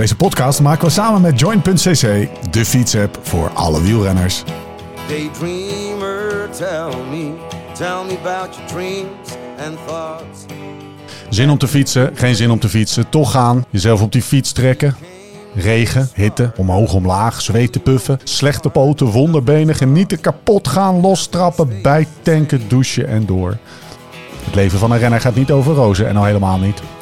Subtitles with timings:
[0.00, 4.42] Deze podcast maken we samen met Join.cc, de fietsapp voor alle wielrenners.
[5.08, 7.32] Daydreamer, tell me,
[7.72, 9.28] tell me about your dreams
[9.66, 10.44] and thoughts.
[11.28, 14.52] Zin om te fietsen, geen zin om te fietsen, toch gaan, jezelf op die fiets
[14.52, 14.96] trekken.
[15.54, 23.08] Regen, hitte, omhoog, omlaag, zweten puffen, slechte poten, wonderbenen, genieten, kapot gaan, lostrappen, bijtanken, douchen
[23.08, 23.56] en door.
[24.44, 26.82] Het leven van een renner gaat niet over rozen en al helemaal niet.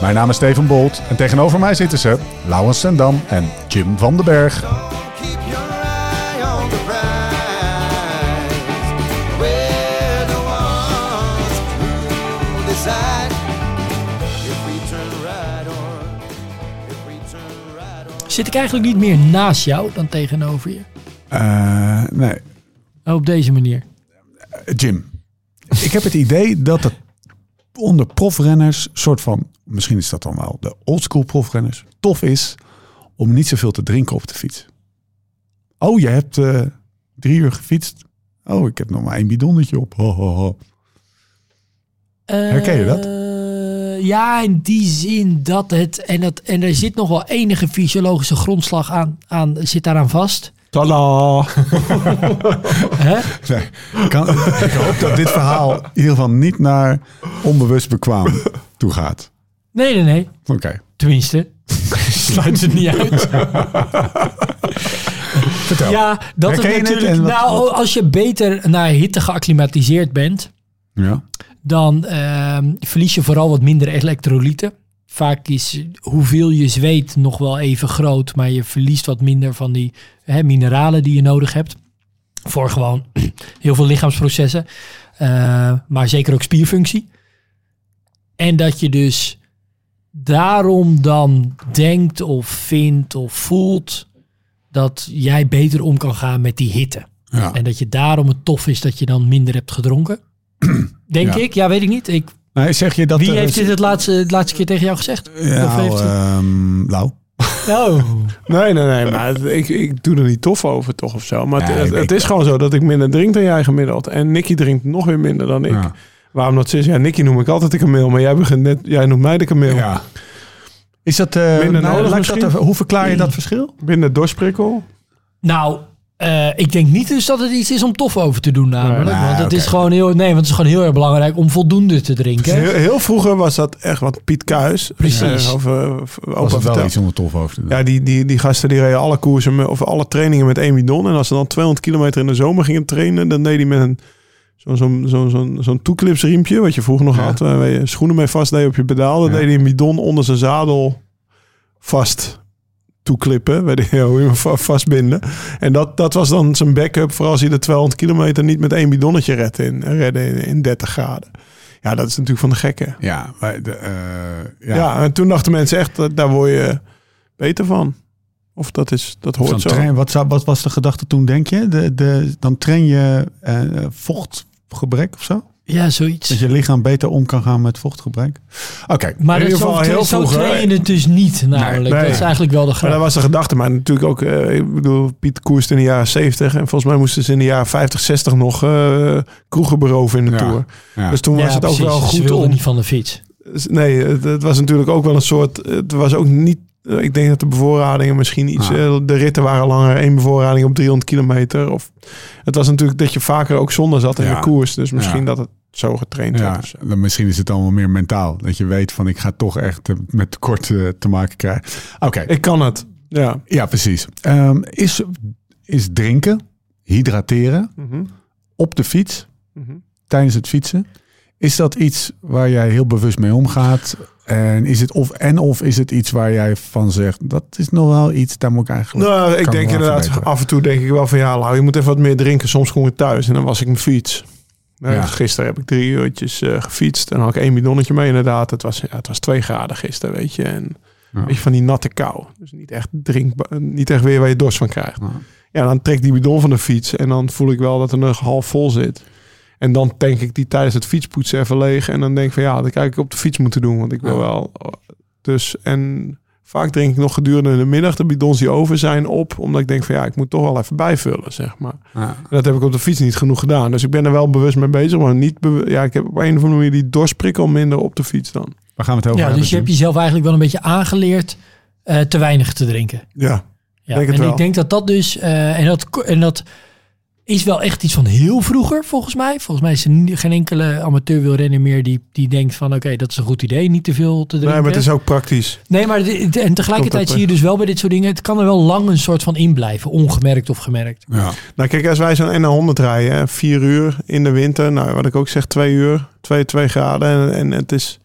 [0.00, 4.16] Mijn naam is Steven Bolt en tegenover mij zitten ze Laurens Sendam en Jim van
[4.16, 4.64] den Berg.
[18.26, 20.80] Zit ik eigenlijk niet meer naast jou dan tegenover je?
[21.28, 22.38] Eh, nee,
[23.04, 23.82] Oh, op deze manier.
[24.76, 25.10] Jim.
[25.82, 26.94] Ik heb het idee dat het
[27.78, 32.54] onder profrenners, soort van, misschien is dat dan wel de oldschool profrenners, tof is
[33.16, 34.66] om niet zoveel te drinken op de fiets.
[35.78, 36.62] Oh, je hebt eh,
[37.14, 38.04] drie uur gefietst.
[38.44, 39.94] Oh, ik heb nog maar één bidonnetje op.
[42.24, 43.04] Herken je dat?
[43.04, 46.04] Eh, ja, in die zin dat het...
[46.04, 50.52] En, het, en er zit nog wel enige fysiologische grondslag aan, aan zit daaraan vast.
[50.70, 51.42] Tada!
[52.96, 53.18] Hè?
[53.54, 53.68] Nee,
[54.08, 56.98] kan, ik hoop dat dit verhaal in ieder geval niet naar
[57.42, 58.32] onbewust bekwaam
[58.76, 59.30] toe gaat.
[59.72, 60.28] Nee, nee, nee.
[60.46, 61.48] Oké, Tenminste,
[62.28, 63.28] sluit het niet uit.
[65.66, 65.90] vertel.
[65.90, 67.16] Ja, dat Herken is natuurlijk...
[67.16, 70.50] wat- nou, als je beter naar hitte geacclimatiseerd bent...
[70.94, 71.22] Ja.
[71.62, 74.72] dan ehm, verlies je vooral wat minder elektrolyten.
[75.10, 79.72] Vaak is hoeveel je zweet nog wel even groot, maar je verliest wat minder van
[79.72, 79.92] die
[80.22, 81.76] hè, mineralen die je nodig hebt.
[82.42, 83.04] Voor gewoon
[83.60, 84.66] heel veel lichaamsprocessen,
[85.16, 87.08] eh, maar zeker ook spierfunctie.
[88.36, 89.38] En dat je dus
[90.10, 94.08] daarom dan denkt of vindt of voelt
[94.70, 97.06] dat jij beter om kan gaan met die hitte.
[97.24, 97.52] Ja.
[97.52, 100.18] En dat je daarom het tof is dat je dan minder hebt gedronken.
[101.06, 101.40] Denk Ja.
[101.42, 101.54] ik.
[101.54, 102.08] Ja, weet ik niet.
[102.08, 102.28] Ik,
[102.70, 105.30] Zeg je dat wie er heeft dit het laatste, het laatste keer tegen jou gezegd?
[105.40, 107.10] Ja, of heeft hij- ehm, Lau.
[107.68, 107.94] Oh.
[108.46, 111.46] Nee, nee, nee, maar ik, ik doe er niet tof over toch of zo.
[111.46, 113.64] Maar het, Nee, het, ik- het is gewoon zo dat ik minder drink dan jij
[113.64, 114.06] gemiddeld.
[114.06, 115.72] En Nicky drinkt nog weer minder dan ik.
[115.72, 115.92] Ja.
[116.32, 116.86] Waarom dat is?
[116.86, 119.44] Ja, Nicky noem ik altijd de kameel, maar jij, begint net, jij noemt mij de
[119.44, 119.74] kameel.
[119.74, 120.02] Ja.
[121.02, 122.02] Is dat, eh Minder nou,
[122.38, 123.74] dat hoe verklaar je dat verschil?
[123.84, 124.82] Binnen dorsprikkel.
[125.40, 125.78] Nou,
[126.18, 129.10] eh, ik denk niet dus dat het iets is om tof over te doen namelijk.
[129.16, 131.50] Nee, want het is gewoon heel, nee, want het is gewoon heel erg belangrijk om
[131.50, 132.60] voldoende te drinken.
[132.60, 134.90] Heel, heel vroeger was dat echt wat Piet Kuis.
[134.96, 135.46] Precies.
[135.46, 137.70] eh, over, Was over het wel iets om er tof over te doen?
[137.70, 140.74] Ja, die, die, die gasten die reden alle koersen met, of alle trainingen met één
[140.74, 141.06] bidon.
[141.08, 143.80] En als ze dan 200 kilometer in de zomer gingen trainen, dan deed hij met
[143.80, 143.98] een
[144.56, 147.22] zo'n zo'n zo'n zo'n zo'n toeklipsriempje, wat je vroeger nog Ja.
[147.22, 149.20] had, waar je schoenen mee vastdeed op je pedaal.
[149.20, 149.36] Dan Ja.
[149.36, 151.00] deed hij een bidon onder zijn zadel
[151.78, 152.40] vast
[153.08, 155.20] toeklippen, weet je, hoe je hem va- vastbinden.
[155.58, 158.72] En dat, dat was dan zijn backup voor als hij de 200 kilometer niet met
[158.72, 161.30] één bidonnetje redde in, redde in, in 30 graden.
[161.80, 162.96] Ja, dat is natuurlijk van de gekken.
[162.98, 163.90] Ja, maar de, eh,
[164.68, 164.74] Ja.
[164.74, 165.02] ja.
[165.02, 166.80] en toen dachten mensen echt, dat, daar word je
[167.36, 167.94] beter van.
[168.54, 169.68] Of dat, is, dat hoort zo.
[169.68, 171.68] train, wat, zou, wat was de gedachte toen, denk je?
[171.68, 173.60] De, de, dan train je eh,
[173.90, 175.44] vochtgebrek of zo?
[175.70, 176.28] Ja, zoiets.
[176.28, 178.38] Dat je lichaam beter om kan gaan met vochtgebrek?
[178.86, 180.20] Oké, Maar In dat ieder zo, geval heel zo
[180.60, 181.94] je het dus niet namelijk.
[181.94, 182.02] nee.
[182.04, 183.00] Dat is eigenlijk wel de Maar dat grap.
[183.02, 183.54] was de gedachte.
[183.56, 186.52] Maar natuurlijk ook, eh, ik bedoel, Piet koerste in de jaren 70.
[186.54, 189.18] En volgens mij moesten ze in de jaren 50, 60 nog eh,
[189.48, 190.36] kroegen beroven in de Ja.
[190.38, 190.64] Tour.
[190.94, 191.10] ja.
[191.10, 191.84] Dus toen was Ja, het ook precies.
[191.84, 192.50] wel Ze goed wilden om...
[192.50, 193.22] niet van de fiets.
[193.66, 195.56] Nee, het, het was natuurlijk ook wel een soort...
[195.68, 196.58] Het was ook niet...
[196.82, 198.68] eh, Ik denk dat de bevoorradingen misschien iets...
[198.68, 199.96] De ritten waren langer.
[199.96, 201.70] één bevoorrading op 300 kilometer.
[201.70, 201.90] Of,
[202.44, 204.34] het was natuurlijk dat je vaker ook zonder zat in Ja.
[204.34, 204.74] de koers.
[204.74, 205.24] Dus misschien Ja.
[205.24, 206.74] dat het zo getraind Ja, werd.
[206.88, 208.36] dan misschien is het allemaal meer mentaal.
[208.38, 210.62] Dat je weet van ik ga toch echt met tekort
[210.98, 211.62] te maken krijgen.
[211.98, 212.86] Oké, Ik kan het.
[213.08, 213.40] Ja.
[213.44, 214.06] ja precies.
[214.20, 215.02] Ehm, is,
[215.64, 216.40] is drinken,
[216.82, 218.04] hydrateren Mhm.
[218.56, 219.72] op de fiets Mhm.
[220.06, 220.86] tijdens het fietsen...
[221.40, 223.96] Is dat iets waar jij heel bewust mee omgaat?
[224.24, 227.68] En is het of en of is het iets waar jij van zegt dat is
[227.68, 229.08] nog wel iets daar moet ik eigenlijk.
[229.08, 231.76] Nou, ik denk inderdaad, af en toe denk ik wel van ja, Lau, je moet
[231.76, 232.48] even wat meer drinken.
[232.48, 234.24] Soms kom ik thuis en dan was ik mijn fiets.
[234.78, 235.02] Nou, Ja.
[235.02, 238.50] Gisteren heb ik drie uurtjes eh, gefietst en had ik één bidonnetje mee inderdaad.
[238.50, 240.42] Het was, ja, het was twee graden gisteren, weet je.
[240.42, 240.76] En
[241.12, 241.24] Ja.
[241.24, 242.24] Weet je, van die natte kou.
[242.38, 245.00] Dus niet echt drinkbaar, niet echt weer waar je dorst van krijgt.
[245.52, 245.64] Ja.
[245.64, 247.98] Dan trek ik die bidon van de fiets en dan voel ik wel dat er
[247.98, 249.04] nog half vol zit.
[249.58, 251.88] En dan tank ik die tijdens het fietspoetsen even leeg.
[251.88, 253.78] En dan denk ik van ja, dat had ik op de fiets moeten doen.
[253.78, 254.52] Want ik wil wel.
[255.20, 259.38] Dus en vaak drink ik nog gedurende de middag de bidons die over zijn op.
[259.38, 261.72] Omdat ik denk van ja, ik moet toch wel even bijvullen, zeg maar.
[261.94, 262.16] Ja.
[262.30, 263.70] Dat heb ik op de fiets niet genoeg gedaan.
[263.70, 264.98] Dus ik ben er wel bewust mee bezig.
[264.98, 268.04] Maar niet ja, ik heb op een of andere manier die dorstprikkel minder op de
[268.04, 268.52] fiets dan.
[268.74, 269.40] Waar gaan we het over Ja, hebben?
[269.40, 271.36] dus je hebt jezelf eigenlijk wel een beetje aangeleerd
[271.82, 273.00] eh, te weinig te drinken.
[273.12, 273.44] Ja,
[273.82, 274.30] Ja, Denk het en wel.
[274.30, 276.42] ik denk dat dat dus, eh, en, dat, en dat
[277.28, 279.40] is wel echt iets van heel vroeger volgens mij.
[279.40, 283.16] Volgens mij is er geen enkele amateurwielrenner meer die, die denkt van oké, dat is
[283.16, 284.62] een goed idee, niet te veel te nee, drinken.
[284.62, 285.60] maar het is ook praktisch.
[285.66, 288.20] Nee, maar de- de- en tegelijkertijd zie je dus wel bij dit soort dingen, het
[288.20, 291.04] kan er wel lang een soort van in blijven, ongemerkt of gemerkt.
[291.08, 291.30] Ja.
[291.54, 294.72] Nou kijk, als wij zo'n N100 rijden, hè, vier uur in de winter.
[294.72, 297.08] Nou, wat ik ook zeg, twee uur, twee, twee graden.
[297.08, 297.98] En, en het is,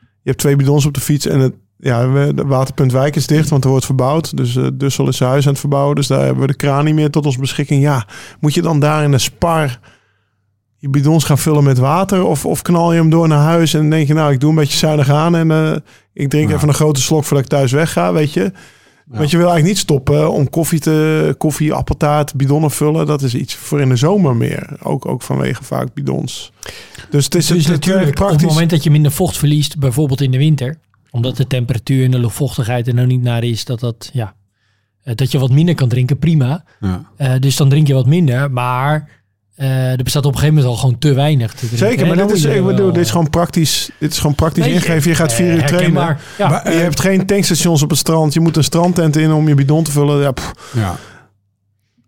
[0.00, 3.26] je hebt twee bidons op de fiets en het, ja, we- de waterpunt Wijk is
[3.26, 4.36] dicht, want er wordt verbouwd.
[4.36, 6.84] Dus eh Dussel is zijn huis aan het verbouwen, dus daar hebben we de kraan
[6.84, 7.82] niet meer tot onze beschikking.
[7.82, 8.06] Ja,
[8.40, 9.78] moet je dan daar in de spar
[10.78, 12.24] je bidons gaan vullen met water?
[12.24, 14.56] Of, of knal je hem door naar huis en denk je, nou, ik doe een
[14.56, 15.72] beetje zuinig aan en eh,
[16.12, 16.54] ik drink Ja.
[16.56, 18.40] even een grote slok voordat ik thuis wegga, weet je?
[19.10, 19.16] Ja.
[19.18, 23.06] Want je wil eigenlijk niet stoppen om koffie te koffie, appeltaart, bidonnen vullen.
[23.06, 24.68] Dat is iets voor in de zomer meer.
[24.82, 26.52] Ook, ook vanwege vaak bidons.
[27.10, 28.48] Dus het is Dus het, natuurlijk, werkt op het praktisch.
[28.52, 30.78] moment dat je minder vocht verliest, bijvoorbeeld in de winter,
[31.10, 34.34] omdat de temperatuur en de luchtvochtigheid er nou niet naar is, dat dat, ja,
[35.02, 36.64] eh, dat je wat minder kan drinken, prima.
[36.80, 37.02] Ja.
[37.16, 39.08] Eh, dus dan drink je wat minder, maar
[39.54, 41.78] eh, er bestaat op een gegeven moment al gewoon te weinig te drinken.
[41.78, 43.90] Zeker, maar dit is, ik bedoel, dit is gewoon praktisch.
[43.98, 45.10] Dit is gewoon praktisch Nee, ingeven.
[45.10, 46.16] Je gaat vier uur trainen.
[46.38, 46.48] Ja.
[46.48, 48.32] Maar, Je hebt geen tankstations op het strand.
[48.34, 50.20] Je moet een strandtent in om je bidon te vullen.
[50.20, 50.32] Ja,
[50.74, 50.96] ja.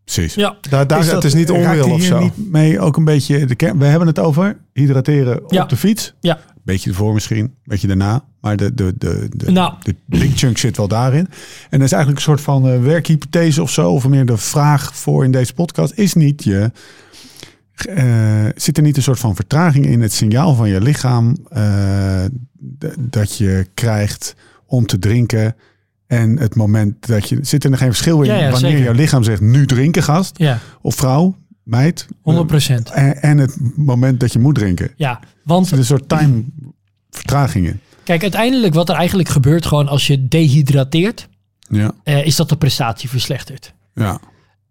[0.05, 0.35] Precies.
[0.35, 2.19] ja, daar, daar, Is dat- het is niet onwil of hier zo.
[2.21, 3.79] niet mee ook een beetje de kern?
[3.79, 5.63] We hebben het over hydrateren Ja.
[5.63, 6.15] op de fiets.
[6.21, 6.39] Ja.
[6.69, 8.25] Beetje ervoor misschien, beetje daarna.
[8.41, 9.75] Maar de, de, de, de, Nou.
[9.83, 11.29] de big chunk zit wel daarin.
[11.71, 13.93] En dat is eigenlijk een soort van eh, werkhypothese of zo.
[13.93, 15.93] Of meer de vraag voor in deze podcast.
[15.97, 16.71] Is niet je...
[17.75, 22.25] eh, zit er niet een soort van vertraging in het signaal van je lichaam eh,
[22.99, 24.35] dat je krijgt
[24.67, 25.57] om te drinken
[26.07, 28.85] en het moment dat je zit er nog geen verschil in Ja, ja, wanneer zeker.
[28.85, 31.37] jouw lichaam zegt nu drinken gast ja, of vrouw
[31.69, 32.91] meid 100 procent.
[32.91, 34.91] en, en het moment dat je moet drinken.
[34.97, 36.45] Ja, want Er zit een soort time
[37.11, 37.81] vertraging in.
[38.05, 41.29] kijk, uiteindelijk wat er eigenlijk gebeurt gewoon als je dehydrateert,
[41.69, 43.75] Ja, eh, is dat de prestatie verslechtert.
[43.95, 44.21] ja,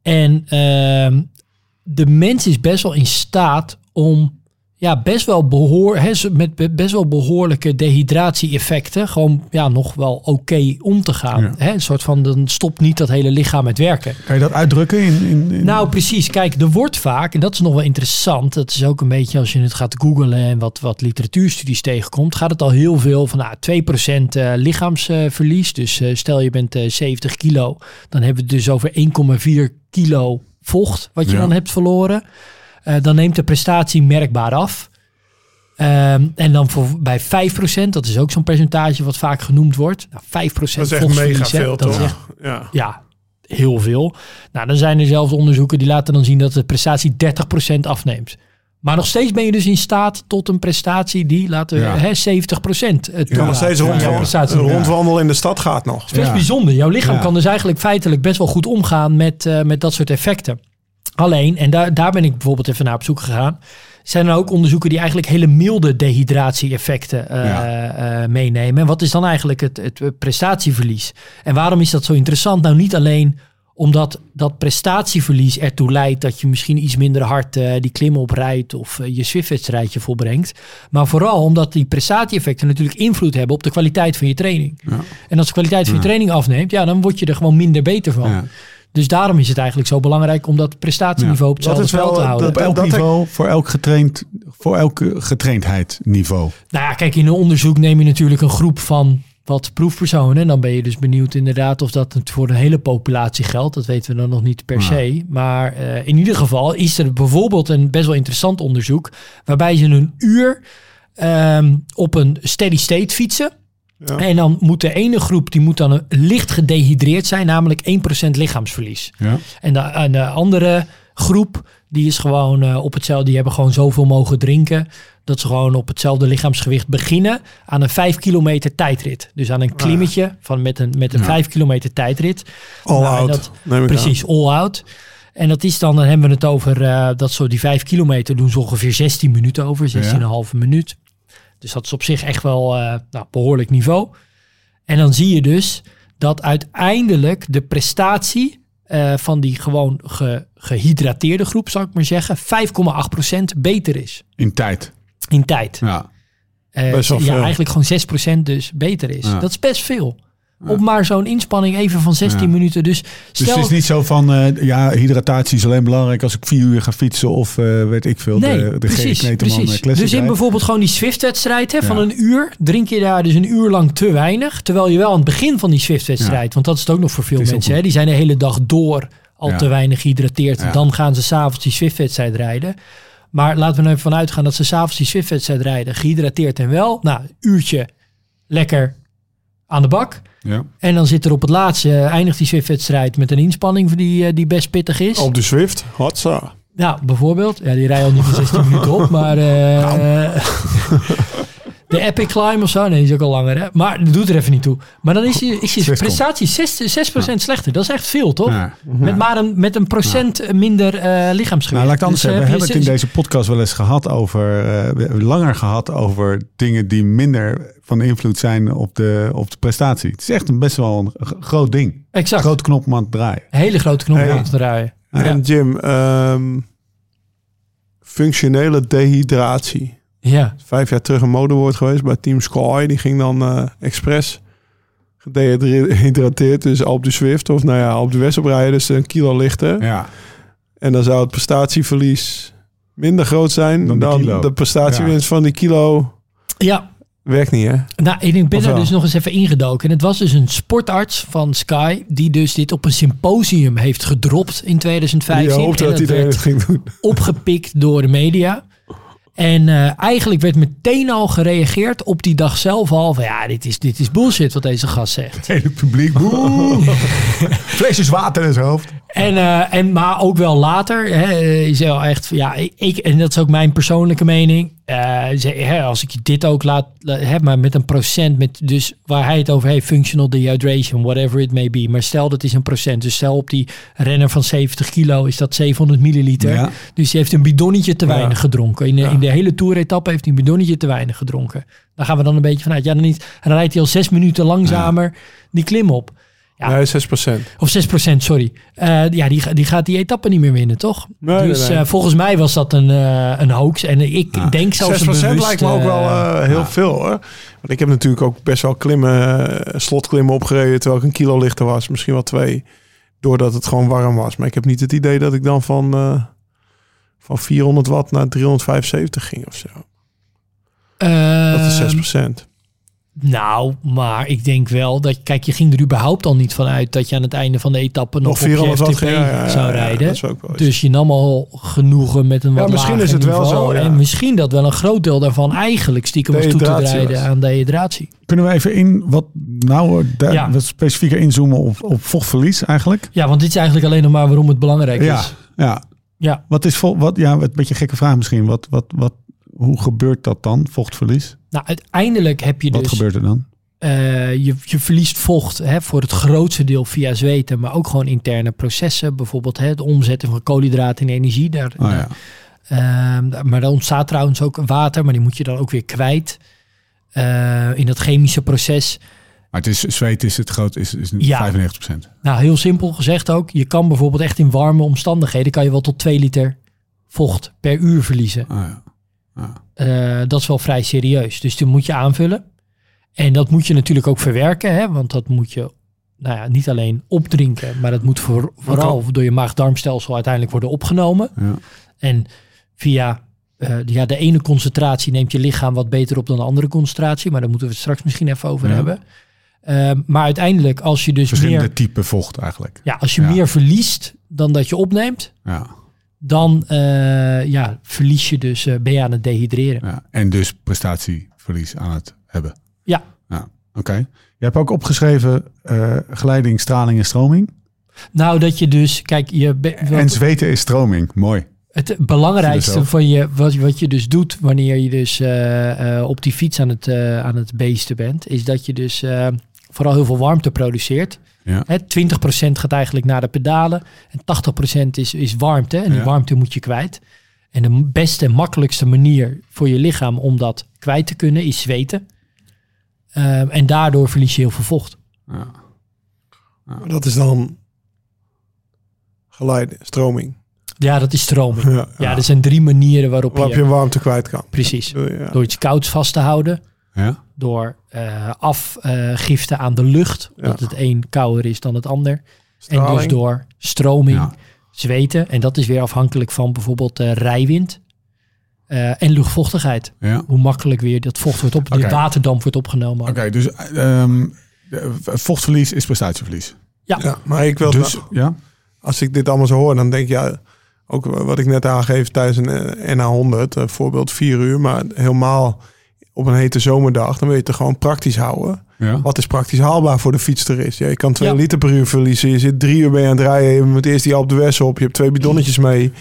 [0.01, 1.21] En ehm,
[1.83, 4.39] de mens is best wel in staat om
[4.79, 5.99] ja, best wel behoor,
[6.31, 11.55] met be- best wel behoorlijke dehydratie-effecten gewoon ja, nog wel oké om te gaan.
[11.57, 11.73] Ja.
[11.73, 14.15] Een soort van, dan stopt niet dat hele lichaam met werken.
[14.25, 15.25] Kan je dat uitdrukken in...
[15.27, 16.27] in, in- Nou, precies.
[16.29, 18.53] Kijk, er wordt vaak, en dat is nog wel interessant.
[18.53, 22.35] Dat is ook een beetje als je het gaat googlen en wat, wat literatuurstudies tegenkomt,
[22.35, 23.55] gaat het al heel veel van nou,
[24.21, 25.73] 2% eh, lichaamsverlies.
[25.73, 27.77] Dus eh, stel je bent eh, 70 kilo,
[28.09, 28.91] dan hebben we het dus over
[29.69, 31.39] 1,4 kilo vocht wat je Ja.
[31.39, 32.23] dan hebt verloren.
[32.87, 34.89] Eh, dan neemt de prestatie merkbaar af.
[35.75, 40.07] Ehm, en dan voor, bij 5%, dat is ook zo'n percentage wat vaak genoemd wordt.
[40.11, 42.05] Nou, 5% Dat is echt mega veel, dat is toch?
[42.05, 42.67] echt Ja.
[42.71, 43.01] ja,
[43.41, 44.15] heel veel.
[44.51, 48.37] Nou, dan zijn er zelfs onderzoeken die laten dan zien dat de prestatie 30% afneemt.
[48.79, 51.97] Maar nog steeds ben je dus in staat tot een prestatie die, laten we, Ja.
[51.97, 54.71] hè, 70% het Je kan nog steeds Ja, ja, rondwandelen.
[54.73, 56.01] rondwandelen in de stad gaat nog.
[56.01, 56.33] Het is best Ja.
[56.33, 56.73] bijzonder.
[56.73, 57.21] Jouw lichaam Ja.
[57.21, 60.59] kan dus eigenlijk feitelijk best wel goed omgaan met, eh, met dat soort effecten.
[61.15, 63.59] Alleen, en daar, daar ben ik bijvoorbeeld even naar op zoek gegaan,
[64.03, 68.21] zijn er ook onderzoeken die eigenlijk hele milde dehydratie-effecten eh, Ja.
[68.21, 68.81] eh, meenemen.
[68.81, 71.13] En wat is dan eigenlijk het, het prestatieverlies?
[71.43, 72.61] En waarom is dat zo interessant?
[72.61, 73.39] Nou, niet alleen
[73.73, 78.73] omdat dat prestatieverlies ertoe leidt dat je misschien iets minder hard eh, die klim oprijdt
[78.73, 80.51] of je Swift-wedstrijdje volbrengt.
[80.91, 84.81] Maar vooral omdat die prestatieeffecten natuurlijk invloed hebben op de kwaliteit van je training.
[84.89, 84.99] Ja.
[85.29, 87.81] En als de kwaliteit van je training afneemt, ja, dan word je er gewoon minder
[87.81, 88.29] beter van.
[88.29, 88.43] Ja.
[88.91, 92.07] Dus daarom is het eigenlijk zo belangrijk om dat prestatieniveau op Dat hetzelfde is wel,
[92.07, 92.47] spel te houden.
[92.49, 96.49] Op elk dat- niveau, voor elk getraind, voor elke getraindheid niveau.
[96.69, 100.37] Nou ja, kijk, in een onderzoek neem je natuurlijk een groep van wat proefpersonen.
[100.37, 103.75] En dan ben je dus benieuwd inderdaad of dat het voor de hele populatie geldt.
[103.75, 104.85] Dat weten we dan nog niet per Ja.
[104.85, 105.23] se.
[105.29, 109.11] Maar eh, in ieder geval is er bijvoorbeeld een best wel interessant onderzoek...
[109.45, 110.61] waarbij ze een uur
[111.13, 113.51] ehm, op een steady state fietsen...
[114.05, 114.17] Ja.
[114.17, 117.81] En dan moet de ene groep die moet dan licht gedehydreerd zijn, namelijk
[118.25, 119.13] 1% lichaamsverlies.
[119.17, 119.37] Ja.
[119.61, 123.73] En de, en de andere groep, die is gewoon eh, op hetzelfde, die hebben gewoon
[123.73, 124.87] zoveel mogen drinken.
[125.23, 129.31] Dat ze gewoon op hetzelfde lichaamsgewicht beginnen aan een 5 kilometer tijdrit.
[129.35, 131.25] Dus aan een klimmetje van met een, met een Ja.
[131.25, 132.43] 5 kilometer tijdrit.
[132.83, 133.51] All Nou, out.
[133.63, 134.83] dat- Precies, all out.
[135.33, 138.35] En dat is dan, dan hebben we het over, eh, dat zo die 5 kilometer
[138.35, 140.95] doen ze ongeveer 16 minuten over, 16,5 minuut.
[141.59, 144.09] Dus dat is op zich echt wel eh nou, behoorlijk niveau.
[144.85, 145.83] En dan zie je dus
[146.17, 152.37] dat uiteindelijk de prestatie eh, van die gewoon ge- gehydrateerde groep, zou ik maar zeggen,
[152.37, 154.91] 5,8% beter is In tijd.
[155.29, 155.77] in tijd.
[155.81, 156.09] Ja.
[156.69, 159.25] Eh, ja, eigenlijk gewoon 6% dus beter is.
[159.25, 159.39] Ja.
[159.39, 160.19] Dat is best veel.
[160.65, 162.47] Op maar zo'n inspanning even van 16 Ja.
[162.47, 162.83] minuten.
[162.83, 166.45] Dus Dus het is niet zo van, eh, ja, hydratatie is alleen belangrijk als ik
[166.45, 169.73] vier uur ga fietsen of eh, weet ik veel, nee, de, de precies, precies.
[169.73, 173.23] eh, Classic Dus in bijvoorbeeld gewoon die Swift-wedstrijd hè, van een uur, drink je daar
[173.23, 174.61] dus een uur lang te weinig.
[174.61, 177.11] Terwijl je wel aan het begin van die Swift-wedstrijd, want dat is het ook nog
[177.11, 180.73] voor veel mensen, hè, die zijn de hele dag door al te weinig gehydrateerd.
[180.73, 182.75] Dan gaan ze s'avonds die Swift-wedstrijd rijden.
[183.29, 186.69] Maar laten we er even van uitgaan dat ze s'avonds die Swift-wedstrijd rijden, gehydrateerd en
[186.69, 186.99] wel.
[187.01, 187.87] Nou, uurtje
[188.47, 188.95] lekker
[189.67, 190.21] aan de bak.
[190.39, 190.63] Ja.
[190.79, 194.25] En dan zit er op het laatste, eh, eindigt die Swift-wedstrijd met een inspanning die,
[194.25, 195.17] eh, die best pittig is.
[195.17, 196.53] Op de Zwift, hatsa.
[196.75, 197.59] Nou, bijvoorbeeld.
[197.63, 199.37] Ja, die rijden al niet meer 16 minuten op, maar...
[199.37, 200.35] eh,
[201.87, 203.67] de Epic Climb of zo, nee, die is ook al langer, hè.
[203.73, 204.77] Maar dat doet er even niet toe.
[205.01, 206.81] Maar dan is je, is je prestatie 6,
[207.11, 207.71] 6% slechter.
[207.71, 208.49] Dat is echt veel, toch?
[208.49, 208.73] Ja.
[208.85, 211.71] Met maar een, met een procent minder eh lichaamsgewicht.
[211.71, 212.39] Nou, laat ik het anders Dus, zeggen.
[212.41, 215.91] eh, We hebben het in deze podcast wel eens gehad over, eh, hebben langer gehad
[215.91, 220.11] over dingen die minder van invloed zijn op de, op de prestatie.
[220.11, 222.05] Het is echt een best wel een groot ding.
[222.11, 222.41] Exact.
[222.41, 223.43] Groot knop om aan te draaien.
[223.49, 224.93] Hele grote knop te draaien.
[225.09, 226.59] En Jim, ehm,
[228.01, 229.99] functionele dehydratie.
[230.19, 230.55] Ja.
[230.65, 232.85] Vijf jaar terug een modewoord geweest bij Team Sky.
[232.85, 234.41] Die ging dan eh expres
[235.17, 236.61] gedehydrateerd.
[236.61, 238.71] Dus op de Zwift of nou ja, op de West oprijden.
[238.71, 239.83] Dus een kilo lichter.
[239.83, 240.05] Ja.
[240.77, 242.53] En dan zou het prestatieverlies
[242.93, 246.13] minder groot zijn Dan dan de prestatiewinst van die kilo.
[246.57, 246.89] Ja,
[247.27, 247.75] Werkt niet, hè?
[247.95, 249.87] Nou, ik ben er dus nog eens even ingedoken.
[249.87, 252.03] En het was dus een sportarts van Sky...
[252.07, 255.55] die dus dit op een symposium heeft gedropt in 2015.
[255.55, 256.83] Die hoopte dat dat iedereen werd het ging doen.
[257.01, 258.65] opgepikt door de media.
[259.33, 263.13] En eh, eigenlijk werd meteen al gereageerd op die dag zelf al...
[263.13, 265.35] van ja, dit is, dit is bullshit wat deze gast zegt.
[265.35, 266.13] Het hele publiek.
[266.13, 266.81] boe.
[267.79, 268.93] Flesjes water in zijn hoofd.
[269.07, 273.29] En, eh, en, maar ook wel later hè, is wel echt, ja, ik, en dat
[273.29, 274.75] is ook mijn persoonlijke mening.
[274.87, 278.93] Eh, als ik je dit ook laat, la- hè, maar met een procent, met dus
[279.05, 281.87] waar hij het over heeft, functional dehydration, whatever it may be.
[281.89, 283.01] Maar stel dat is een procent.
[283.01, 286.53] Dus stel op die renner van 70 kilo is dat 700 milliliter.
[286.53, 286.69] Ja.
[286.93, 288.13] Dus die heeft een bidonnetje te Ja.
[288.15, 288.87] weinig gedronken.
[288.87, 289.09] In de, Ja.
[289.09, 291.65] in de hele toeretappe heeft hij een bidonnetje te weinig gedronken.
[291.95, 292.83] Daar gaan we dan een beetje vanuit.
[292.83, 293.19] Ja, dan niet.
[293.41, 295.13] En dan rijdt hij al zes minuten langzamer
[295.51, 296.11] die klim op.
[296.57, 296.69] Ja.
[296.69, 296.89] Nee, 6%.
[297.57, 298.51] Of 6%, sorry.
[298.73, 301.07] Eh, ja, die, die gaat die etappe niet meer winnen, toch?
[301.19, 301.77] Nee, dus nee, nee.
[301.77, 303.83] eh, volgens mij was dat een, eh, een hoax.
[303.83, 304.49] En ik Ja.
[304.49, 306.67] denk zelfs 6% een bewust, lijkt me ook wel heel ja.
[306.67, 307.09] veel hoor.
[307.61, 311.65] Want ik heb natuurlijk ook best wel klimmen, slotklimmen opgereden terwijl ik een kilo lichter
[311.65, 311.87] was.
[311.87, 312.63] Misschien wel twee.
[313.19, 314.35] Doordat het gewoon warm was.
[314.35, 315.91] Maar ik heb niet het idee dat ik dan van,
[317.19, 319.67] van 400 watt naar 375 ging of zo.
[320.97, 322.47] Dat is ehm, 6%.
[323.21, 325.19] Nou, maar ik denk wel dat...
[325.23, 326.91] Kijk, je ging er überhaupt al niet van uit...
[326.91, 329.29] dat je aan het einde van de etappe nog, Nog 400 op je FTP ja,
[329.29, 330.15] ja, zou rijden.
[330.55, 333.71] Dus je nam al genoegen met een wat misschien is het wel zo.
[333.71, 337.39] En misschien dat wel een groot deel daarvan eigenlijk stiekem was toe te rijden aan
[337.39, 338.09] dehydratie.
[338.25, 339.25] Kunnen we even in wat
[339.59, 340.51] nou Ja.
[340.51, 343.09] wat specifieker inzoomen op, op vochtverlies eigenlijk?
[343.11, 345.33] Ja, want dit is eigenlijk alleen nog maar waarom het belangrijk is.
[345.55, 345.83] ja.
[346.19, 346.45] Ja.
[346.47, 348.45] Wat is vol, wat, ja, een beetje een gekke vraag misschien.
[348.45, 349.13] Wat, wat, wat,
[349.55, 351.37] hoe gebeurt dat dan, vochtverlies?
[351.49, 352.91] Nou, uiteindelijk heb je Wat dus...
[352.91, 353.45] gebeurt er dan?
[353.77, 358.07] Eh, je, je verliest vocht hè, voor het grootste deel via zweten, maar ook gewoon
[358.07, 359.15] interne processen.
[359.15, 361.49] Bijvoorbeeld hè, het omzetten van koolhydraten in energie.
[361.49, 362.07] Daar, Oh, ja.
[362.67, 366.37] Ehm, maar er ontstaat trouwens ook water, maar die moet je dan ook weer kwijt.
[367.09, 368.99] Eh, in dat chemische proces.
[369.51, 371.39] Maar het is, zweet is het groot, is, is Ja.
[371.39, 373.49] 95% Nou, heel simpel gezegd ook.
[373.49, 375.51] Je kan bijvoorbeeld echt in warme omstandigheden...
[375.51, 376.57] kan je wel tot 2 liter
[377.07, 378.45] vocht per uur verliezen.
[378.47, 378.83] Ah, ja.
[379.37, 379.53] Ja.
[379.73, 381.39] Eh, dat is wel vrij serieus.
[381.39, 382.43] Dus die moet je aanvullen.
[383.13, 384.73] En dat moet je natuurlijk ook verwerken.
[384.73, 384.91] Hè?
[384.91, 385.71] Want dat moet je
[386.17, 387.79] nou ja, niet alleen opdrinken.
[387.79, 391.29] Maar dat moet voor, vooral door je maag-darmstelsel uiteindelijk worden opgenomen.
[391.39, 391.53] Ja.
[391.97, 392.25] En
[392.75, 393.21] via
[393.57, 397.31] eh, ja, de ene concentratie neemt je lichaam wat beter op dan de andere concentratie.
[397.31, 398.75] Maar daar moeten we het straks misschien even over Ja.
[398.75, 398.99] hebben.
[399.61, 402.81] Ehm, maar uiteindelijk als je dus Verschillende meer, typen vocht eigenlijk.
[402.83, 403.29] ja, als je Ja.
[403.29, 405.33] meer verliest dan dat je opneemt...
[405.43, 405.67] Ja.
[406.27, 409.81] Dan eh, ja, verlies je dus, eh, ben je aan het dehydreren.
[409.83, 410.03] Ja.
[410.11, 412.59] En dus prestatieverlies aan het hebben.
[412.83, 413.03] Ja.
[413.29, 413.47] ja.
[413.73, 413.93] Oké.
[414.37, 417.49] Je hebt ook opgeschreven eh, geleiding, straling en stroming.
[418.11, 419.55] Nou, dat je dus, kijk, je
[419.89, 421.13] En zweten is stroming.
[421.13, 421.45] Mooi.
[421.71, 425.21] het belangrijkste van je, wat, wat je dus doet wanneer je dus
[426.01, 426.89] op die fiets aan het,
[427.23, 429.03] aan het beesten bent, is dat je dus
[429.77, 431.19] vooral heel veel warmte produceert.
[431.43, 431.63] Ja.
[431.65, 435.77] Hè, 20% gaat eigenlijk naar de pedalen en 80% is, is warmte.
[435.77, 436.05] En die Ja.
[436.05, 437.01] warmte moet je kwijt.
[437.51, 441.61] En de beste en makkelijkste manier voor je lichaam om dat kwijt te kunnen is
[441.61, 442.07] zweten.
[443.09, 444.97] Ehm, en daardoor verlies je heel veel vocht.
[445.27, 445.51] Ja.
[446.87, 447.57] Dat is dan
[449.29, 450.35] geleide, stroming.
[450.77, 451.65] Ja, dat is stroming.
[451.73, 453.59] Ja, Ja, er zijn drie manieren waarop, Waarop je...
[453.61, 454.43] je warmte kwijt kan.
[454.49, 454.91] Precies.
[454.91, 455.29] Ja.
[455.31, 456.61] Door iets kouds vast te houden.
[456.97, 457.23] Ja?
[457.35, 460.31] Door eh afgifte aan de lucht.
[460.35, 460.65] Dat Ja.
[460.67, 462.21] het een kouder is dan het ander.
[462.67, 464.33] En dus door stroming, Ja.
[464.71, 465.29] zweten.
[465.29, 467.79] En dat is weer afhankelijk van bijvoorbeeld eh, rijwind.
[468.67, 469.93] eh, en luchtvochtigheid.
[469.99, 470.23] Ja.
[470.27, 473.07] Hoe makkelijk weer dat vocht wordt op, de waterdamp wordt opgenomen.
[473.09, 474.25] Oké, dus ehm,
[474.69, 476.55] eh, vochtverlies is prestatieverlies.
[476.83, 478.35] Ja, maar ik wil Dus, ja?
[478.79, 480.39] als ik dit allemaal zo hoor, dan denk ik, ja,
[480.87, 485.61] ook wat ik net aangeef tijdens een eh, NA100, eh, voorbeeld vier uur, maar helemaal
[486.17, 488.61] op een hete zomerdag, dan wil je het er gewoon praktisch houden.
[488.77, 489.01] Ja.
[489.01, 490.77] Wat is praktisch haalbaar voor de fietster is.
[490.77, 491.35] Ja, je kan twee Ja.
[491.35, 492.29] liter per uur verliezen.
[492.29, 493.53] Je zit drie uur bij aan het rijden.
[493.53, 494.77] Je moet eerst die Alpe d'Huez op.
[494.77, 495.91] Je hebt twee bidonnetjes mee.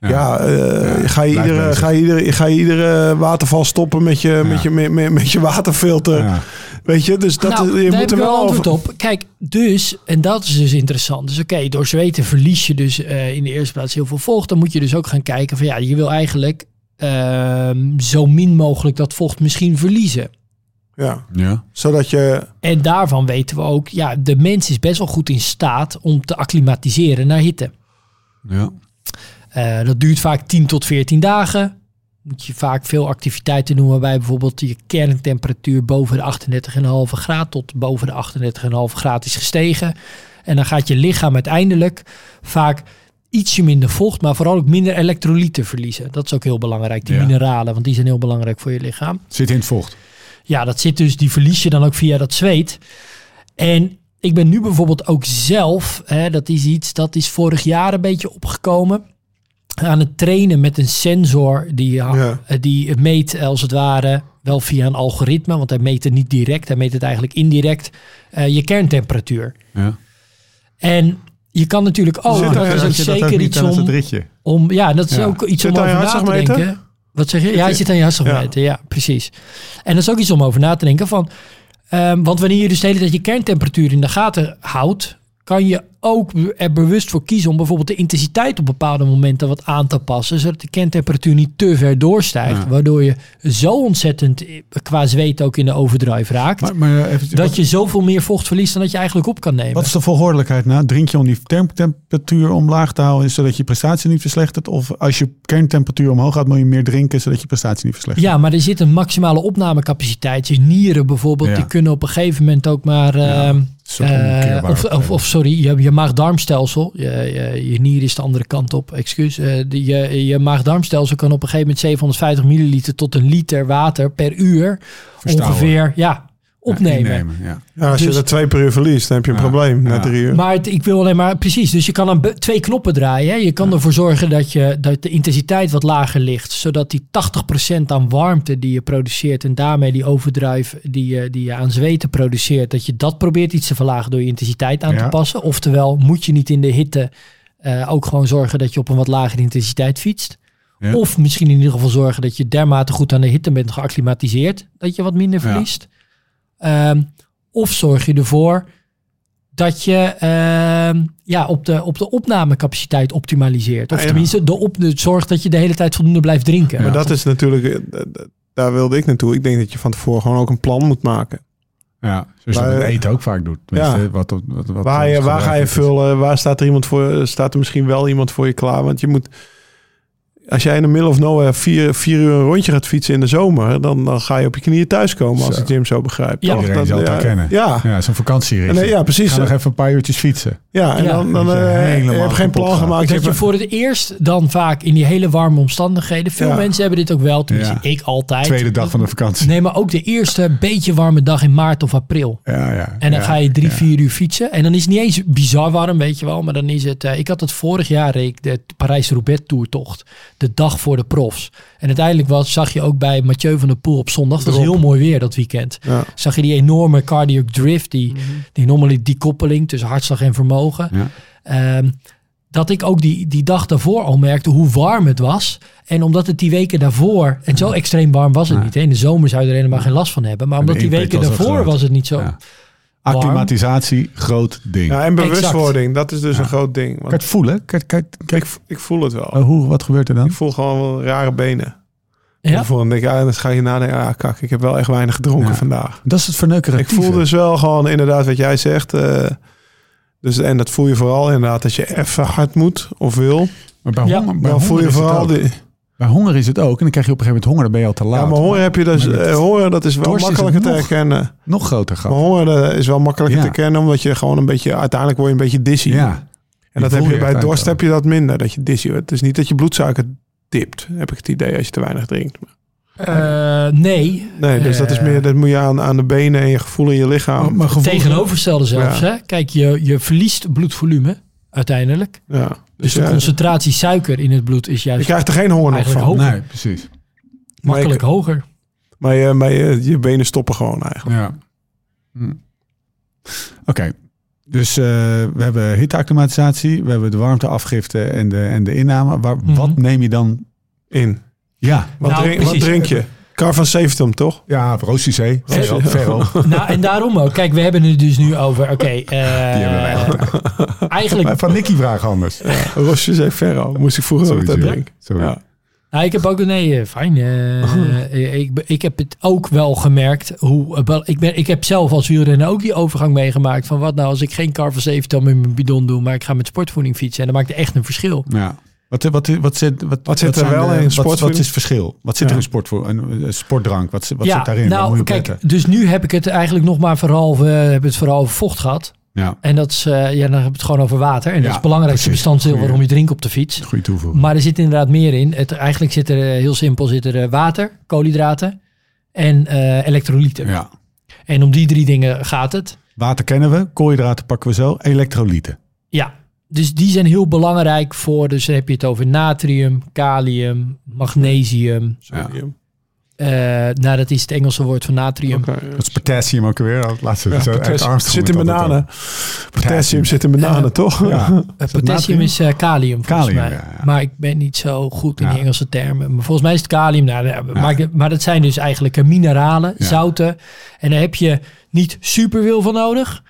[0.00, 4.42] Ja, eh, ga, je iedere, ga, je iedere, ga je iedere waterval stoppen met je,
[4.46, 6.18] met je, met, met, met je waterfilter.
[6.18, 6.42] Ja.
[6.84, 8.88] Weet je, dus dat, nou, je daar moet er wel antwoord over...
[8.90, 8.94] op.
[8.96, 11.28] Kijk, dus, en dat is dus interessant.
[11.28, 14.48] Dus oké, door zweten verlies je dus eh, in de eerste plaats heel veel vocht.
[14.48, 16.64] Dan moet je dus ook gaan kijken van ja, je wil eigenlijk
[16.96, 20.30] ehm, zo min mogelijk dat vocht misschien verliezen.
[20.94, 21.64] Ja, Ja.
[21.72, 22.46] zodat je...
[22.60, 26.20] En daarvan weten we ook, ja, de mens is best wel goed in staat om
[26.24, 27.70] te acclimatiseren naar hitte.
[28.48, 28.70] Ja.
[29.48, 31.80] Eh, dat duurt vaak 10 tot 14 dagen.
[32.22, 37.74] Moet je vaak veel activiteiten doen waarbij bijvoorbeeld je kerntemperatuur boven de 38,5 graad tot
[37.74, 39.94] boven de 38,5 graad is gestegen.
[40.44, 42.02] En dan gaat je lichaam uiteindelijk
[42.42, 42.82] vaak
[43.36, 46.08] ietsje minder vocht, maar vooral ook minder elektrolyten verliezen.
[46.10, 47.26] Dat is ook heel belangrijk, die Ja.
[47.26, 49.20] mineralen, want die zijn heel belangrijk voor je lichaam.
[49.28, 49.96] Zit in het vocht.
[50.44, 52.78] Ja, dat zit dus, die verlies je dan ook via dat zweet.
[53.54, 57.94] En ik ben nu bijvoorbeeld ook zelf, hè, dat is iets dat is vorig jaar
[57.94, 59.04] een beetje opgekomen,
[59.74, 62.40] aan het trainen met een sensor die, Ja.
[62.46, 66.12] eh, die meet eh, als het ware wel via een algoritme, want hij meet het
[66.12, 67.90] niet direct, hij meet het eigenlijk indirect,
[68.30, 69.54] eh, je kerntemperatuur.
[69.74, 69.96] Ja.
[70.76, 71.18] En
[71.58, 73.88] je kan natuurlijk ook, dat er- is zeker iets om,
[74.42, 75.24] om, ja, dat is Ja.
[75.24, 76.78] ook iets Zit om je over na te denken.
[77.12, 77.50] Wat zeg je?
[77.56, 78.62] Ja, hij zit aan je hartslagmeter.
[78.62, 78.80] Ja.
[78.88, 79.32] precies.
[79.84, 81.28] En dat is ook iets om over na te denken van,
[81.88, 85.66] ehm, want wanneer je dus de hele tijd je kerntemperatuur in de gaten houdt, kan
[85.66, 89.86] je ook er bewust voor kiezen om bijvoorbeeld de intensiteit op bepaalde momenten wat aan
[89.86, 92.68] te passen, zodat de kerntemperatuur niet te ver doorstijgt, Ja.
[92.68, 97.12] waardoor je zo ontzettend eh, qua zweet ook in de overdrive raakt, Maar, maar eh,
[97.12, 99.74] even, dat wat, je zoveel meer vocht verliest dan dat je eigenlijk op kan nemen.
[99.74, 100.86] wat is de volgordelijkheid nou?
[100.86, 101.38] Drink je om die
[101.74, 104.68] temperatuur omlaag te houden, zodat je prestatie niet verslechtert?
[104.68, 108.26] Of als je kerntemperatuur omhoog gaat, moet je meer drinken, zodat je prestatie niet verslechtert?
[108.26, 110.48] Ja, maar er zit een maximale opnamecapaciteit.
[110.48, 111.54] Je nieren bijvoorbeeld, Ja.
[111.54, 113.16] die kunnen op een gegeven moment ook maar...
[113.18, 113.60] Ja, ehm,
[113.98, 116.92] eh, of, of sorry, je, je maag-darmstelsel.
[116.94, 119.38] Je, je, je nier is de andere kant op, excuus.
[119.38, 124.10] Eh, je, je maag-darmstelsel kan op een gegeven moment 750 milliliter tot een liter water
[124.10, 124.78] per uur
[125.18, 125.56] Verstouwen.
[125.56, 126.25] ongeveer ja,
[126.66, 127.10] opnemen.
[127.10, 127.60] Ja, innemen, ja.
[127.74, 129.42] Ja, als Dus- je er twee per uur verliest, dan heb je een Ja.
[129.42, 130.34] probleem na drie uur.
[130.34, 131.70] Maar het- ik wil alleen maar precies.
[131.70, 133.30] Dus je kan aan twee knoppen draaien.
[133.30, 133.36] Hè.
[133.36, 136.52] Je kan ervoor zorgen dat, je, dat de intensiteit wat lager ligt.
[136.52, 139.44] Zodat die 80% aan warmte die je produceert.
[139.44, 142.70] En daarmee die overdrive die je, die je aan zweten produceert.
[142.70, 145.02] Dat je dat probeert iets te verlagen door je intensiteit aan Ja.
[145.02, 145.42] te passen.
[145.42, 147.10] Oftewel, moet je niet in de hitte
[147.56, 150.38] eh, ook gewoon zorgen dat je op een wat lagere intensiteit fietst.
[150.78, 150.94] Ja.
[150.94, 154.66] Of misschien in ieder geval zorgen dat je dermate goed aan de hitte bent geacclimatiseerd.
[154.78, 155.50] Dat je wat minder Ja.
[155.50, 155.88] verliest.
[156.58, 157.02] Ehm,
[157.50, 158.68] of zorg je ervoor
[159.50, 163.92] dat je ehm, ja, op, de, op de opnamecapaciteit optimaliseert.
[163.92, 164.10] Of Ja, ja.
[164.10, 166.82] tenminste, de op, de, zorg dat je de hele tijd voldoende blijft drinken.
[166.82, 168.00] Maar dat is natuurlijk, eh,
[168.54, 169.34] daar wilde ik naartoe.
[169.34, 171.40] Ik denk dat je van tevoren gewoon ook een plan moet maken.
[172.00, 173.58] Ja, zoals je eten ook vaak doet.
[173.66, 174.10] Ja.
[174.10, 176.18] Wat, wat, wat, Waar, je, waar ga je vullen?
[176.18, 177.26] Waar staat er iemand voor?
[177.26, 178.84] Staat er misschien wel iemand voor je klaar?
[178.84, 179.28] Want je moet,
[180.48, 183.20] als jij in de middle of nowhere vier, vier uur een rondje gaat fietsen in
[183.20, 186.36] de zomer, dan, dan ga je op je knieën thuiskomen, als ik Jim zo begrijp.
[186.42, 186.48] Ja.
[186.52, 186.60] toch?
[186.60, 187.46] Iedereen Dat- zal het ja, herkennen.
[187.50, 188.78] Ja, Ja, zo'n vakantieritje.
[188.80, 189.32] En, eh, ja, precies.
[189.32, 190.58] Ga nog even een paar uurtjes fietsen.
[190.70, 191.10] ja, en Ja.
[191.12, 193.08] dan, dan je eh, hebt geen plan gemaakt.
[193.08, 196.32] Dat je voor het eerst dan vaak in die hele warme omstandigheden.
[196.32, 196.54] Veel Ja.
[196.56, 197.90] mensen hebben dit ook wel, tenminste Ja.
[197.90, 198.44] ik altijd.
[198.44, 199.46] Tweede dag van de vakantie.
[199.46, 202.40] Nee, maar ook de eerste beetje warme dag in maart of april.
[202.44, 202.96] Ja, ja.
[202.98, 203.74] En dan ja, ga je drie, ja.
[203.74, 204.52] vier uur fietsen.
[204.52, 206.42] En dan is het niet eens bizar warm, weet je wel.
[206.42, 207.04] Maar dan is het...
[207.04, 210.04] eh, ik had het vorig jaar, reed ik de Parijs-Roubaix toertocht.
[210.36, 211.50] De dag voor de profs.
[211.78, 214.42] En uiteindelijk was, zag je ook bij Mathieu van der Poel op zondag.
[214.42, 215.78] Dat was heel mooi weer dat weekend.
[215.82, 216.04] Ja.
[216.14, 217.90] Zag je die enorme cardiac drift.
[217.90, 218.12] Die,
[218.52, 220.90] die enorme die koppeling tussen hartslag en vermogen.
[220.92, 221.08] Ja.
[221.42, 221.88] Ehm,
[222.50, 225.58] dat ik ook die, die dag daarvoor al merkte hoe warm het was.
[225.86, 227.38] En omdat het die weken daarvoor...
[227.44, 228.74] En zo extreem warm was het niet.
[228.74, 228.80] Hè.
[228.80, 230.48] In de zomer zou je er helemaal geen last van hebben.
[230.48, 232.22] Maar omdat die weken daarvoor was het niet zo...
[233.06, 233.12] Ja.
[233.12, 234.86] Acclimatisatie, groot ding.
[234.90, 236.42] Ja, kan en bewustwording, dat is dus Ja.
[236.42, 236.94] een groot ding.
[236.94, 237.64] je Want het voelen?
[237.64, 239.24] Kijk, kijk, kijk, ik, ik voel het wel.
[239.24, 240.26] oh, hoe, wat gebeurt er dan?
[240.26, 241.76] Ik voel gewoon wel rare benen.
[242.40, 242.64] Ja?
[242.64, 244.88] Voor een denk ik, ah, dan ga je nadenken, ah kak, ik heb wel echt
[244.88, 245.54] weinig gedronken Ja.
[245.54, 246.00] vandaag.
[246.04, 246.82] Dat is het verneukerende.
[246.84, 248.94] Ik voel dus wel gewoon inderdaad wat jij zegt.
[248.94, 249.26] eh,
[250.20, 253.48] dus, en dat voel je vooral inderdaad als je even hard moet of wil.
[253.82, 254.18] Maar bij Ja.
[254.18, 255.28] honger, bij Dan voel je vooral ook.
[255.28, 255.50] die...
[255.96, 256.76] Bij honger is het ook.
[256.76, 258.20] En dan krijg je op een gegeven moment honger, dan ben je al te laat.
[258.20, 259.06] Ja, maar honger heb je dus...
[259.06, 261.30] Maar met eh, honger, dat is wel dorst is het makkelijker te nog- herkennen.
[261.44, 262.20] Nog groter Maar gat.
[262.20, 263.44] honger eh, is wel makkelijker Ja.
[263.44, 264.76] te kennen, omdat je gewoon een beetje...
[264.76, 265.88] Uiteindelijk word je een beetje dizzy.
[265.88, 266.26] Ja.
[266.72, 269.02] En dat heb je bij dorst heb je dat minder, dat je dizzy wordt.
[269.02, 270.04] Het is niet dat je bloedsuiker
[270.48, 272.38] dipt, heb ik het idee, als je te weinig drinkt.
[272.96, 274.30] Eh, nee.
[274.40, 276.90] Nee, dus dat is meer, dat moet je aan, aan de benen en je gevoel
[276.90, 277.56] in je lichaam.
[277.56, 278.98] Maar gevoel- Tegenovergestelde zelfs.
[278.98, 279.06] Ja.
[279.06, 279.16] Hè?
[279.26, 281.16] Kijk, je, je verliest bloedvolume
[281.56, 282.20] uiteindelijk.
[282.28, 282.48] ja.
[282.48, 285.50] Dus Dus de ja, concentratie suiker in het bloed is je juist krijgt er geen
[285.50, 286.16] honger van.
[286.16, 286.88] Nee, precies.
[287.60, 288.44] makkelijk Maar, hoger.
[288.98, 291.16] maar, je, maar je, je benen stoppen gewoon eigenlijk.
[291.16, 291.34] Ja.
[292.12, 292.32] Hm.
[293.64, 293.92] Oké.
[294.48, 294.84] Dus eh,
[295.34, 299.20] we hebben hitteautomatisatie, we hebben de warmteafgifte en de, en de inname.
[299.20, 299.54] Waar, Mhm.
[299.54, 300.44] Wat neem je dan?
[300.88, 301.18] In.
[301.58, 301.86] Ja.
[301.98, 303.04] Wat, Nou, drink, wat drink je?
[303.36, 304.42] Carvan Septum, toch?
[304.46, 305.42] Ja, Roosicé.
[305.46, 306.22] Ferro.
[306.46, 307.32] Nou, en daarom ook.
[307.32, 308.70] Kijk, we hebben het dus nu over...
[308.70, 310.30] Oké, eh, Die hebben wij altijd.
[310.88, 311.38] eigenlijk...
[311.38, 312.40] Van Nicky vragen anders.
[312.74, 313.74] Rosje Ferro.
[313.78, 314.94] Moest ik vroeger ook dat drinken.
[314.98, 315.22] Sorry.
[315.22, 315.38] Ja.
[315.90, 316.44] Nou, ik heb ook...
[316.44, 317.16] Nee, eh, fijn.
[317.16, 320.32] eh, ik, ik heb het ook wel gemerkt.
[320.38, 323.66] Hoe, wel, ik, ben, ik heb zelf als wielrenner ook die overgang meegemaakt.
[323.66, 326.00] Van wat nou als ik geen Carver 7 met mijn bidon doe...
[326.00, 327.20] maar ik ga met sportvoeding fietsen.
[327.20, 328.24] En dan maakt het echt een verschil.
[328.28, 328.54] Ja.
[328.88, 331.20] Wat, wat, wat, zit, wat, Wat zit er wel de- in wat, sportvoeding?
[331.30, 331.98] wat is het verschil?
[332.02, 332.32] Wat zit Ja.
[332.34, 333.90] er in sportvoer, een, een sportdrank?
[333.90, 334.68] Wat, wat ja, zit daarin?
[334.68, 337.98] Nou je kijk, dus nu heb ik het eigenlijk nog maar vooral, we hebben het
[337.98, 338.92] vooral over vocht gehad.
[339.12, 341.30] Ja, En dat is, eh, ja, dan hebben we het gewoon over water.
[341.32, 342.24] En dat is het belangrijkste precies.
[342.24, 342.60] bestanddeel Goeie.
[342.66, 343.60] waarom je drinkt op de fiets.
[343.60, 344.22] goede toevoeging.
[344.22, 345.32] Maar er zit inderdaad meer in.
[345.32, 348.60] Het, eigenlijk zit er eh, heel simpel zit er eh, water, koolhydraten
[349.12, 350.46] en eh elektrolyten.
[350.46, 350.68] Ja.
[351.24, 352.78] En om die drie dingen gaat het.
[352.94, 355.58] Water kennen we, koolhydraten pakken we zo, elektrolyten.
[355.88, 356.14] Ja,
[356.48, 358.28] dus die zijn heel belangrijk voor.
[358.28, 361.96] Dus dan heb je het over natrium, kalium, magnesium.
[362.00, 362.56] Sodium.
[363.16, 363.28] Eh,
[363.72, 365.42] nou, dat is het Engelse woord voor natrium.
[365.46, 365.52] Ja.
[365.70, 366.82] Dat is potassium ook weer.
[366.82, 367.98] Dat laatste Ja, potassium.
[368.00, 368.86] Zit in bananen.
[369.50, 371.08] Potassium zit in bananen, toch?
[371.08, 371.26] Ja.
[371.26, 372.20] Eh, Is dat potassium natrium?
[372.20, 373.50] is eh, kalium volgens Kalium, mij.
[373.58, 373.84] ja, ja.
[373.84, 376.14] Maar ik ben niet zo goed in Engelse termen.
[376.14, 377.04] Maar volgens mij is het kalium.
[377.04, 379.86] Nou, ja, maar, maar dat zijn dus eigenlijk eh, mineralen, Ja.
[379.86, 380.36] zouten.
[380.78, 383.22] En daar heb je niet super veel van nodig.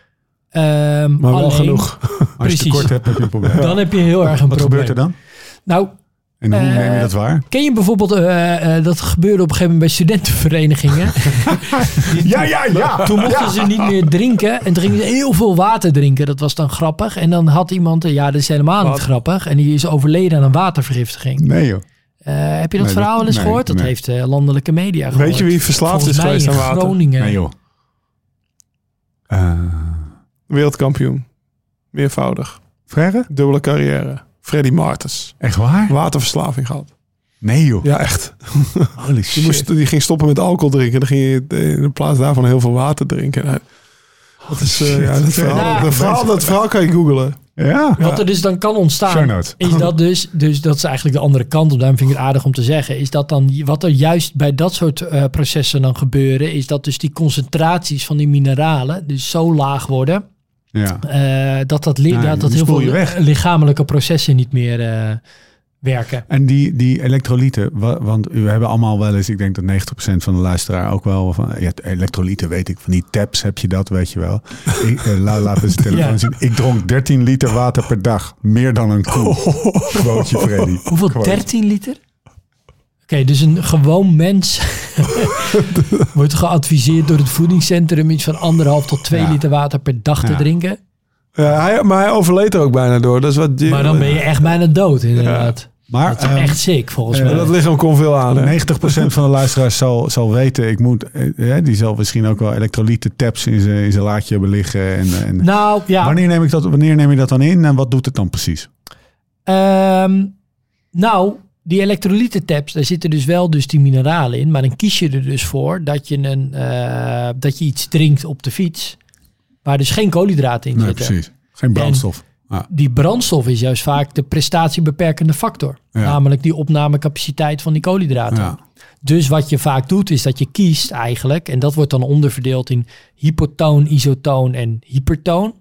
[0.56, 1.98] Ehm, Maar wel alleen, genoeg.
[2.38, 3.60] Als je tekort hebt, heb je een probleem.
[3.60, 4.80] Dan heb je heel erg een Wat probleem.
[4.80, 5.14] gebeurt er dan?
[5.64, 5.88] Nou,
[6.38, 7.42] En hoe Eh, neem je dat waar?
[7.48, 11.12] ken je bijvoorbeeld, eh, eh, dat gebeurde op een gegeven moment bij studentenverenigingen.
[12.24, 13.04] Ja, ja, ja.
[13.04, 16.26] Toen mochten ze niet meer drinken en toen gingen ze heel veel water drinken.
[16.26, 17.16] Dat was dan grappig.
[17.16, 19.00] En dan had iemand, eh, ja, dat is helemaal niet Wat?
[19.00, 19.46] grappig.
[19.46, 21.40] En die is overleden aan een watervergiftiging.
[21.40, 21.80] Nee joh.
[22.18, 23.66] Eh, heb je dat Nee, verhaal wel eens nee, gehoord?
[23.66, 23.86] Dat nee.
[23.86, 25.28] heeft eh, landelijke media gehoord.
[25.28, 26.80] Weet je wie verslaafd Volgens is geweest in aan water?
[26.80, 27.20] Groningen.
[27.20, 27.50] Nee joh.
[30.46, 31.24] Wereldkampioen.
[31.90, 32.60] Meervoudig.
[32.86, 33.24] Frère?
[33.28, 34.22] Dubbele carrière.
[34.40, 35.34] Freddy Martens.
[35.38, 35.88] Echt waar?
[35.90, 36.94] Waterverslaving gehad.
[37.38, 37.84] Nee joh.
[37.84, 38.34] Ja, echt.
[38.96, 39.44] Holy Die, shit.
[39.44, 41.00] moest, die ging stoppen met alcohol drinken.
[41.00, 41.44] Dan ging je
[41.82, 43.60] in plaats daarvan heel veel water drinken.
[44.48, 45.00] Dat is eh, Shit.
[45.02, 47.34] ja, dat verhaal, dat, verhaal, dat verhaal kan je googlen.
[47.54, 47.96] Ja.
[47.98, 51.44] Wat er dus dan kan ontstaan, is dat dus, dus dat is eigenlijk de andere
[51.44, 51.78] kant op.
[51.78, 54.54] Daarom vind ik het aardig om te zeggen, is dat dan wat er juist bij
[54.54, 59.30] dat soort eh, processen dan gebeuren, is dat dus die concentraties van die mineralen dus
[59.30, 60.24] zo laag worden,
[60.76, 60.98] Ja.
[61.58, 63.16] eh, dat dat, li- Ja, dat, dat heel veel weg.
[63.18, 65.10] lichamelijke processen niet meer eh,
[65.78, 66.24] werken.
[66.28, 70.16] En die, die elektrolyten, wa- want we hebben allemaal wel eens, ik denk dat 90%
[70.16, 73.68] van de luisteraar ook wel van, ja, elektrolyten weet ik, van die tabs heb je
[73.68, 74.42] dat, weet je wel.
[74.90, 76.16] Ik, eh, la, laat eens de telefoon Ja.
[76.18, 76.34] zien.
[76.38, 79.34] Ik dronk 13 liter water per dag, meer dan een koe.
[79.92, 80.76] Quoteje Freddy.
[80.84, 81.08] Hoeveel?
[81.08, 81.28] Quote.
[81.30, 81.96] 13 liter?
[83.12, 84.60] Oké, dus een gewoon mens
[86.14, 89.30] wordt geadviseerd door het voedingscentrum iets van anderhalf tot 2 Ja.
[89.30, 90.78] liter water per dag te drinken.
[91.32, 93.20] Ja, hij, maar hij overleed er ook bijna door.
[93.20, 95.68] Dat is wat die- Maar dan ben je echt bijna dood, inderdaad.
[95.86, 97.34] Maar dat is ehm, echt sick, volgens eh, mij.
[97.34, 98.36] dat lichaam kon veel aan.
[98.36, 98.44] Hè?
[98.44, 102.54] 90% van de luisteraars zal, zal weten, ik moet, eh, die zal misschien ook wel
[102.54, 104.96] elektrolyten tabs in zijn in zijn laadje hebben liggen.
[104.96, 106.04] En, en, nou, ja.
[106.04, 108.30] wanneer, neem ik dat, wanneer neem je dat dan in en wat doet het dan
[108.30, 108.68] precies?
[109.44, 110.24] Ehm,
[110.90, 111.32] nou,
[111.68, 114.50] die elektrolytentabs, daar zitten dus wel dus die mineralen in.
[114.50, 118.24] Maar dan kies je er dus voor dat je, een, eh, dat je iets drinkt
[118.24, 118.96] op de fiets.
[119.62, 121.06] Waar dus geen koolhydraten in Nee, zitten.
[121.06, 121.30] precies.
[121.52, 122.24] Geen brandstof.
[122.48, 125.78] Ah, Die brandstof is juist vaak de prestatiebeperkende factor.
[125.92, 126.00] Ja.
[126.00, 128.36] Namelijk die opnamecapaciteit van die koolhydraten.
[128.36, 128.58] ja.
[129.00, 132.70] Dus wat je vaak doet, is dat je kiest eigenlijk, en dat wordt dan onderverdeeld
[132.70, 135.54] in hypotoon, isotoon en hypertoon.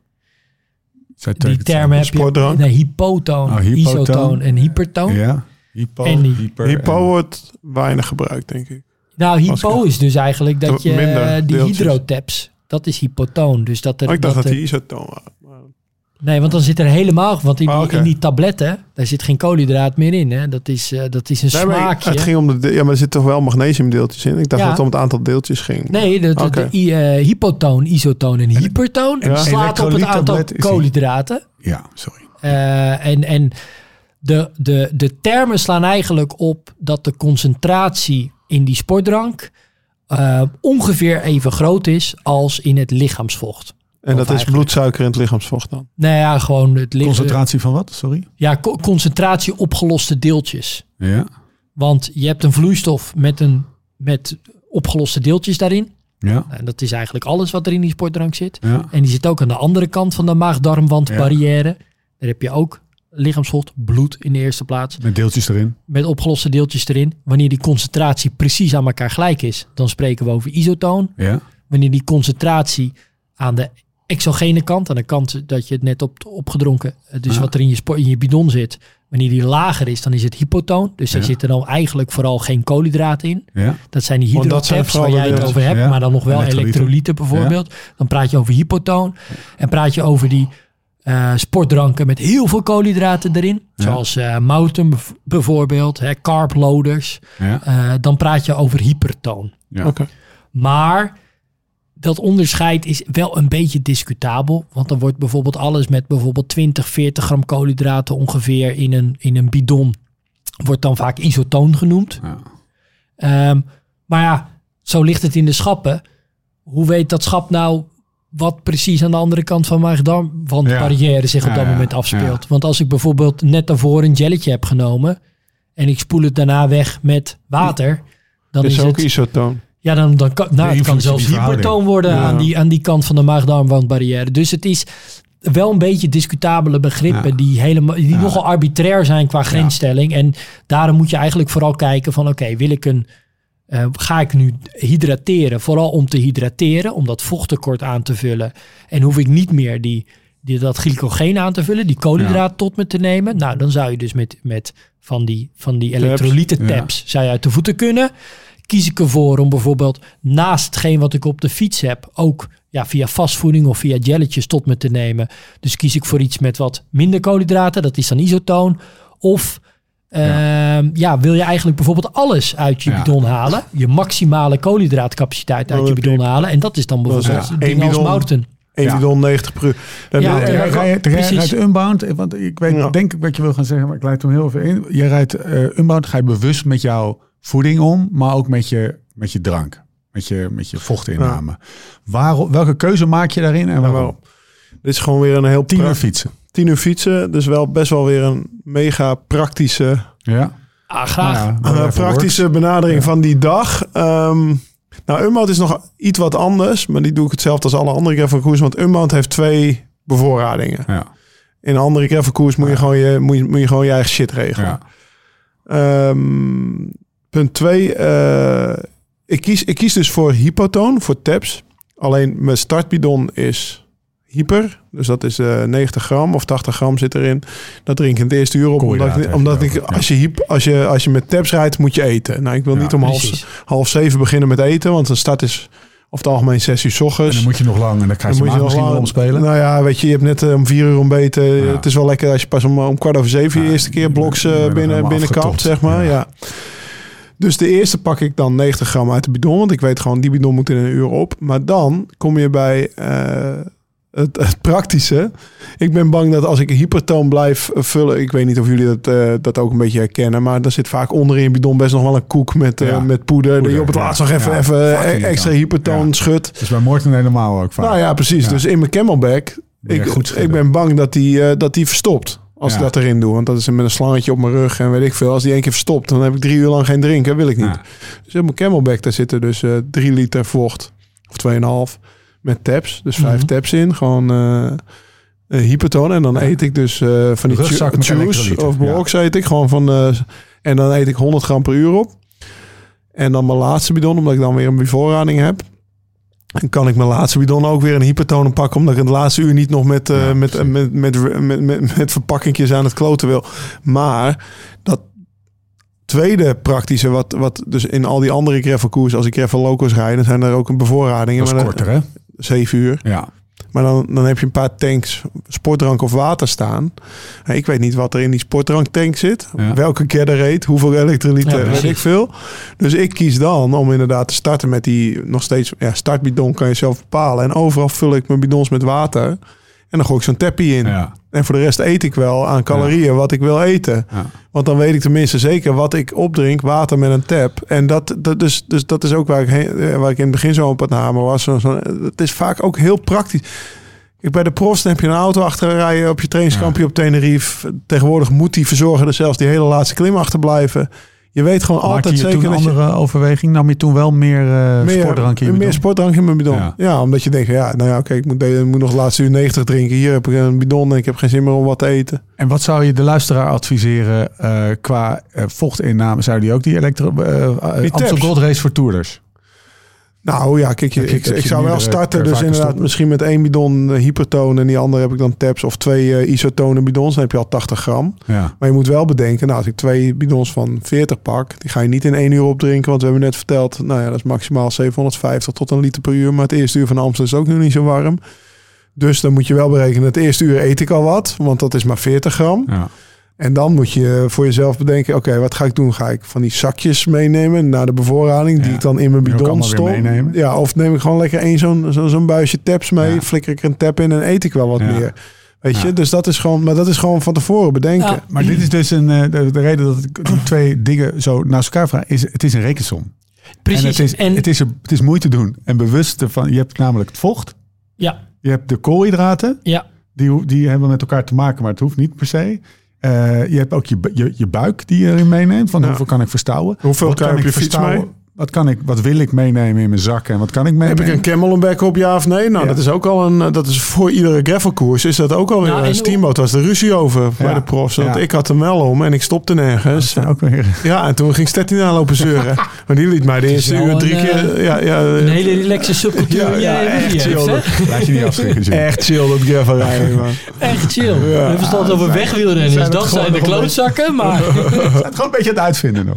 [1.16, 2.54] Zij Die termen heb je.
[2.58, 3.78] Nee, hypotoon, Oh, hypotoon.
[4.02, 5.14] isotoon en hypertoon.
[5.14, 5.46] Ja.
[5.76, 6.68] Hypo, En die- hyper.
[6.68, 8.82] Hypo en- wordt weinig gebruikt, denk ik.
[9.16, 11.78] Nou, hypo ik- is dus eigenlijk dat je Minder eh, die deeltjes.
[11.78, 13.64] hydrotaps, dat is hypotoon.
[13.64, 15.24] Dus dat er Maar ik dacht dat die isotoon was.
[16.20, 17.40] Nee, want dan zit er helemaal...
[17.44, 17.98] Want in, die, oké.
[17.98, 20.32] in die tabletten, daar zit geen koolhydraat meer in.
[20.32, 20.48] Hè?
[20.50, 22.10] Dat, is, eh, dat is een Nee, maar smaakje.
[22.10, 24.38] Het ging om de, ja, maar er zitten toch wel magnesiumdeeltjes in?
[24.38, 24.68] Ik dacht Ja.
[24.68, 25.90] dat het om het aantal deeltjes ging.
[25.90, 26.68] Nee, de, de, Oké.
[26.72, 29.36] de eh, hypotoon, isotoon en hypertoon Ja.
[29.36, 31.44] slaat op het aantal die- koolhydraten.
[31.58, 32.22] Ja, sorry.
[32.40, 33.50] Eh, en en
[34.26, 39.52] de, de, de termen slaan eigenlijk op dat de concentratie in die sportdrank
[40.08, 43.74] eh, ongeveer even groot is als in het lichaamsvocht.
[44.02, 45.88] En Of dat is bloedsuiker in het lichaamsvocht dan?
[45.96, 47.92] Nou ja, gewoon het li- Concentratie van wat?
[47.92, 48.24] Sorry.
[48.36, 50.86] Ja, co- concentratie opgeloste deeltjes.
[50.98, 51.26] Ja.
[51.74, 53.66] Want je hebt een vloeistof met, een,
[53.98, 54.38] met
[54.70, 55.92] opgeloste deeltjes daarin.
[56.20, 56.46] Ja.
[56.50, 58.58] En dat is eigenlijk alles wat er in die sportdrank zit.
[58.62, 58.86] Ja.
[58.92, 61.78] En die zit ook aan de andere kant van de maag-darmwandbarrière.
[62.20, 62.80] Daar heb je ook
[63.16, 64.98] lichaamsvocht, bloed in de eerste plaats.
[64.98, 65.76] Met deeltjes erin.
[65.86, 67.14] Met opgeloste deeltjes erin.
[67.24, 71.12] Wanneer die concentratie precies aan elkaar gelijk is, dan spreken we over isotoon.
[71.18, 71.40] Ja.
[71.68, 72.94] Wanneer die concentratie
[73.36, 73.70] aan de
[74.06, 77.40] exogene kant, aan de kant dat je het net op opgedronken, eh, dus Ja.
[77.42, 78.78] wat er in je, in je bidon zit,
[79.10, 80.94] wanneer die lager is, dan is het hypotoon.
[80.96, 81.26] Dus er Ja.
[81.26, 83.46] zitten dan eigenlijk vooral geen koolhydraten in.
[83.54, 83.78] Ja.
[83.90, 85.90] Dat zijn die hydrotabs waar jij het over hebt, ja.
[85.90, 86.70] maar dan nog wel Elektrolyten.
[86.72, 87.74] elektrolyten bijvoorbeeld.
[87.98, 89.16] Dan praat je over hypotoon.
[89.58, 90.48] En praat je over die
[91.06, 93.68] eh, sportdranken met heel veel koolhydraten erin.
[93.76, 93.84] Ja.
[93.84, 97.20] Zoals eh mouten bijvoorbeeld, hè, carb loaders.
[97.40, 97.64] Ja.
[97.64, 99.54] Eh, dan praat je over hypertoon.
[99.68, 99.86] Ja.
[99.86, 100.08] Oké.
[100.52, 101.18] Maar
[101.94, 104.66] dat onderscheid is wel een beetje discutabel.
[104.74, 109.38] Want dan wordt bijvoorbeeld alles met bijvoorbeeld 20, 40 gram koolhydraten ongeveer in een, in
[109.38, 109.94] een bidon.
[110.64, 112.20] Wordt dan vaak isotoon genoemd.
[112.24, 112.38] Ja.
[113.16, 113.62] Ehm,
[114.06, 114.50] maar ja,
[114.82, 116.02] zo ligt het in de schappen.
[116.64, 117.84] Hoe weet dat schap nou
[118.38, 120.04] wat precies aan de andere kant van mijn
[120.46, 120.80] want Ja.
[120.80, 122.48] barrière zich op Ja, dat moment afspeelt?
[122.48, 125.20] Want als ik bijvoorbeeld net daarvoor een jelletje heb genomen
[125.74, 128.02] en ik spoel het daarna weg met water,
[128.52, 129.60] dan is, is ook het isotoon.
[129.80, 133.06] ja, dan, dan kan, nou, het kan zelfs hypertoon worden aan, die, aan die kant
[133.06, 134.32] van de maag-darmwandbarrière.
[134.32, 134.84] Dus het is
[135.40, 137.36] wel een beetje discutabele begrippen Ja.
[137.36, 138.22] die, helemaal, die Ja.
[138.22, 140.14] nogal arbitrair zijn qua grensstelling.
[140.14, 140.34] En
[140.66, 143.08] daarom moet je eigenlijk vooral kijken van oké, wil ik een...
[143.68, 148.52] eh, ga ik nu hydrateren, vooral om te hydrateren, om dat vochttekort aan te vullen.
[148.90, 150.06] En hoef ik niet meer die,
[150.42, 153.38] die, dat glycogeen aan te vullen, die koolhydraat tot me te nemen.
[153.38, 156.78] Nou, dan zou je dus met, met van die, van die elektrolyten Ja.
[156.78, 158.12] tabs zou je uit de voeten kunnen
[158.66, 162.86] kies ik ervoor om bijvoorbeeld naast hetgeen wat ik op de fiets heb, ook ja,
[162.86, 165.28] via vastvoeding of via jelletjes tot me te nemen.
[165.60, 168.80] Dus kies ik voor iets met wat minder koolhydraten, dat is dan isotoon.
[169.20, 169.60] Of
[170.10, 171.20] ehm, ja.
[171.20, 172.98] wil je eigenlijk bijvoorbeeld alles uit je Ja.
[173.04, 176.50] bidon halen, je maximale koolhydraatcapaciteit uit Oh, je bidon halen.
[176.50, 178.04] En dat is dan bijvoorbeeld ja, dingen één als bidon.
[178.04, 178.46] mouten.
[178.74, 178.96] 1 Ja.
[178.96, 179.76] bidon 90 per uur.
[180.10, 180.64] Dan Ja, ja, ja.
[180.64, 181.30] Rij- precies.
[181.38, 182.90] rijdt Unbound, want ik weet, Ja.
[182.90, 184.86] denk ik wat je wil gaan zeggen, maar ik leid hem heel even in.
[184.90, 189.00] Je rijdt eh, Unbound, ga je bewust met jouw voeding om, maar ook met je,
[189.14, 191.58] met je drank, met je, met je vochtinname.
[192.06, 194.20] Waarom, welke keuze maak je daarin en waarom?
[194.82, 196.32] Dit is gewoon weer een heel Tien pra- uur fietsen.
[196.56, 197.32] 10 uur fietsen.
[197.32, 200.52] Dus wel best wel weer een mega praktische, Ja.
[200.88, 201.60] Ah, graag.
[201.60, 203.86] Nou ja, eh, praktische benadering van die dag.
[203.94, 204.54] Ehm
[205.06, 206.88] nou, Unbound is nog iets wat anders.
[206.88, 208.60] Maar die doe ik hetzelfde als alle andere gravelkoers.
[208.60, 210.84] Want Unbound heeft twee bevoorradingen.
[210.88, 211.04] Ja.
[211.62, 214.10] In een andere gravelkoers moet je, gewoon je, moet, je, moet je gewoon je eigen
[214.10, 214.80] shit regelen.
[215.66, 216.10] Ja.
[216.10, 216.88] Ehm,
[217.30, 217.96] punt 2.
[219.26, 221.64] ik, kies, ik kies dus voor hypotoon, voor tabs.
[221.98, 223.85] Alleen mijn startbidon is
[224.36, 224.82] hyper.
[224.92, 227.44] Dus dat is eh 90 gram of 80 gram zit erin.
[227.84, 228.82] Dat drink ik in het eerste uur op.
[228.82, 231.78] Omdat, ik, omdat je ik, als, je hyp, als, je, als je met tabs rijdt,
[231.78, 232.44] moet je eten.
[232.44, 234.92] Nou, ik wil Ja, niet om half, half zeven beginnen met eten.
[234.92, 235.70] Want de start is
[236.10, 237.36] over het algemeen 6 uur 's En ochtends.
[237.36, 239.42] dan moet je nog lang en dan gaat je, Dan maag misschien nog wel omspelen.
[239.42, 241.44] Nou ja, weet je, je hebt net eh, om vier uur ontbeten.
[241.44, 241.72] Ja.
[241.72, 244.12] Het is wel lekker als je pas om, om kwart over zeven je eerste keer
[244.12, 246.04] bloks je eh, binnen, binnenkapt, zeg maar.
[246.04, 246.10] Ja.
[246.10, 246.28] Ja.
[247.38, 249.58] Dus de eerste pak ik dan 90 gram uit de bidon.
[249.58, 251.36] Want ik weet gewoon, die bidon moet in een uur op.
[251.40, 252.92] Maar dan kom je bij
[254.16, 255.32] het, het praktische.
[255.78, 258.22] Ik ben bang dat als ik een hypertoon blijf vullen...
[258.22, 260.44] Ik weet niet of jullie dat, eh, dat ook een beetje herkennen.
[260.44, 262.88] Maar er zit vaak onder in je bidon best nog wel een koek met, eh,
[262.88, 263.00] Ja.
[263.00, 263.56] met poeder.
[263.56, 266.14] Je Poeder, op het laatst nog even, Ja, even fucking extra hypertoon Ja.
[266.14, 266.54] schudt.
[266.54, 267.86] Dat is bij Morten helemaal ook vaak.
[267.86, 268.48] Nou ja, precies.
[268.48, 272.40] Dus in mijn camelback, ik, goed ik ben bang dat die, eh, dat die verstopt.
[272.58, 273.34] Als ik dat erin doe.
[273.34, 275.32] Want dat is met een slangetje op mijn rug en weet ik veel.
[275.32, 277.36] Als die één keer verstopt, dan heb ik drie uur lang geen drinken.
[277.36, 277.80] Wil ik niet.
[278.26, 280.92] Dus in mijn camelback, daar zitten dus drie liter vocht.
[281.30, 282.00] Of 2,5
[282.46, 283.02] met tabs.
[283.04, 283.46] Dus vijf Mhm.
[283.46, 283.96] tabs in.
[283.96, 284.32] Gewoon
[285.48, 286.14] hypertoon.
[286.14, 286.98] En dan eet ik dus
[287.34, 287.58] van die
[288.02, 288.94] juice of ja.
[288.94, 289.46] box eet ik.
[289.46, 289.90] Gewoon van...
[289.90, 290.16] eh,
[290.62, 292.12] en dan eet ik 100 gram per uur op.
[293.12, 295.62] En dan mijn laatste bidon, omdat ik dan weer een bevoorrading heb.
[296.46, 298.80] Dan kan ik mijn laatste bidon ook weer een hypertonen pakken.
[298.80, 302.12] Omdat ik het laatste uur niet nog met, Ja, met, met, met, met, met, met
[302.12, 303.46] verpakkingjes aan het kloten wil.
[303.84, 304.46] Maar
[304.84, 305.02] dat
[306.06, 310.16] tweede praktische, wat, wat dus in al die andere gravelkoers, als ik gravel locals rijd,
[310.16, 311.40] dan zijn er ook een bevoorradingen.
[311.46, 312.00] Dat is maar korter, hè?
[312.38, 313.00] Zeven uur.
[313.04, 313.30] Ja.
[313.72, 316.94] Maar dan, dan heb je een paar tanks sportdrank of water staan.
[317.46, 319.48] Ja, Ik weet niet wat er in die sportdranktank zit.
[319.58, 319.74] Ja.
[319.74, 322.30] Welke Gatorade, hoeveel elektrolyten, Ja, weet ik veel.
[322.78, 325.74] Dus ik kies dan om inderdaad te starten met die nog steeds...
[325.80, 327.44] Ja, startbidon kan je zelf bepalen.
[327.44, 329.38] En overal vul ik mijn bidons met water.
[329.96, 330.86] En dan gooi ik zo'n tappie in.
[330.86, 331.12] Ja.
[331.32, 334.08] En voor de rest eet ik wel aan calorieën wat ik wil eten.
[334.12, 334.26] Ja.
[334.52, 337.62] Want dan weet ik tenminste zeker wat ik opdrink, water met een tap.
[337.68, 340.24] En dat, dat, dus, dus dat is ook waar ik, heen, eh, waar ik in
[340.24, 341.44] het begin zo op het hamer was.
[341.44, 343.42] Zo, zo, het is vaak ook heel praktisch.
[344.22, 347.74] Kijk, bij de profs heb je een auto achter rijden op je trainingskampje op Tenerife.
[347.86, 350.90] Tegenwoordig moet die verzorger er zelfs die hele laatste klim achter blijven.
[351.36, 353.52] Je weet gewoon Maakte altijd je zeker toen een je andere overweging?
[353.52, 355.74] Nam je toen wel meer, eh sportdrank in je meer bidon?
[355.74, 356.56] sportdrank in mijn bidon.
[356.56, 356.74] Ja.
[356.78, 357.02] Ja.
[357.02, 359.30] omdat je denkt, ja, nou ja, oké, ik, moet, ik moet nog de laatste uur
[359.30, 359.96] 90 drinken.
[359.96, 362.22] Hier heb ik een bidon en ik heb geen zin meer om wat te eten.
[362.36, 366.22] En wat zou je de luisteraar adviseren eh, qua eh, vochtinname?
[366.22, 367.14] Zou die ook die elektro...
[367.16, 368.18] eh, Amstel.
[368.18, 369.22] Gold Race voor Toerders?
[370.26, 372.24] Nou ja, kijk, je, ik, ik zou wel meerdere- starten.
[372.24, 372.82] Dus inderdaad, stoppen?
[372.82, 376.18] misschien met één bidon eh, hypertoon en die andere heb ik dan taps of twee
[376.18, 377.14] eh, isotone bidons.
[377.14, 378.16] Dan heb je al 80 gram.
[378.26, 378.56] Ja.
[378.60, 381.80] Maar je moet wel bedenken, nou, als ik twee bidons van 40 pak, die ga
[381.80, 382.90] je niet in één uur opdrinken.
[382.90, 386.14] Want we hebben net verteld, nou ja, dat is maximaal 750 tot een liter per
[386.14, 386.34] uur.
[386.34, 388.20] Maar het eerste uur van Amsterdam is ook nog niet zo warm.
[388.94, 391.74] Dus dan moet je wel berekenen, het eerste uur eet ik al wat, want dat
[391.74, 392.64] is maar 40 gram.
[392.68, 392.90] ja.
[393.38, 395.94] En dan moet je voor jezelf bedenken, oké, wat ga ik doen?
[395.94, 399.64] Ga ik van die zakjes meenemen naar de bevoorrading, die ik dan in mijn bidon
[399.64, 399.90] stop?
[400.32, 403.22] Ja, of neem ik gewoon lekker één zo'n zo, zo'n buisje taps mee, Ja.
[403.22, 404.86] flikker ik er een tap in en eet ik wel wat Ja.
[404.92, 405.14] meer.
[405.60, 405.94] Weet je, Ja.
[405.94, 408.08] dus dat is gewoon, maar dat is gewoon van tevoren bedenken.
[408.10, 408.24] Ja.
[408.28, 411.74] Maar dit is dus een, eh, de, de reden dat ik twee dingen zo naast
[411.74, 412.06] elkaar vraag.
[412.06, 413.14] Is, het is een rekensom.
[413.62, 413.84] Precies.
[413.84, 415.56] En het is, En, het is, het is moeite doen.
[415.64, 417.56] En bewust van, je hebt namelijk het vocht.
[417.96, 419.60] ja, Je hebt de koolhydraten.
[419.64, 422.60] ja, Die, die hebben met elkaar te maken, maar het hoeft niet per se.
[423.06, 425.70] Eh, je hebt ook je, je, je buik die je erin meeneemt.
[425.70, 425.88] Van Ja.
[425.88, 426.78] hoeveel kan ik verstouwen?
[426.80, 428.08] Hoeveel kan op ik je fiets verstouwen?
[428.36, 430.98] Wat, kan ik, wat wil ik meenemen in mijn zak en wat kan ik meenemen?
[430.98, 432.50] Heb ik een camelback op, ja of nee?
[432.50, 432.70] Nou, Ja.
[432.72, 433.42] dat is ook al een.
[433.42, 435.70] eh, Dat is voor iedere gravelkoers is dat ook alweer.
[435.70, 437.96] Nou, een en Steamboat was de ruzie over bij de profs.
[437.96, 438.22] Want Ja.
[438.22, 440.16] ik had hem wel om en ik stopte nergens.
[440.28, 440.66] ook weer...
[440.84, 442.56] Ja, en toen ging Stettina lopen zeuren.
[442.88, 444.64] maar die liet mij de eerste uur drie eh, keer.
[444.64, 446.60] Ja, ja, een hele relaxe subcultuur.
[446.60, 447.62] Ja, echt je chill.
[447.90, 448.72] Laat je niet afschrikken.
[448.86, 450.16] Echt chill dat gravel rijden.
[450.16, 450.28] man.
[450.58, 451.06] Echt chill.
[451.06, 451.20] Ja.
[451.20, 452.14] We hebben het over
[452.56, 454.16] Dus dat zijn de klootzakken.
[454.16, 454.62] Maar Het is
[454.94, 456.16] gewoon een beetje aan het uitvinden nog.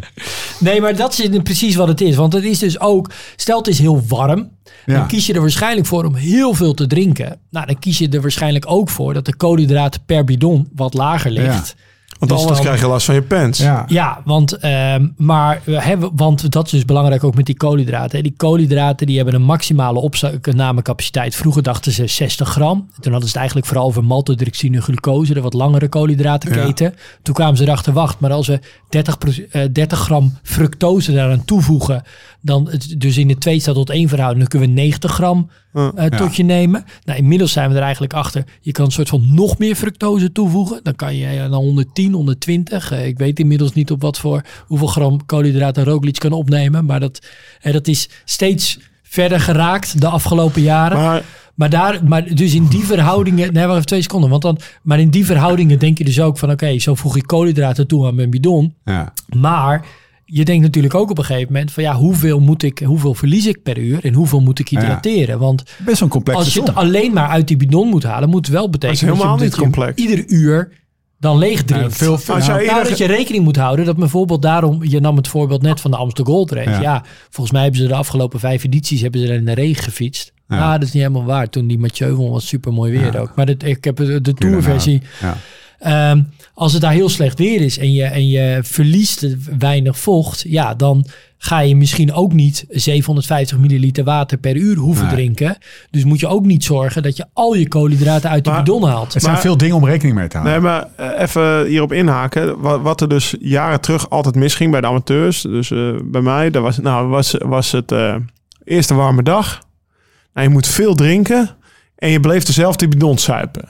[0.59, 2.08] nee, maar dat is precies wat het is.
[2.17, 3.11] Want het is dus ook...
[3.37, 4.51] Stel het is heel warm.
[4.87, 4.95] Ja.
[4.95, 7.39] Dan kies je er waarschijnlijk voor om heel veel te drinken.
[7.51, 11.31] Nou, dan kies je er waarschijnlijk ook voor dat de koolhydraten per bidon wat lager
[11.31, 11.75] ligt.
[12.19, 13.59] Want Dus anders dan- krijg je last van je pants.
[13.59, 13.85] Ja.
[13.89, 18.17] Ja, want, ehm, maar we hebben, want dat is dus belangrijk ook met die koolhydraten.
[18.17, 18.23] hè.
[18.23, 21.35] Die koolhydraten die hebben een maximale opnamecapaciteit.
[21.37, 22.77] Vroeger dachten ze 60 gram.
[23.01, 26.95] Toen hadden ze het eigenlijk vooral over maltodextrine glucose, de wat langere koolhydratenketen.
[27.23, 31.45] Toen kwamen ze erachter, wacht, maar als we 30, proce- eh, 30 gram fructose daaraan
[31.45, 32.03] toevoegen,
[32.41, 35.51] dan het, dus in de 2 staat tot 1 verhouding, dan kunnen we 90 gram
[35.73, 35.93] Ja.
[35.95, 36.85] eh, tot je nemen.
[37.05, 38.45] Nou, inmiddels zijn we er eigenlijk achter.
[38.61, 40.81] Je kan een soort van nog meer fructose toevoegen.
[40.83, 42.93] Dan kan je eh, dan 110, 120.
[42.93, 46.85] eh, ik weet inmiddels niet op wat voor hoeveel gram koolhydraten Roglic kan opnemen.
[46.85, 47.27] Maar dat,
[47.63, 50.99] dat is steeds verder geraakt de afgelopen jaren.
[50.99, 51.23] Maar,
[51.55, 54.31] Maar daar, maar dus in die verhoudingen, nee, wacht even twee seconden.
[54.31, 57.27] Want dan, maar in die verhoudingen denk je dus ook van, oké, zo voeg ik
[57.27, 58.75] koolhydraten toe aan mijn bidon.
[58.85, 59.13] Ja.
[59.37, 59.85] Maar
[60.31, 63.47] je denkt natuurlijk ook op een gegeven moment van, ja, hoeveel moet ik, hoeveel verlies
[63.47, 64.81] ik per uur en hoeveel moet ik Ja.
[64.81, 65.39] hydrateren?
[65.39, 66.79] Want Best een complexe als je het som.
[66.79, 69.57] alleen maar uit die bidon moet halen, moet het wel betekenen Dat is helemaal dat
[69.57, 70.73] je, niet je ieder uur
[71.21, 71.85] dan leeg drinkt.
[71.91, 74.85] Ja, veel, veel, Als nou, jij- Nou, dat je rekening moet houden dat bijvoorbeeld daarom,
[74.85, 76.81] je nam het voorbeeld net van de Amsterdam Gold Race.
[76.81, 77.05] Ja.
[77.31, 80.33] Volgens mij hebben ze de afgelopen vijf edities hebben ze er in de regen gefietst.
[80.49, 80.57] Ja.
[80.57, 80.73] Ja.
[80.79, 81.49] dat is niet helemaal waar.
[81.49, 83.33] Toen die Mathieu won was super mooi weer ook.
[83.37, 85.03] Maar dit, ik heb de, de Kun je tourversie.
[85.21, 85.37] Ja.
[85.79, 86.23] Ehm,
[86.55, 89.27] als het daar heel slecht weer is en je, en je verliest
[89.59, 91.07] weinig vocht, ja, dan
[91.39, 95.15] ga je misschien ook niet 750 milliliter water per uur hoeven Nee.
[95.15, 95.57] drinken.
[95.91, 99.13] Dus moet je ook niet zorgen dat je al je koolhydraten uit de bidon haalt.
[99.13, 100.63] Het zijn Maar- veel dingen om rekening mee te houden.
[100.63, 102.61] Nee, maar eh, even hierop inhaken.
[102.61, 105.43] Wat, wat er dus jaren terug altijd misging bij de amateurs.
[105.43, 108.17] Dus eh, bij mij, dat was, nou, was, was het eh,
[108.65, 109.63] eerste warme dag.
[110.35, 111.51] Nou, je moet veel drinken.
[111.97, 113.69] En je bleef dezelfde bidon suipen.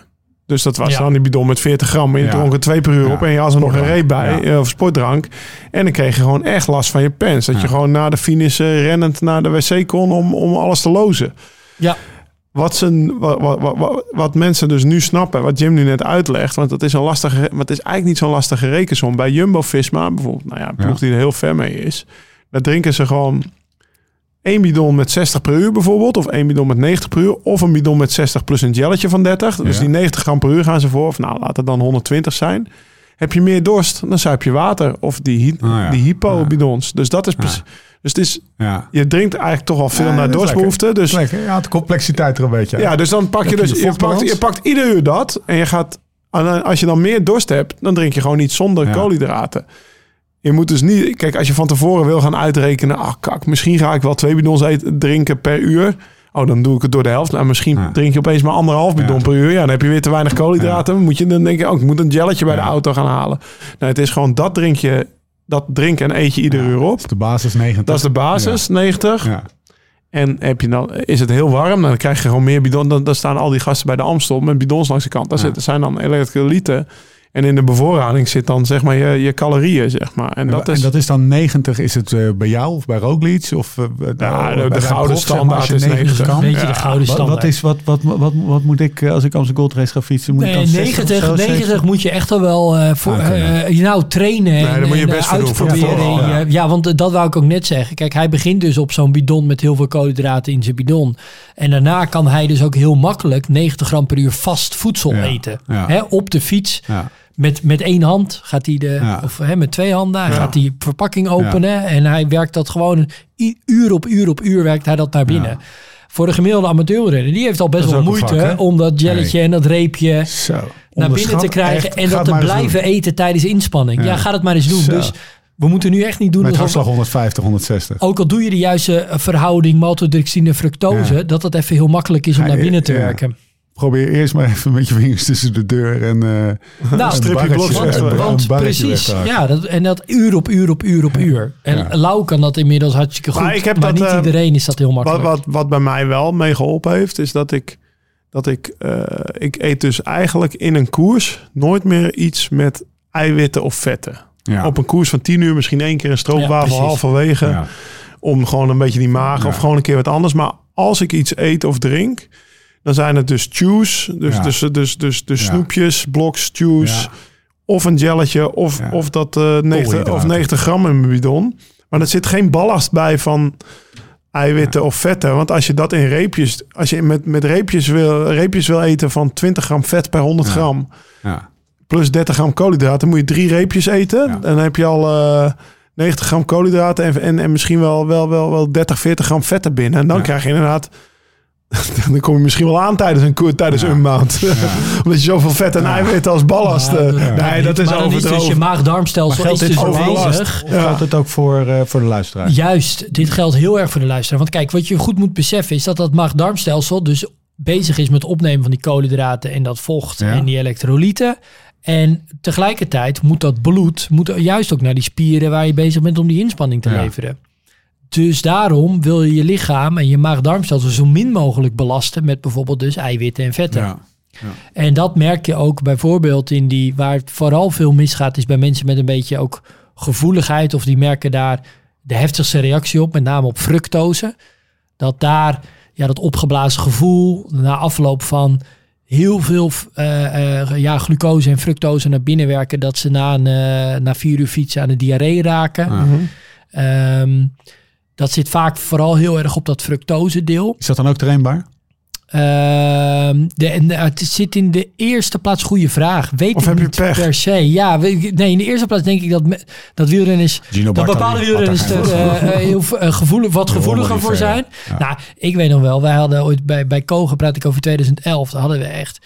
[0.48, 0.98] Dus dat was Ja.
[0.98, 2.14] dan die bidon met 40 gram.
[2.14, 2.32] En je Ja.
[2.32, 3.12] dronk er twee per uur Ja.
[3.12, 3.22] op.
[3.22, 4.30] En je had er nog een reep bij.
[4.30, 4.40] Ja.
[4.40, 5.26] eh, Of sportdrank.
[5.70, 7.46] En dan kreeg je gewoon echt last van je pens.
[7.46, 7.60] Dat Ja.
[7.60, 10.88] je gewoon na de finish eh, rennend naar de wc kon om, om alles te
[10.90, 11.34] lozen.
[11.76, 11.96] Ja.
[12.52, 16.54] Wat, ze, wat, wat, wat, wat mensen dus nu snappen, wat Jim nu net uitlegt,
[16.54, 19.16] want het is een lastige, maar het is eigenlijk niet zo'n lastige rekensom.
[19.16, 20.98] Bij Jumbo-Visma bijvoorbeeld, nou ja, een ploeg Ja.
[20.98, 22.06] die er heel ver mee is,
[22.50, 23.42] daar drinken ze gewoon
[24.42, 27.60] één bidon met 60 per uur bijvoorbeeld, of één bidon met 90 per uur, of
[27.60, 29.56] een bidon met 60 plus een gelletje van 30.
[29.56, 29.80] Dus Ja.
[29.80, 32.68] die 90 gram per uur gaan ze voor, of nou, laat het dan 120 zijn.
[33.16, 35.90] Heb je meer dorst, dan zuip je water of die, hy- ja.
[35.90, 36.92] die hypo-bidons.
[36.92, 37.38] Dus dat is Ja.
[37.38, 37.62] precies.
[38.02, 38.88] Dus het is, Ja.
[38.90, 40.92] je drinkt eigenlijk toch al veel Ja, naar dat is dorstbehoefte.
[40.94, 41.42] Dus Lekker.
[41.42, 42.78] Ja, de complexiteit er een beetje.
[42.78, 44.22] ja, dus dan pak je dus je pakt, vochtbalans?
[44.30, 45.98] je pakt ieder uur dat en je gaat
[46.30, 48.92] en als je dan meer dorst hebt, dan drink je gewoon niet zonder Ja.
[48.92, 49.66] koolhydraten.
[50.48, 53.78] Je moet dus niet, kijk, als je van tevoren wil gaan uitrekenen, ah kak, misschien
[53.78, 55.96] ga ik wel twee bidons eten, drinken per uur.
[56.32, 57.32] Oh, dan doe ik het door de helft.
[57.32, 57.90] Nou, misschien Ja.
[57.92, 59.22] drink je opeens maar anderhalf bidon Ja.
[59.22, 59.50] per uur.
[59.50, 60.96] Ja, dan heb je weer te weinig koolhydraten.
[61.02, 63.38] Moet je dan denken, oh, ik moet een gelletje bij de auto gaan halen.
[63.78, 65.06] Nou, het is gewoon dat drink je,
[65.46, 66.90] dat drink en eet je ieder uur op.
[66.90, 67.84] Dat is de basis 90.
[67.84, 69.26] Dat is de basis, 90.
[69.26, 69.42] Ja.
[70.10, 72.88] En heb je dan, is het heel warm, dan krijg je gewoon meer bidon.
[72.88, 75.28] Dan, dan staan al die gasten bij de Amstel met bidons langs de kant.
[75.30, 75.44] Daar Ja.
[75.44, 76.88] zitten, zijn dan elektrolyten.
[77.32, 80.32] En in de bevoorrading zit dan zeg maar je, je calorieën, zeg maar.
[80.32, 80.76] En dat is...
[80.76, 83.48] en dat is dan 90, is het eh, bij jou of bij Roglic?
[83.54, 86.18] Of, eh, bij- Ja, de- bij de Rijn gouden Prof, zeg maar, standaard is 90
[86.18, 86.40] Een kan?
[86.40, 87.42] beetje de gouden Wat, standaard.
[87.42, 90.02] wat, is, wat, wat, wat, wat moet ik eh, als ik Amsterdam Gold Race ga
[90.02, 90.34] fietsen?
[90.34, 91.84] Moet ik Nee, dan 60 of 90, zo, 90 70?
[91.84, 95.02] moet je echt al wel eh, voor, Ah, eh, nou trainen en, daar moet je
[95.02, 95.98] en, best eh, voor doen, voor uitproberen.
[96.04, 96.44] tevoren, En ja.
[96.62, 97.94] ja, want eh, dat wou ik ook net zeggen.
[97.96, 101.16] Kijk, hij begint dus op zo'n bidon met heel veel koolhydraten in zijn bidon.
[101.58, 105.22] En daarna kan hij dus ook heel makkelijk 90 gram per uur vast voedsel Ja,
[105.22, 105.60] eten.
[105.66, 105.86] ja.
[105.86, 106.82] Hè, op de fiets.
[106.86, 107.10] Ja.
[107.34, 110.76] Met, met één hand gaat hij de, of hè, met twee handen, hij gaat die
[110.78, 111.84] verpakking openen.
[111.86, 113.08] En hij werkt dat gewoon
[113.64, 115.58] uur op uur op uur werkt hij dat naar binnen.
[116.08, 119.40] Voor de gemiddelde amateurrenner, die heeft al best Dat wel moeite vak, om dat jelletje
[119.40, 120.52] en dat reepje Zo.
[120.92, 121.96] naar binnen te krijgen echt.
[121.96, 122.90] en dat te blijven doen.
[122.90, 124.00] eten tijdens inspanning.
[124.00, 124.06] Ja.
[124.06, 124.16] Ja.
[124.16, 124.82] ga het maar eens doen.
[124.82, 124.90] Zo.
[124.92, 125.12] Dus
[125.58, 128.00] we moeten nu echt niet doen Met hartslag 150, 160.
[128.00, 131.22] ook al doe je de juiste eh, verhouding maltodextrine fructose, Ja.
[131.22, 132.98] dat het even heel makkelijk is om Ja, naar binnen te ja.
[132.98, 133.36] werken.
[133.72, 137.40] Probeer eerst maar even met je vingers tussen de deur en eh Nou, blok
[137.80, 141.52] weg- want, precies, ja, dat, en dat uur op uur op uur op uur.
[141.62, 141.96] En Ja.
[141.96, 144.64] Lau kan dat inmiddels hartstikke goed, Maar maar, ik heb dat, niet eh, iedereen is
[144.64, 145.22] dat heel Wat, makkelijk.
[145.36, 147.78] wat, wat bij mij wel mee geholpen heeft, is dat ik,
[148.30, 149.02] dat ik, eh,
[149.32, 154.26] ik eet dus eigenlijk in een koers nooit meer iets met eiwitten of vetten.
[154.48, 154.66] Ja.
[154.66, 157.46] Op een koers van 10 uur misschien één keer een stroopwafel halverwege.
[157.46, 157.66] Ja.
[158.20, 160.32] Om gewoon een beetje die maag of gewoon een keer wat anders.
[160.32, 162.28] Maar als ik iets eet of drink,
[162.82, 164.10] dan zijn het dus chews.
[164.14, 167.08] Dus, dus, dus, dus, dus snoepjes, bloks, chews.
[167.64, 170.28] Of een gelletje of, of dat eh 90, of Koolhydraten.
[170.28, 171.58] 90 gram in mijn bidon.
[171.88, 173.54] Maar er zit geen ballast bij van
[174.30, 175.36] eiwitten of vetten.
[175.36, 179.10] Want als je dat in reepjes, als je met, met reepjes, wil, reepjes wil eten
[179.10, 180.54] van 20 gram vet per 100 Ja.
[180.54, 180.88] gram
[181.22, 181.50] Ja.
[181.88, 184.26] Plus 30 gram koolhydraten, dan moet je drie reepjes eten.
[184.28, 184.34] Ja.
[184.34, 185.52] En dan heb je al eh
[185.94, 189.74] 90 gram koolhydraten en, en, en misschien wel, wel, wel, wel 30, 40 gram vetten
[189.74, 190.00] binnen.
[190.00, 190.22] En dan Ja.
[190.22, 190.88] krijg je inderdaad...
[192.10, 193.88] Dan kom je misschien wel aan tijdens een koer, tijdens Ja.
[193.88, 194.38] een maand.
[195.04, 195.92] Omdat je zoveel vet en Ja.
[195.94, 196.90] eiwitten als ballast...
[196.90, 199.76] Ja, eh, nee, dat is maar dan is dus je maag-darmstelsel is dus.
[199.76, 199.96] Of
[200.66, 202.48] geldt het ook voor, eh, voor de luisteraar?
[202.50, 204.38] Juist, dit geldt heel erg voor de luisteraar.
[204.38, 207.26] Want kijk, wat je goed moet beseffen is dat dat maag-darmstelsel dus
[207.56, 210.32] bezig is met het opnemen van die koolhydraten en dat vocht Ja.
[210.32, 211.36] en die elektrolyten.
[211.80, 216.18] En tegelijkertijd moet dat bloed moet juist ook naar die spieren waar je bezig bent
[216.18, 217.02] om die inspanning te Ja.
[217.02, 217.38] leveren.
[218.08, 222.80] Dus daarom wil je je lichaam en je maag-darmstelsel zo min mogelijk belasten met bijvoorbeeld
[222.80, 223.82] dus eiwitten en vetten.
[223.82, 223.98] Ja.
[224.72, 228.56] En dat merk je ook bijvoorbeeld in die, waar het vooral veel misgaat, is bij
[228.56, 229.62] mensen met een beetje ook
[229.94, 230.74] gevoeligheid.
[230.74, 231.60] Of die merken daar
[232.00, 234.36] de heftigste reactie op, met name op fructose.
[234.96, 235.60] Dat daar
[235.94, 238.60] ja, dat opgeblazen gevoel na afloop van
[239.08, 243.46] heel veel eh, eh, ja, glucose en fructose naar binnen werken, dat ze na, een,
[243.46, 245.86] eh, na vier uur fietsen aan de diarree raken.
[245.92, 246.04] Ja.
[246.04, 246.14] Mhm.
[246.70, 247.46] Ehm,
[248.14, 250.76] dat zit vaak vooral heel erg op dat fructose deel.
[250.78, 251.66] Is dat dan ook trainbaar?
[252.28, 256.30] Ehm, de, eh, het zit in de eerste plaats goede vraag.
[256.36, 257.20] Weet Of ik heb je niet pech?
[257.20, 257.70] per se.
[257.70, 259.60] Ja, nee, in de eerste plaats denk ik dat, me-
[259.94, 264.20] dat wielrenners, Gino dat bepaalde wielrenners er geen eh, eh, heel eh, gevoelig, wat gevoeliger
[264.20, 264.64] voor zijn.
[264.88, 264.98] Ja.
[264.98, 268.50] Nou, ik weet nog wel, wij hadden ooit bij, bij Kogen, praat ik over 2011,
[268.50, 269.18] daar hadden we echt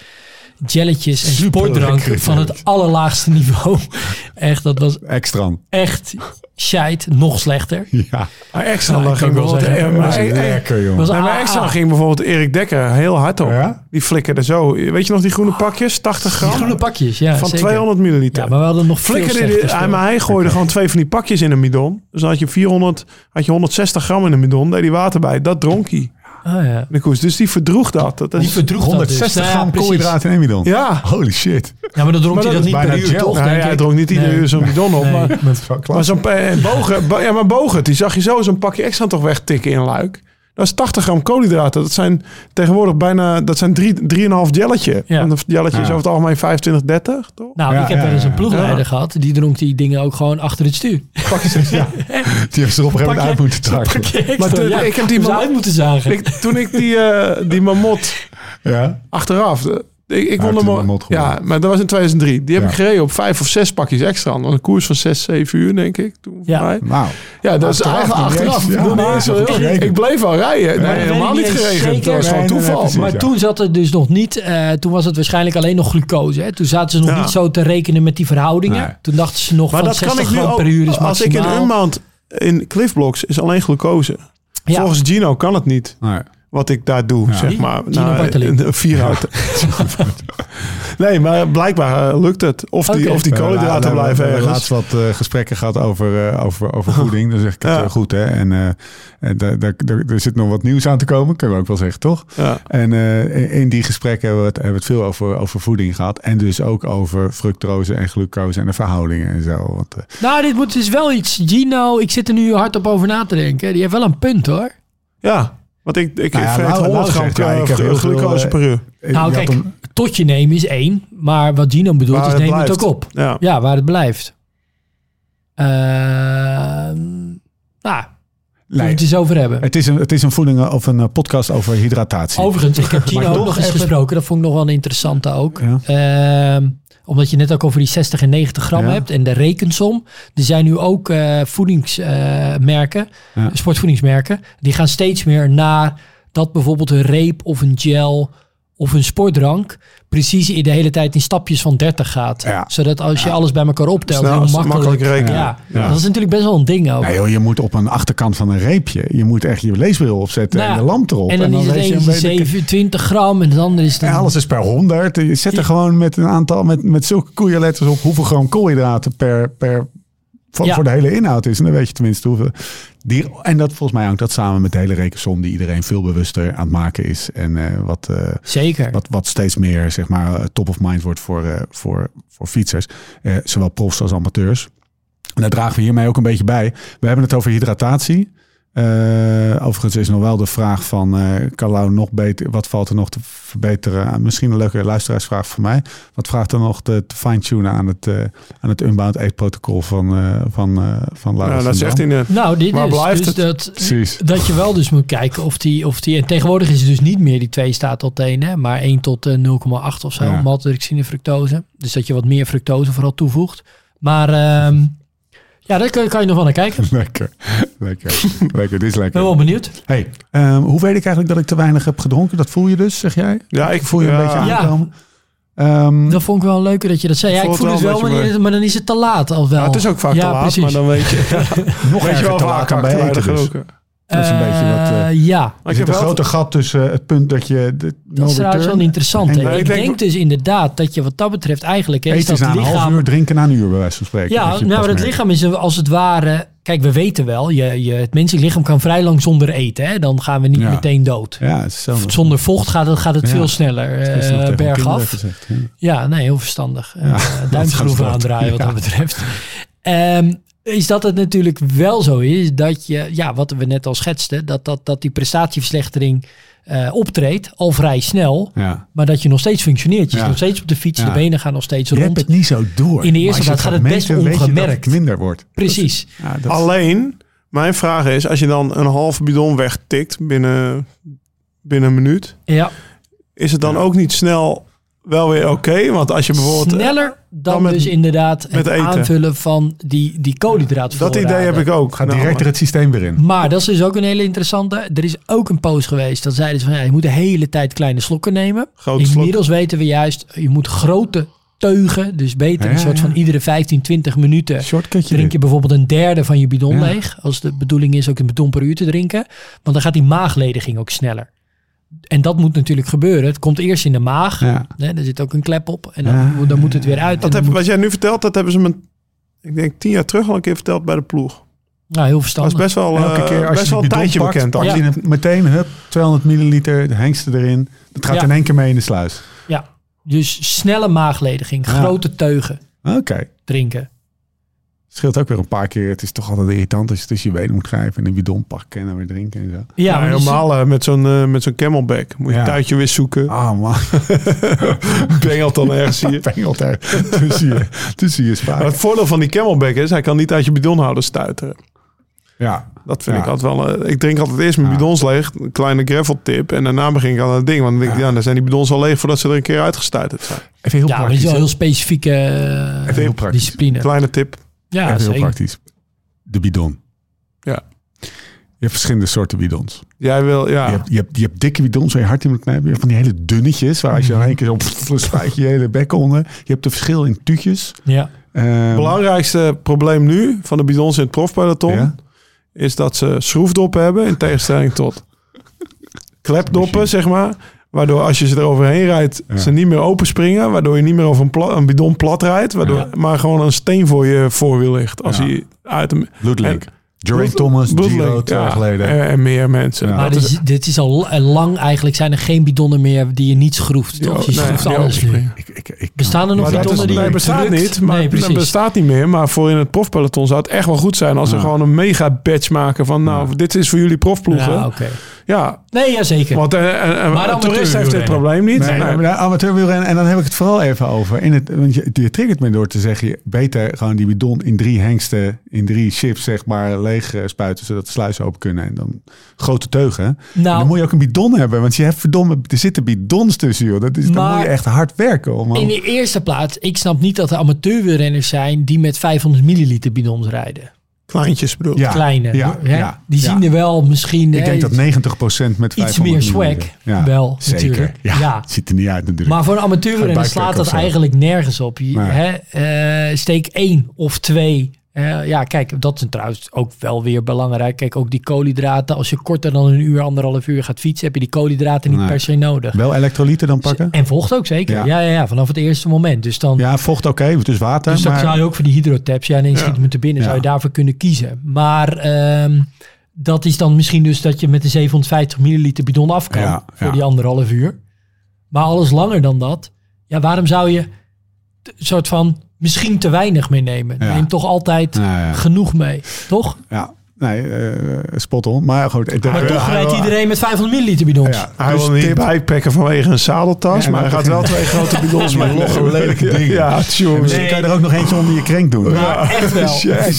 [0.66, 3.78] jelletjes en Super sportdrank van het allerlaagste niveau.
[4.34, 5.50] echt, dat was Extra.
[5.68, 6.14] echt
[6.56, 7.86] shite, nog slechter.
[7.90, 8.28] Ja.
[8.52, 9.64] Maar extra Nou, ging bijvoorbeeld...
[9.64, 10.96] zeggen, maar- maar- Lekker, jongen.
[10.96, 11.40] Was Nee, maar AA.
[11.40, 13.48] extra ging bijvoorbeeld Erik Dekker heel hard op.
[13.48, 13.82] Ja?
[13.90, 14.72] Die flikkerde zo.
[14.74, 15.98] Weet je nog die groene pakjes?
[15.98, 16.48] 80 gram?
[16.48, 17.36] Die groene pakjes, ja.
[17.36, 17.66] van zeker.
[17.66, 18.42] 200 milliliter.
[18.42, 21.08] Ja, maar we hadden nog Flikkerde die, hij, maar hij gooide gewoon twee van die
[21.08, 22.02] pakjes in een bidon.
[22.10, 24.70] Dus dan had je 400, had je 160 gram in een bidon.
[24.70, 25.40] Deed hij water bij.
[25.40, 26.10] Dat dronk hij.
[26.44, 26.78] Ah, ja.
[26.78, 27.20] in De koers.
[27.20, 28.18] Dus die verdroeg dat.
[28.18, 29.18] dat Die is, verdroeg dat dus.
[29.18, 30.64] 160 Nou ja, gram koolhydraten in één bidon.
[30.64, 31.00] ja.
[31.04, 31.74] Holy shit.
[31.92, 33.38] Ja, maar dan dronk Maar hij dat niet per uur, toch?
[33.40, 33.76] Hij ik?
[33.76, 34.36] dronk niet iedere Nee.
[34.40, 35.02] uur zo'n bidon op.
[35.02, 35.12] Nee.
[35.12, 38.82] Maar, maar zo'n pa- bogen, bo- ja, maar bogen, die zag je zo zo'n pakje
[38.82, 40.22] extra toch wegtikken in luik.
[40.54, 41.82] Dat is 80 gram koolhydraten.
[41.82, 42.22] Dat zijn
[42.52, 45.04] tegenwoordig bijna, dat zijn 3,5 jelletje.
[45.06, 45.20] Ja.
[45.20, 47.46] En een jelletje is over het algemeen 25, 30, toch?
[47.54, 48.84] Nou, Ja, ik heb ja, wel eens een ploegleider Ja.
[48.84, 49.14] gehad.
[49.18, 51.00] Die dronk die dingen ook gewoon achter het stuur.
[51.30, 51.86] Pakjes, ja.
[52.50, 53.72] Die heeft ze er op een gegeven moment uit moeten.
[53.72, 54.80] Pakje Maar extra, toen- ja.
[54.80, 56.12] ik heb die uit moeten zagen.
[56.12, 58.14] Ik, toen ik die, eh die mamot
[58.62, 59.00] Ja.
[59.10, 59.64] achteraf,
[60.12, 60.56] Ik, ik won
[60.86, 62.44] hem Ja, maar dat was in 2003.
[62.44, 62.70] Die heb Ja.
[62.70, 64.32] ik gereden op vijf of zes pakjes extra.
[64.34, 66.14] Een koers van zes, zeven uur, denk ik.
[66.20, 66.62] Toen voor Ja.
[66.62, 66.78] mij.
[66.82, 67.06] Nou,
[67.42, 68.68] Ja, dat is eigenlijk achteraf.
[68.96, 69.44] Ja, zo
[69.80, 70.82] ik bleef al rijden.
[70.82, 71.92] Nee, helemaal niet zeker.
[71.94, 72.78] Dat was gewoon Nee, nee, toeval.
[72.80, 72.98] precies.
[72.98, 73.18] Maar ja.
[73.18, 74.36] toen zat het dus nog niet.
[74.36, 76.40] eh, toen was het waarschijnlijk alleen nog glucose.
[76.42, 76.52] Hè?
[76.52, 77.20] Toen zaten ze nog Ja.
[77.20, 78.80] niet zo te rekenen met die verhoudingen.
[78.80, 78.88] Nee.
[79.00, 80.98] Toen dachten ze nog Maar van dat kan 60 ik nu gram per uur is
[80.98, 81.60] Als ik in maximaal.
[81.62, 84.16] Unmount in Cliffblocks is alleen glucose.
[84.64, 85.96] Volgens Gino kan het niet.
[86.00, 86.18] nee.
[86.52, 87.34] Wat ik daar doe, Ja.
[87.36, 87.82] zeg maar.
[87.86, 89.28] Een vierhouten.
[90.98, 92.70] nee, maar blijkbaar eh, lukt het.
[92.70, 94.68] Of die, of die We hebben koolhydraten we blijven hebben ergens.
[94.68, 97.30] laatst wat eh, gesprekken gehad over, eh, over, over voeding.
[97.30, 97.88] Dan zeg ik het Ja.
[97.88, 98.24] goed, hè.
[98.24, 98.66] En eh,
[99.20, 101.68] en daar- daar- daar- er zit nog wat nieuws aan te komen, kunnen we ook
[101.68, 102.24] wel zeggen, toch?
[102.34, 102.58] Ja.
[102.66, 105.96] En eh, in- die gesprekken hebben we het, hebben we het veel over, over voeding
[105.96, 106.18] gehad.
[106.18, 109.72] En dus ook over fructose en glucose en de verhoudingen en zo.
[109.76, 111.42] Want, eh, Nou, dit moet dus wel iets.
[111.46, 113.72] Gino, ik zit er nu hardop over na te denken.
[113.72, 114.70] Die heeft wel een punt hoor.
[115.20, 117.76] ja, want ik, ik Nou ja, vreet Lau- 100 Lau gram zegt, ja, ik heb
[117.76, 118.82] heel veel, glucose eh, per uur.
[119.12, 119.60] Nou, je kijk,
[119.92, 121.04] tot je nemen is één.
[121.10, 123.06] Maar wat Gino bedoelt Waar is neem het ook op.
[123.10, 123.36] Ja.
[123.40, 124.34] Ja, waar het blijft.
[125.54, 127.30] Ehm
[127.80, 128.04] nou,
[128.68, 129.60] Nee, het eens over hebben.
[129.60, 132.42] het, is een, het is een voeding of een eh, podcast over hydratatie.
[132.42, 134.14] Overigens, ik heb Gino ook nog eens even- gesproken.
[134.16, 135.60] Dat vond ik nog wel een interessante ook.
[135.60, 135.80] Ja.
[136.56, 136.68] Ehm,
[137.04, 138.92] omdat je net ook over die 60 en 90 gram Ja.
[138.92, 139.10] hebt.
[139.10, 140.04] En de rekensom.
[140.34, 143.50] Er zijn nu ook eh, voedingsmerken, Ja.
[143.52, 144.40] sportvoedingsmerken.
[144.60, 146.00] Die gaan steeds meer naar
[146.32, 148.30] dat bijvoorbeeld een reep of een gel
[148.82, 149.76] of een sportdrank
[150.08, 152.42] precies in de hele tijd in stapjes van 30 gaat.
[152.42, 152.64] Ja.
[152.68, 154.66] Zodat als je alles bij elkaar optelt, Snel, makkelijk.
[154.68, 155.32] makkelijk rekenen.
[155.34, 155.58] Ja.
[155.72, 155.88] Ja.
[155.88, 157.02] dat is natuurlijk best wel een ding ook.
[157.02, 160.18] Nee joh, je moet op een achterkant van een reepje, je moet echt je leesbril
[160.18, 161.30] opzetten Nou ja, en de lamp erop.
[161.30, 164.08] en dan, is het je een een beetje- 27 gram en de andere is dan...
[164.08, 165.16] En alles is per 100.
[165.16, 169.16] Je zet er gewoon met een aantal, met, met zulke koeienletters op hoeveel gram koolhydraten
[169.16, 169.88] per, per
[170.52, 170.74] voor, Ja.
[170.74, 171.58] voor de hele inhoud is.
[171.58, 172.50] En dan weet je tenminste hoeveel.
[173.04, 176.02] Die, en dat volgens mij hangt dat samen met de hele rekensom die iedereen veel
[176.02, 177.30] bewuster aan het maken is.
[177.30, 178.90] En eh, wat, eh, Zeker.
[178.90, 182.86] wat, wat steeds meer zeg maar, eh, top of mind wordt voor, voor, voor fietsers.
[183.44, 184.68] Zowel profs als amateurs.
[185.34, 186.72] En daar dragen we hiermee ook een beetje bij.
[187.00, 188.32] We hebben het over hydratatie.
[188.72, 192.94] Eh, overigens is nog wel de vraag van, eh kan nog beter, wat valt er
[192.94, 194.06] nog te verbeteren?
[194.06, 195.82] Ah, Misschien een leuke luisteraarsvraag voor mij.
[196.14, 198.14] Wat vraagt er nog te, te fine-tunen aan het, eh,
[198.60, 202.28] aan het Unbound eetprotocol van, eh van, eh van Laurens Ja, dat zegt hij net.
[202.28, 203.36] Nou, dit Waar is blijft dus het?
[203.36, 204.18] dat, Precies.
[204.18, 206.16] dat je wel dus moet kijken of die, of die...
[206.16, 209.00] En tegenwoordig is het dus niet meer die 2 staat tot 1, hè, maar 1
[209.00, 210.24] tot eh, 0,8 of zo.
[210.24, 210.42] Ja.
[210.42, 211.64] Maltodextrine fructose.
[211.78, 213.62] Dus dat je wat meer fructose vooral toevoegt.
[213.98, 214.84] Maar ehm,
[215.64, 216.84] ja, daar kan, kan je nog wel naar kijken.
[216.84, 217.30] Ik Lekker,
[217.78, 218.12] lekker,
[218.54, 218.78] lekker.
[218.78, 219.12] Dit is lekker.
[219.12, 219.70] ben wel benieuwd.
[219.84, 222.36] Hey, ehm, hoe weet ik eigenlijk dat ik te weinig heb gedronken?
[222.36, 223.40] Dat voel je dus, zeg jij?
[223.48, 224.22] Ja, ik voel je een ja.
[224.22, 224.58] beetje Ja.
[224.58, 224.92] aankomen.
[225.54, 227.34] Ehm, Dat vond ik wel leuker dat je dat zei.
[227.34, 229.48] Ja, Ik ik voel het wel wel, maar, maar dan is het te laat al
[229.48, 229.60] wel.
[229.60, 230.62] Ja, het is ook vaak ja, te laat, precies.
[230.62, 231.44] maar dan weet je,
[231.90, 233.48] nog weet je erger wel te dan bij te eten dus.
[234.06, 234.16] Gedronken.
[234.16, 234.88] Dat is een beetje wat...
[234.88, 237.72] eh, Eh, ja, Maar er zit een grote gat tussen het punt dat je...
[237.76, 239.30] De, dat is trouwens wel interessant.
[239.30, 242.04] En- ik ik denk, denk- dus inderdaad dat je wat dat betreft eigenlijk...
[242.04, 244.06] Eten is dat na een half lichaam, uur, drinken na een uur, bij wijze van
[244.06, 244.34] spreken.
[244.34, 246.50] Ja, nou, maar het lichaam is als het ware...
[246.62, 249.86] Kijk, we weten wel, je, je, het menselijk lichaam kan vrij lang zonder eten.
[249.86, 249.98] Hè?
[249.98, 250.70] Dan gaan we niet Ja.
[250.70, 251.36] meteen dood.
[251.40, 251.66] Ja.
[252.06, 253.34] Zonder vocht gaat het, gaat het Ja.
[253.34, 255.08] veel sneller Dat is nog eh bergaf.
[255.08, 255.56] gezegd, ja.
[255.76, 256.96] Ja, nee, heel verstandig.
[257.02, 259.18] Ja, dat duimschroeven aandraaien wat dat betreft.
[259.82, 260.32] Ehm,
[260.62, 264.46] is dat het natuurlijk wel zo is dat je, ja, wat we net al schetsten,
[264.46, 266.24] dat, dat, dat die prestatieverslechtering
[266.62, 268.86] eh, optreedt al vrij snel, Ja.
[268.92, 270.10] maar dat je nog steeds functioneert.
[270.10, 270.18] Je Ja.
[270.18, 271.06] zit nog steeds op de fiets, Ja.
[271.06, 272.18] de benen gaan nog steeds Je hebt rond.
[272.18, 273.04] het niet zo door.
[273.04, 274.84] In de eerste plaats gaat het best meten, weet je dat ongemerkt.
[274.84, 275.46] het minder wordt.
[275.54, 276.06] Precies.
[276.22, 280.86] Ja, dat, Alleen, mijn vraag is, als je dan een halve bidon wegtikt binnen,
[281.62, 282.70] binnen een minuut, Ja,
[283.34, 284.66] is het dan ook niet snel
[285.02, 285.90] wel weer oké?
[285.92, 286.80] Want als je bijvoorbeeld...
[286.80, 291.22] sneller dan, dan met- dus inderdaad het aanvullen van die, die koolhydraatvoorraden.
[291.22, 291.90] dat idee heb ik ook.
[291.90, 292.20] gaat namelijk.
[292.22, 293.24] direct er het systeem weer in.
[293.24, 294.76] Maar dat is dus ook een hele interessante.
[294.94, 296.22] Er is ook een post geweest.
[296.22, 298.66] Dat zeiden ze van ja, je moet de hele tijd kleine slokken nemen.
[298.74, 299.16] Grote slok.
[299.16, 301.26] Inmiddels weten we juist, je moet grote
[301.58, 302.16] teugen.
[302.16, 303.02] Dus beter Ja, een soort ja.
[303.02, 304.62] van iedere 15, 20 minuten
[305.04, 306.80] drink je bijvoorbeeld een derde van je bidon Ja.
[306.80, 307.18] leeg.
[307.22, 309.26] Als de bedoeling is ook een bidon per uur te drinken.
[309.62, 311.30] Want dan gaat die maaglediging ook sneller.
[312.00, 313.24] En dat moet natuurlijk gebeuren.
[313.24, 314.40] Het komt eerst in de maag.
[314.40, 314.66] Ja.
[314.76, 315.90] Hè, er zit ook een klep op.
[315.94, 316.44] En dan, Ja.
[316.46, 317.20] dan moet het weer uit.
[317.22, 318.74] Dat heb, moet- wat jij nu vertelt, dat hebben ze me,
[319.40, 321.42] ik denk tien jaar terug al een keer verteld bij de ploeg.
[321.86, 322.52] nou, heel Dat verstandig.
[322.52, 324.50] is best wel, Elke eh, keer als best je wel een tijdje pakt, bekend.
[324.50, 324.76] pak al.
[324.76, 327.68] je meteen, hup, 200 milliliter, de hengsten erin.
[327.92, 328.22] Dat gaat Ja.
[328.22, 329.22] in één keer mee in de sluis.
[329.46, 329.64] Ja,
[330.04, 331.66] dus snelle maaglediging.
[331.66, 331.72] Ja.
[331.72, 333.28] Grote teugen Oké.
[333.44, 333.90] drinken.
[334.94, 335.88] Scheelt ook weer een paar keer.
[335.88, 338.44] Het is toch altijd irritant als je tussen je benen moet grijpen en een bidon
[338.44, 339.56] pakken en dan weer drinken en zo.
[339.56, 342.18] Ja, Ja, maar helemaal eh, met zo'n eh, met zo'n camelback.
[342.18, 342.40] Moet je Ja.
[342.40, 343.28] een tuitje weer zoeken.
[343.28, 343.74] Ah man,
[345.26, 346.20] Bengelt dan ergens zie je.
[346.32, 346.78] pengelt er
[347.10, 348.64] tussen je, tussen je spaar.
[348.64, 351.56] het voordeel van die camelback is, hij kan niet uit je bidonhouder stuiteren.
[352.38, 353.22] Ja, Dat vind Ja.
[353.22, 353.78] ik altijd wel...
[353.82, 354.76] eh, ik drink altijd eerst mijn Ja.
[354.76, 355.30] bidons leeg.
[355.40, 356.52] Een kleine gravel tip.
[356.52, 357.60] En daarna begin ik aan het ding.
[357.60, 359.42] Want dan denk ik, ja, dan zijn die bidons al leeg voordat ze er een
[359.42, 360.38] keer uitgestuiterd zijn.
[360.62, 361.16] Even heel Ja, praktisch.
[361.18, 361.38] is wel hè?
[361.38, 362.10] heel specifieke
[362.88, 363.40] Even heel praktisch.
[363.42, 363.78] discipline.
[363.78, 364.36] Kleine tip.
[364.72, 365.20] Ja, Even heel zeker.
[365.20, 365.58] praktisch.
[366.22, 366.80] De bidon.
[367.40, 367.62] Ja.
[368.00, 369.82] Je hebt verschillende soorten bidons.
[369.98, 370.66] Jij wil, ja.
[370.66, 372.62] Je, hebt, je, hebt, je hebt dikke bidons waar je hard in moet knijpen.
[372.64, 374.20] Je hebt van die hele dunnetjes, waar als je Mhm.
[374.22, 376.18] in één keer pff, spuit je je hele bek onder.
[376.44, 377.72] Je hebt een verschil in tuutjes.
[377.84, 378.10] Ja.
[378.32, 381.74] Ehm, Het belangrijkste probleem nu van de bidons in het profpeloton...
[381.74, 381.94] Ja?
[382.54, 385.04] is dat ze schroefdoppen hebben in tegenstelling tot
[386.20, 387.34] klepdoppen, zeg maar.
[387.72, 389.36] Waardoor als je ze eroverheen rijdt, Ja.
[389.36, 390.50] ze niet meer open springen.
[390.50, 392.52] Waardoor je niet meer over een, een bidon plat rijdt.
[392.52, 392.88] Waardoor, Ja.
[392.94, 395.02] Maar gewoon een steen voor je voorwiel ligt.
[395.02, 396.06] Als hij uit hem...
[396.20, 396.64] Bloodlink.
[397.02, 398.44] En- Geraint Thomas, Bloedlink, Giro, twee ja.
[398.44, 398.86] jaar geleden.
[398.88, 399.88] En, en meer mensen.
[399.88, 399.94] Ja.
[399.96, 403.26] Maar dit is- dit is al la- lang eigenlijk zijn er geen bidonnen meer die
[403.28, 404.02] je niet schroeft.
[404.02, 404.24] Toch?
[404.26, 405.08] Je nee, schroeft die alles nu.
[405.08, 405.32] overspringen.
[405.34, 407.80] Ik, ik, ik, Bestaan er nog Maar dat is, bidonnen die nee, bestaat niet.
[407.80, 409.08] Maar nee, dat bestaat niet meer.
[409.08, 411.74] Maar voor in het profpeloton zou het echt wel goed zijn als ze gewoon een
[411.74, 413.34] mega badge maken van nou, Ja.
[413.34, 414.52] dit is voor jullie profploegen.
[414.52, 414.88] Ja, oké.
[415.26, 415.60] ja.
[415.70, 416.36] Nee, ja, zeker.
[416.36, 418.58] want eh, een, een, Maar toerist heeft dit probleem niet.
[418.58, 418.78] Nee, Nee.
[418.78, 421.22] maar de amateurwielrennen, en dan heb ik het vooral even over.
[421.22, 424.40] In het, want je, je triggert me door te zeggen, je beter gewoon die bidon
[424.44, 428.64] in drie hengsten, in drie chips, zeg maar, leeg spuiten, zodat de sluizen open kunnen.
[428.64, 429.02] En dan
[429.36, 430.04] grote teugen.
[430.04, 432.84] En nou, dan moet je ook een bidon hebben, want je hebt verdomme, er zitten
[432.84, 433.80] bidons tussen, joh.
[433.80, 435.36] Dat is, dan Maar- moet je echt hard werken.
[435.36, 439.44] Om, in de eerste plaats, ik snap niet dat er amateurwielrenners zijn die met 500
[439.44, 440.70] milliliter bidons rijden.
[441.06, 441.78] Kleintjes bedoel.
[441.78, 442.34] Ja, Kleine.
[442.36, 442.78] ja, hè?
[442.78, 443.30] ja, die ja.
[443.30, 444.74] zien er wel misschien ik hè, denk dat 90%
[445.56, 447.68] met 500 iets meer swag wel zeker.
[447.68, 447.96] natuurlijk.
[448.02, 449.28] Ja, ziet er niet uit natuurlijk.
[449.28, 451.78] Maar voor een amateurrenner slaat dat eigenlijk nergens op.
[451.78, 452.28] Je, hè,
[453.10, 454.70] eh, steek één of twee.
[454.92, 457.76] Eh, ja, kijk, dat is trouwens ook wel weer belangrijk.
[457.76, 458.96] Kijk, ook die koolhydraten.
[458.96, 461.98] Als je korter dan een uur, anderhalf uur gaat fietsen, heb je die koolhydraten niet
[461.98, 462.08] Nee.
[462.08, 462.72] per se nodig.
[462.74, 463.90] Wel elektrolyten dan pakken?
[463.90, 464.76] En vocht ook zeker.
[464.76, 464.84] Ja.
[464.84, 466.22] Ja, ja, ja, vanaf het eerste moment.
[466.22, 467.92] Dus dan, Ja, vocht oké, dus water.
[467.92, 470.18] dus dan maar, zou je ook voor die hydrotabs, ja, ineens schiet me te binnen,
[470.22, 470.28] Ja.
[470.28, 471.40] zou je daarvoor kunnen kiezen.
[471.44, 472.60] Maar ehm,
[473.12, 476.64] dat is dan misschien dus dat je met de 750 milliliter bidon af kan Ja,
[476.74, 476.92] voor ja.
[476.92, 477.78] die anderhalf uur.
[478.48, 479.72] Maar alles langer dan dat,
[480.06, 480.84] ja, waarom zou je
[481.76, 483.96] soort van misschien te weinig meenemen?
[483.98, 484.14] Ja.
[484.14, 485.32] Neem toch altijd ja.
[485.32, 486.56] genoeg mee, toch?
[486.68, 487.72] Ja, nee, eh
[488.16, 488.64] spot on.
[488.64, 489.12] Maar goed.
[489.12, 491.36] ik- Maar toch rijdt iedereen met 500 milliliter bidons.
[491.36, 494.42] Ja, Hij dus wil niet tip- bijpacken vanwege een zadeltas, Ja, maar hij gaat wel
[494.42, 495.54] twee grote bidons mee.
[495.54, 496.46] logge, lelijke dingen.
[496.54, 497.20] Ja, tjonge.
[497.20, 498.92] Misschien kan je er ook nog eentje onder je krenk doen.
[498.92, 499.68] Maar echt wel.
[499.82, 500.12] Je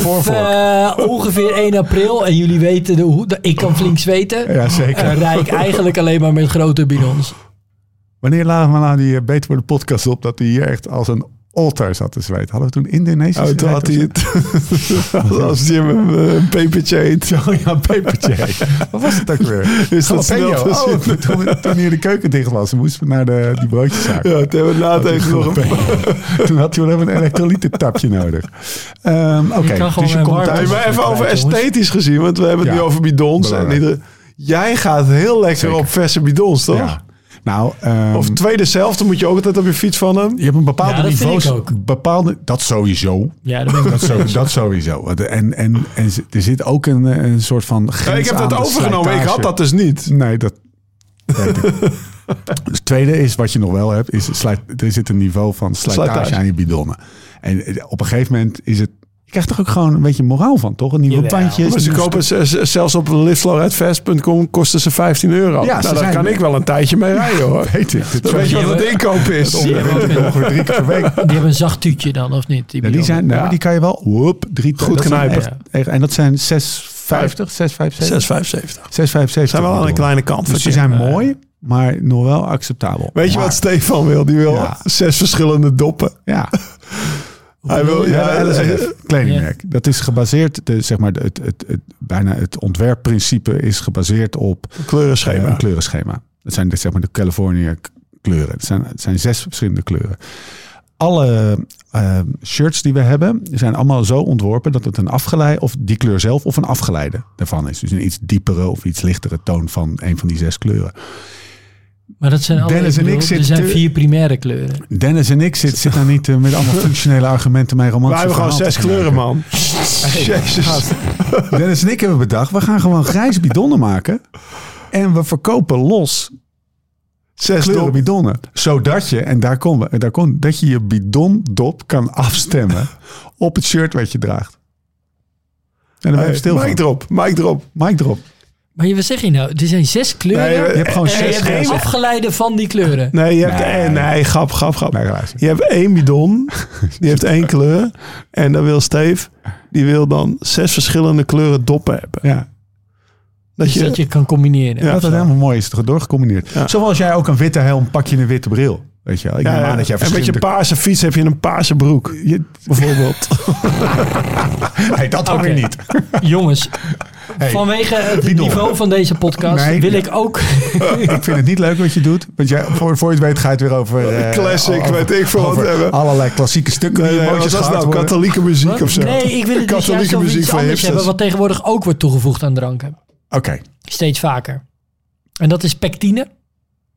[0.00, 4.52] Vanaf eh, ongeveer 1 april, en jullie weten de, hoe, de- ik kan flink zweten,
[4.52, 5.14] Ja, zeker.
[5.18, 7.34] rijd ik eigenlijk alleen maar met grote bidons.
[8.20, 11.08] Wanneer lagen we nou die Beter voor de podcast op dat hij hier echt als
[11.08, 11.24] een
[11.58, 12.50] altaar zat te zweten?
[12.50, 13.50] Hadden we toen Indonesisch?
[13.50, 14.26] Oh, toen had hij het
[15.42, 17.32] als Jim een, eh, een pepertje eet.
[17.46, 18.34] Oh ja, pepertje.
[18.90, 19.68] Wat was het ook weer?
[19.90, 23.52] Is dat snel Oh, toen, toen hier de keuken dicht was, moesten we naar de,
[23.58, 24.24] die broodjeszaak.
[24.24, 24.96] Ja, toen hebben we na
[25.30, 26.46] nog een...
[26.46, 28.44] Toen had hij wel even een elektrolytentapje nodig.
[29.02, 30.68] Ehm Oké, gewoon dus je komt thuis.
[30.70, 31.44] Maar even over jongens.
[31.44, 33.50] esthetisch gezien, want we hebben het Ja, nu over bidons.
[33.50, 33.98] En ieder,
[34.36, 35.76] jij gaat heel lekker Zeker.
[35.76, 36.76] op verse bidons, toch?
[36.76, 37.02] Ja.
[37.42, 40.36] Nou, ehm, Of tweede zelfde moet je ook altijd op je fiets van hem.
[40.38, 41.44] je hebt een bepaalde Ja, dat vind niveaus.
[41.44, 41.84] ik ook.
[41.84, 43.30] Bepaalde, dat sowieso.
[43.42, 45.06] Ja, dat ben ik Dat, sowieso, dat sowieso.
[45.06, 47.90] En, en, en er zit ook een, een soort van.
[48.04, 50.10] Ja, ik heb dat overgenomen, ik had dat dus niet.
[50.10, 50.52] Nee, dat
[51.24, 51.72] weet ik.
[52.64, 55.54] Dus het tweede is, wat je nog wel hebt, is slijt, er zit een niveau
[55.54, 56.34] van slijtage, Slijtage.
[56.34, 56.96] aan je bidonnen.
[57.40, 58.90] En eh, op een gegeven moment is het,
[59.28, 60.92] je krijgt toch ook gewoon een beetje moraal van, toch?
[60.92, 61.68] Een nieuwe bandjes.
[61.70, 65.64] Maar ze nieuwe kopen ze- ze- zelfs op liftflowridefest.com kosten ze 15 euro.
[65.64, 67.66] Ja, nou, daar kan ik wel een tijdje mee rijden hoor.
[67.72, 68.22] Weet ik.
[68.22, 69.50] Dan weet je wat het inkoop is.
[69.50, 71.02] Die hebben een- ongeveer drie keer per week.
[71.14, 72.70] Die hebben een zacht tuutje dan, of niet?
[72.70, 73.48] Die Ja, die zijn, nou, Ja.
[73.48, 75.92] die kan je wel, whoop, drie Goed dat zijn knijpen.
[75.92, 78.86] en dat zijn 650, 675, 6,75.
[78.90, 79.48] 675.
[79.48, 79.94] Zijn wel aan de bidonnen.
[79.94, 80.46] kleine kant.
[80.52, 83.10] Dus die zijn mooi, maar nog wel acceptabel.
[83.12, 84.24] Weet je Maar- wat Stefan wil?
[84.24, 84.76] Die wil Ja.
[84.84, 86.10] zes verschillende doppen.
[86.24, 86.48] Ja,
[87.68, 89.62] Hij wil, Ja, eh, LSF, kledingmerk.
[89.66, 94.66] Dat is gebaseerd, de, zeg maar, het, het, het, bijna het ontwerpprincipe is gebaseerd op
[94.70, 95.48] eh, kleurenschema.
[95.48, 96.22] een kleurenschema.
[96.42, 97.74] Dat zijn de, zeg maar, de California
[98.20, 98.52] kleuren.
[98.52, 100.16] Het zijn, het zijn zes verschillende kleuren.
[100.96, 101.58] Alle
[101.90, 105.96] eh, shirts die we hebben, zijn allemaal zo ontworpen dat het een afgeleide, of die
[105.96, 107.78] kleur zelf, of een afgeleide daarvan is.
[107.78, 110.92] Dus een iets diepere of iets lichtere toon van een van die zes kleuren.
[112.18, 114.76] Maar dat zijn alle, Dennis en ik Er zitten zijn vier primaire kleuren.
[114.88, 118.26] Dennis en ik zitten zit daar niet eh, met allemaal functionele argumenten mee We romantische
[118.26, 119.42] hebben gewoon zes kleuren, man.
[120.26, 120.90] Jezus.
[121.50, 124.20] Dennis en ik hebben bedacht, we gaan gewoon grijze bidonnen maken.
[124.90, 126.30] En we verkopen los
[127.34, 128.40] Zes kleuren bidonnen.
[128.52, 132.88] Zodat je, en daar komen we, daar komt, dat je je bidondop kan afstemmen
[133.36, 134.58] op het shirt wat je draagt.
[136.00, 136.66] En dan ben je Hey, stil van.
[136.68, 137.64] Mike erop, Mike erop.
[137.72, 138.18] Mike erop.
[138.78, 139.50] Maar je, wat zeg je nou?
[139.54, 140.44] Er zijn zes kleuren.
[140.46, 141.72] Nee, Je hebt gewoon en je zes hebt grijze.
[141.72, 143.08] afgeleide van die kleuren.
[143.12, 143.88] Nee, je hebt, Nee.
[143.88, 144.92] nee, nee grap, grap, grap.
[144.92, 145.06] Nee.
[145.36, 146.48] Je hebt één bidon,
[147.00, 147.90] die heeft één kleur.
[148.30, 149.28] En dan wil Steve
[149.70, 152.20] die wil dan zes verschillende kleuren doppen hebben.
[152.22, 152.48] Ja.
[153.56, 154.84] Dat Dus je, dat je kan combineren.
[154.84, 156.48] Ja, dat het helemaal mooi is doorgecombineerd.
[156.54, 156.68] Ja.
[156.68, 158.84] Zoals jij ook een witte helm, pak je een witte bril.
[159.02, 159.38] Weet je wel?
[159.38, 162.14] Ik ja, dat jij en met je paarse fiets heb je een paarse broek.
[162.24, 163.28] Je- Bijvoorbeeld.
[164.96, 165.76] Nee, dat ook weer niet.
[166.20, 166.68] Jongens,
[167.38, 170.38] Hey, vanwege het niveau van deze podcast Nee, wil ik ook...
[170.98, 172.26] ik vind het niet leuk wat je doet.
[172.36, 174.08] Want jij, voor, voor je het weet ga je het weer over...
[174.16, 175.90] eh, Classic, over- weet ik veel wat hebben.
[175.92, 177.84] Allerlei klassieke stukken Nee, die was gehakt nou?
[177.84, 178.00] worden.
[178.00, 179.02] Katholieke muziek of zo?
[179.02, 181.04] Nee, ik wil het Katholieke juist muziek iets van anders hebben...
[181.04, 182.96] wat tegenwoordig ook wordt toegevoegd aan dranken.
[183.28, 183.58] Oké.
[183.82, 184.64] Steeds vaker.
[185.40, 186.26] En dat is pectine.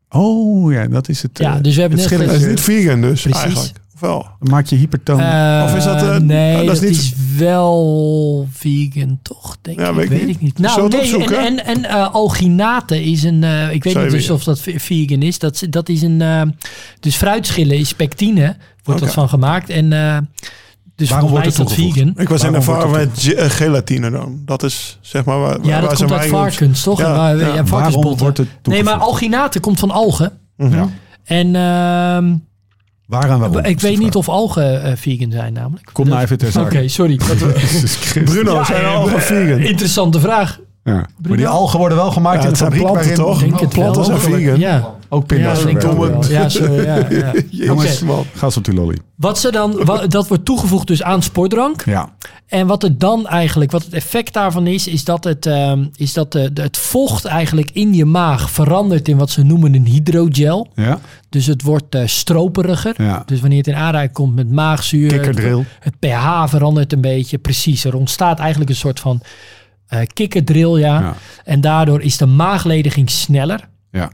[0.09, 1.37] Oh ja, dat is het.
[1.37, 2.19] Ja, eh, dus we hebben het net.
[2.27, 3.41] Dat is niet vegan dus, Precies.
[3.41, 3.80] eigenlijk.
[4.02, 4.28] Of wel?
[4.39, 5.20] Maak je hypertoon.
[5.64, 9.58] Of is dat, eh, nee, dat dat, is niet- is wel vegan, toch?
[9.62, 9.93] Denk Ja, ik.
[9.95, 10.36] weet ik weet niet.
[10.36, 10.54] ik niet.
[10.56, 11.45] Zullen Nou, we het nee, opzoeken?
[11.45, 13.43] en, en, en eh, alginate is een.
[13.43, 15.39] eh, ik weet Zou niet dus of dat ve- vegan is.
[15.39, 16.24] Dat, dat is een.
[16.99, 19.70] dus fruitschillen is pectine, wordt dat van gemaakt.
[19.70, 20.18] En eh,
[20.95, 21.93] dus Waarom wordt dat het toegevoegd?
[21.97, 22.14] vegan.
[22.18, 24.41] Ik was in ervaring met ge- gelatine dan.
[24.45, 26.99] Dat is zeg maar waar, Ja, waar dat komt uit varkens, toch?
[26.99, 27.39] Ja, En waar- ja.
[27.39, 28.20] ja, Waarom varkensbotten.
[28.22, 30.32] wordt het Nee, maar alginate komt van algen.
[30.58, 30.76] Mhm.
[30.76, 30.89] Ja.
[31.24, 32.36] En ehm,
[33.12, 33.57] Waar en waarom?
[33.57, 35.89] ik weet niet of algen eh, vegan zijn, namelijk.
[35.93, 37.16] Kom nou even ter Oké, sorry.
[38.24, 39.59] Bruno, Ja, zijn eh, al vegan?
[39.59, 40.59] Interessante vraag.
[40.93, 41.05] Ja.
[41.27, 43.39] Maar die algen worden wel gemaakt Ja, in een het zijn fabriek planten, toch?
[43.39, 44.59] Denk het planten zijn vegan.
[44.59, 44.89] Ja.
[45.09, 45.69] ook pinda's ja.
[46.29, 47.33] Ja, sorry, ja, ja.
[47.49, 48.05] Jongens, Oké.
[48.05, 48.25] man.
[48.35, 48.97] ga eens op die lolly.
[49.15, 51.85] Wat ze dan, wa- dat wordt toegevoegd dus aan sportdrank.
[51.85, 52.09] Ja.
[52.47, 56.13] En wat het dan eigenlijk, wat het effect daarvan is, is dat het, ehm, is
[56.13, 59.85] dat de, de- het vocht eigenlijk in je maag verandert in wat ze noemen een
[59.85, 60.67] hydrogel.
[60.75, 60.99] Ja.
[61.29, 62.93] Dus het wordt eh, stroperiger.
[62.97, 63.23] Ja.
[63.25, 65.65] Dus wanneer het in aanraking komt met maagzuur, Kikkerdril.
[65.79, 67.37] het pH verandert een beetje.
[67.37, 69.21] Precies, er ontstaat eigenlijk een soort van
[69.91, 70.99] eh kikkerdril, ja.
[70.99, 71.15] Ja.
[71.43, 73.69] En daardoor is de maaglediging sneller.
[73.91, 74.11] Ja.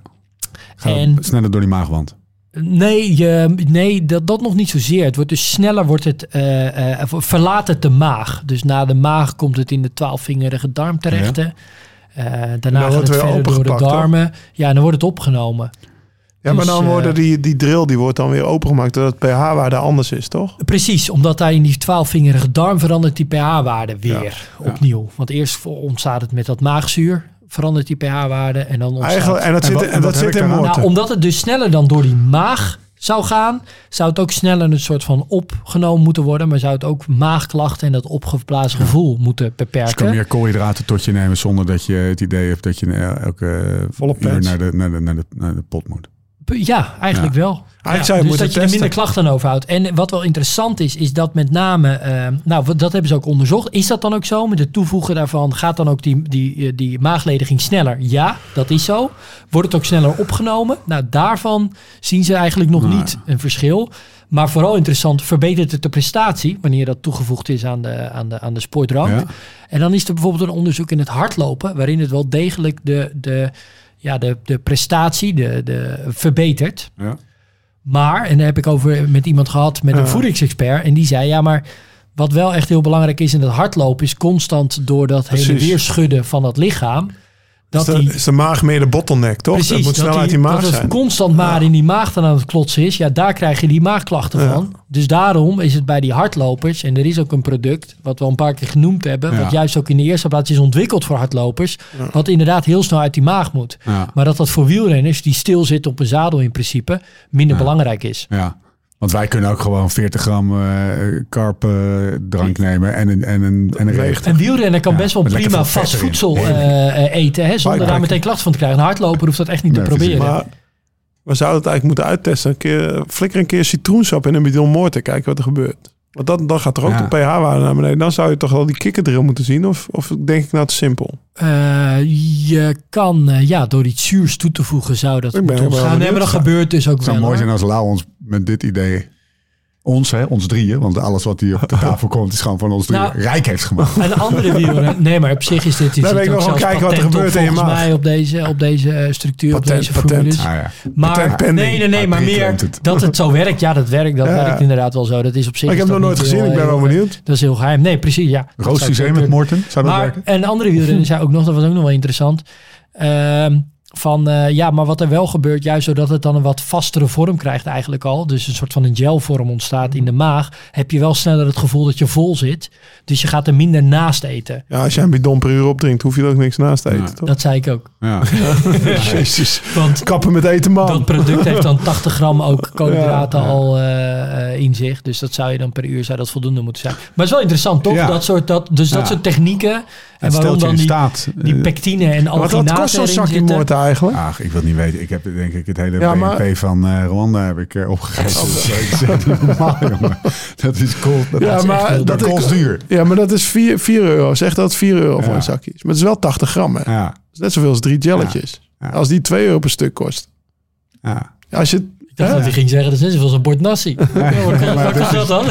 [0.83, 2.15] En- sneller door die maagwand.
[2.51, 5.05] Nee, je, nee dat, dat nog niet zozeer.
[5.05, 8.41] Het wordt dus sneller, wordt het, eh, eh, verlaat het de maag.
[8.45, 11.37] Dus na de maag komt het in de twaalfvingerige darm terecht.
[11.37, 11.45] Eh,
[12.59, 13.79] daarna gaat wordt het verder door de toch?
[13.79, 14.31] darmen.
[14.53, 15.69] Ja, en dan wordt het opgenomen.
[16.41, 19.15] Ja, maar Dus, dan eh, worden die, die drill die wordt dan weer opengemaakt doordat
[19.19, 20.55] het pH-waarde anders is, toch?
[20.65, 25.09] Precies, omdat daar in die twaalfvingerige darm verandert die pH-waarde weer opnieuw.
[25.15, 29.11] Want eerst ontstaat het met dat maagzuur, verandert die pH-waarde en dan ontstaat...
[29.11, 30.47] Eigenlijk, en dat En zit, wat- en en dat zit in.
[30.47, 34.71] Nou, omdat het dus sneller dan door die maag zou gaan, zou het ook sneller
[34.71, 39.17] een soort van opgenomen moeten worden, maar zou het ook maagklachten en dat opgeblazen gevoel
[39.19, 39.95] moeten Dus je beperken.
[39.95, 43.21] kan meer koolhydraten tot je nemen zonder dat je het idee hebt dat je eh,
[43.23, 44.45] elke Volle uur pens.
[44.47, 46.07] naar de, naar, de, naar, de, naar de pot moet.
[46.55, 47.39] Ja, eigenlijk Ja.
[47.39, 47.65] wel.
[47.81, 49.65] Eigenlijk zou je dus moeten dat je er minder klachten aan overhoudt.
[49.65, 53.25] En wat wel interessant is, is dat met name, eh, nou dat hebben ze ook
[53.25, 53.73] onderzocht.
[53.73, 54.47] Is dat dan ook zo?
[54.47, 57.97] Met het toevoegen daarvan gaat dan ook die, die, eh, die maaglediging sneller?
[57.99, 59.11] Ja, dat is zo.
[59.49, 60.77] Wordt het ook sneller opgenomen?
[60.85, 63.89] Nou, daarvan zien ze eigenlijk nog niet een verschil.
[64.27, 68.39] Maar vooral interessant, verbetert het de prestatie wanneer dat toegevoegd is aan de, aan de,
[68.39, 69.09] aan de sportdrank.
[69.19, 69.23] Ja.
[69.69, 73.11] En dan is er bijvoorbeeld een onderzoek in het hardlopen, waarin het wel degelijk de,
[73.15, 73.51] de,
[73.97, 76.91] ja, de, de prestatie de, de, verbetert.
[76.97, 77.17] Ja.
[77.81, 80.83] Maar, en daar heb ik over met iemand gehad, met een voedingsexpert.
[80.83, 81.63] En die zei, ja, maar
[82.15, 84.05] wat wel echt heel belangrijk is in het hardlopen...
[84.05, 85.67] is constant door dat hele Precies.
[85.67, 87.09] weer schudden van dat lichaam...
[87.69, 89.53] Dat is, de, die, is de maag meer de bottleneck, toch?
[89.53, 90.87] precies, het moet snel dat, uit die, maag dat het zijn.
[90.87, 92.97] constant maar in die maag dan aan het klotsen is.
[92.97, 94.53] Ja, daar krijg je die maagklachten Ja.
[94.53, 94.75] van.
[94.87, 96.83] Dus daarom is het bij die hardlopers...
[96.83, 99.31] en er is ook een product, wat we al een paar keer genoemd hebben...
[99.33, 99.41] Ja.
[99.41, 101.77] wat juist ook in de eerste plaats is ontwikkeld voor hardlopers...
[101.97, 102.09] Ja.
[102.11, 103.77] wat inderdaad heel snel uit die maag moet.
[103.85, 104.07] Ja.
[104.13, 107.01] Maar dat dat voor wielrenners die stilzitten op een zadel in principe...
[107.29, 107.61] minder Ja.
[107.63, 108.25] belangrijk is.
[108.29, 108.57] ja.
[108.97, 110.89] Want wij kunnen ook gewoon 40 gram eh
[111.29, 111.71] karp eh,
[112.29, 114.15] drank nemen en een, en een, en een.
[114.23, 118.19] Een wielrenner kan Ja, best wel prima vast voedsel eh, eten, hè, zonder daar meteen
[118.19, 118.79] klachten van te krijgen.
[118.79, 120.17] Een hardloper hoeft dat echt niet Nee, te proberen.
[120.17, 120.43] Maar
[121.23, 122.51] we zouden het eigenlijk moeten uittesten.
[122.51, 125.95] Een keer, flikker een keer citroensap in een bidon moord kijken wat er gebeurt.
[126.11, 127.01] Want dan, dan gaat toch ook Ja.
[127.01, 127.97] de pH-waarde naar beneden.
[127.97, 129.65] Dan zou je toch wel die kikkerdrill moeten zien.
[129.67, 131.17] Of, of denk ik nou te simpel?
[131.33, 131.47] Eh,
[132.47, 135.97] je kan, ja, door iets zuurs toe te voegen zou dat moeten wel ontgaan.
[135.97, 137.25] Nee, maar dat gebeurt dus ook Het zou wel.
[137.27, 137.47] mooi hoor.
[137.47, 139.07] zijn als Lau ons met dit idee,
[139.81, 142.71] ons hè, ons drieën, want alles wat hier op de tafel komt is gewoon van
[142.71, 143.95] ons drieën, Nou, rijk heeft gemaakt.
[143.97, 144.95] Een andere wielrenner.
[145.01, 145.93] Nee, maar op zich is dit.
[145.95, 147.77] Dan dit weet ik nog wel kijken wat er gebeurt in je volgens maag.
[147.83, 150.09] mij op deze, op deze eh, structuur, op deze patent.
[150.11, 150.37] formules.
[150.39, 150.71] Ah, ja.
[150.95, 151.55] Maar Patent pending.
[151.67, 152.79] nee, nee, nee, Maar maar meer het.
[152.81, 153.59] dat het zo werkt.
[153.59, 154.17] Ja, dat werkt.
[154.17, 154.33] Dat Ja.
[154.33, 155.21] werkt inderdaad wel zo.
[155.21, 155.65] Dat is op zich.
[155.65, 156.35] Maar ik heb nog dat nooit gezien.
[156.39, 157.21] heel, Ik ben wel eh, benieuwd.
[157.23, 157.81] Dat is heel geheim.
[157.81, 158.29] Nee, precies.
[158.29, 158.47] Ja.
[158.57, 159.27] Ik met.
[159.29, 160.21] Morten, zou dat Maar werken?
[160.25, 162.41] een andere wielrenner zei ook nog, dat was ook nog wel interessant.
[162.93, 163.59] Ehm,
[163.95, 167.07] van eh, ja, maar wat er wel gebeurt, juist doordat het dan een wat vastere
[167.07, 170.91] vorm krijgt eigenlijk al, dus een soort van een gelvorm ontstaat in de maag, heb
[170.91, 172.69] je wel sneller het gevoel dat je vol zit.
[173.05, 174.63] Dus je gaat er minder naast eten.
[174.67, 176.89] Ja, als je een bidon per uur opdrinkt, hoef je er ook niks naast te
[176.89, 177.03] eten.
[177.03, 177.11] Ja.
[177.11, 177.27] toch?
[177.27, 177.89] Dat zei ik ook.
[177.99, 178.21] Ja.
[179.11, 179.61] Jezus.
[179.75, 180.87] Want Kappen met eten, man.
[180.87, 185.01] dat product heeft dan 80 gram ook koolhydraten al eh, in zich.
[185.01, 186.93] Dus dat zou je dan per uur zou dat voldoende moeten zijn.
[186.93, 187.93] Maar het is wel interessant, toch?
[187.93, 188.07] Ja.
[188.07, 189.83] Dat soort, dat, dus dat soort technieken.
[190.19, 191.27] En Het waarom dan in die, staat.
[191.35, 194.17] die eh, pectine en Wat, wat alginaten kost zo'n zakje moord eigenlijk?
[194.17, 195.01] Ach, ik wil het niet weten.
[195.01, 197.89] Ik heb denk ik het hele Ja, BNP maar- van eh, Rwanda heb ik eh,
[197.89, 198.33] opgegeten.
[199.07, 200.17] Dat is jongen.
[200.55, 201.31] Dat is kost.
[201.31, 202.79] Dat, Ja, maar dat dat kost duur.
[202.87, 204.35] Ja, maar dat is 4, 4 euro.
[204.35, 205.83] Zeg dat het 4 euro voor een zakje is.
[205.83, 206.75] Maar het is wel 80 gram.
[206.75, 206.83] Hè?
[206.83, 208.61] Dat Ja, is net zoveel als drie jelletjes.
[208.79, 208.89] Ja.
[208.89, 210.27] Als die 2 euro per stuk kost.
[211.01, 211.35] ja.
[211.51, 211.87] Als je,
[212.17, 213.95] dacht dat hij ging zeggen, dat is net zoals een bord nasi.
[214.15, 215.45] Ja, wat is dat dan?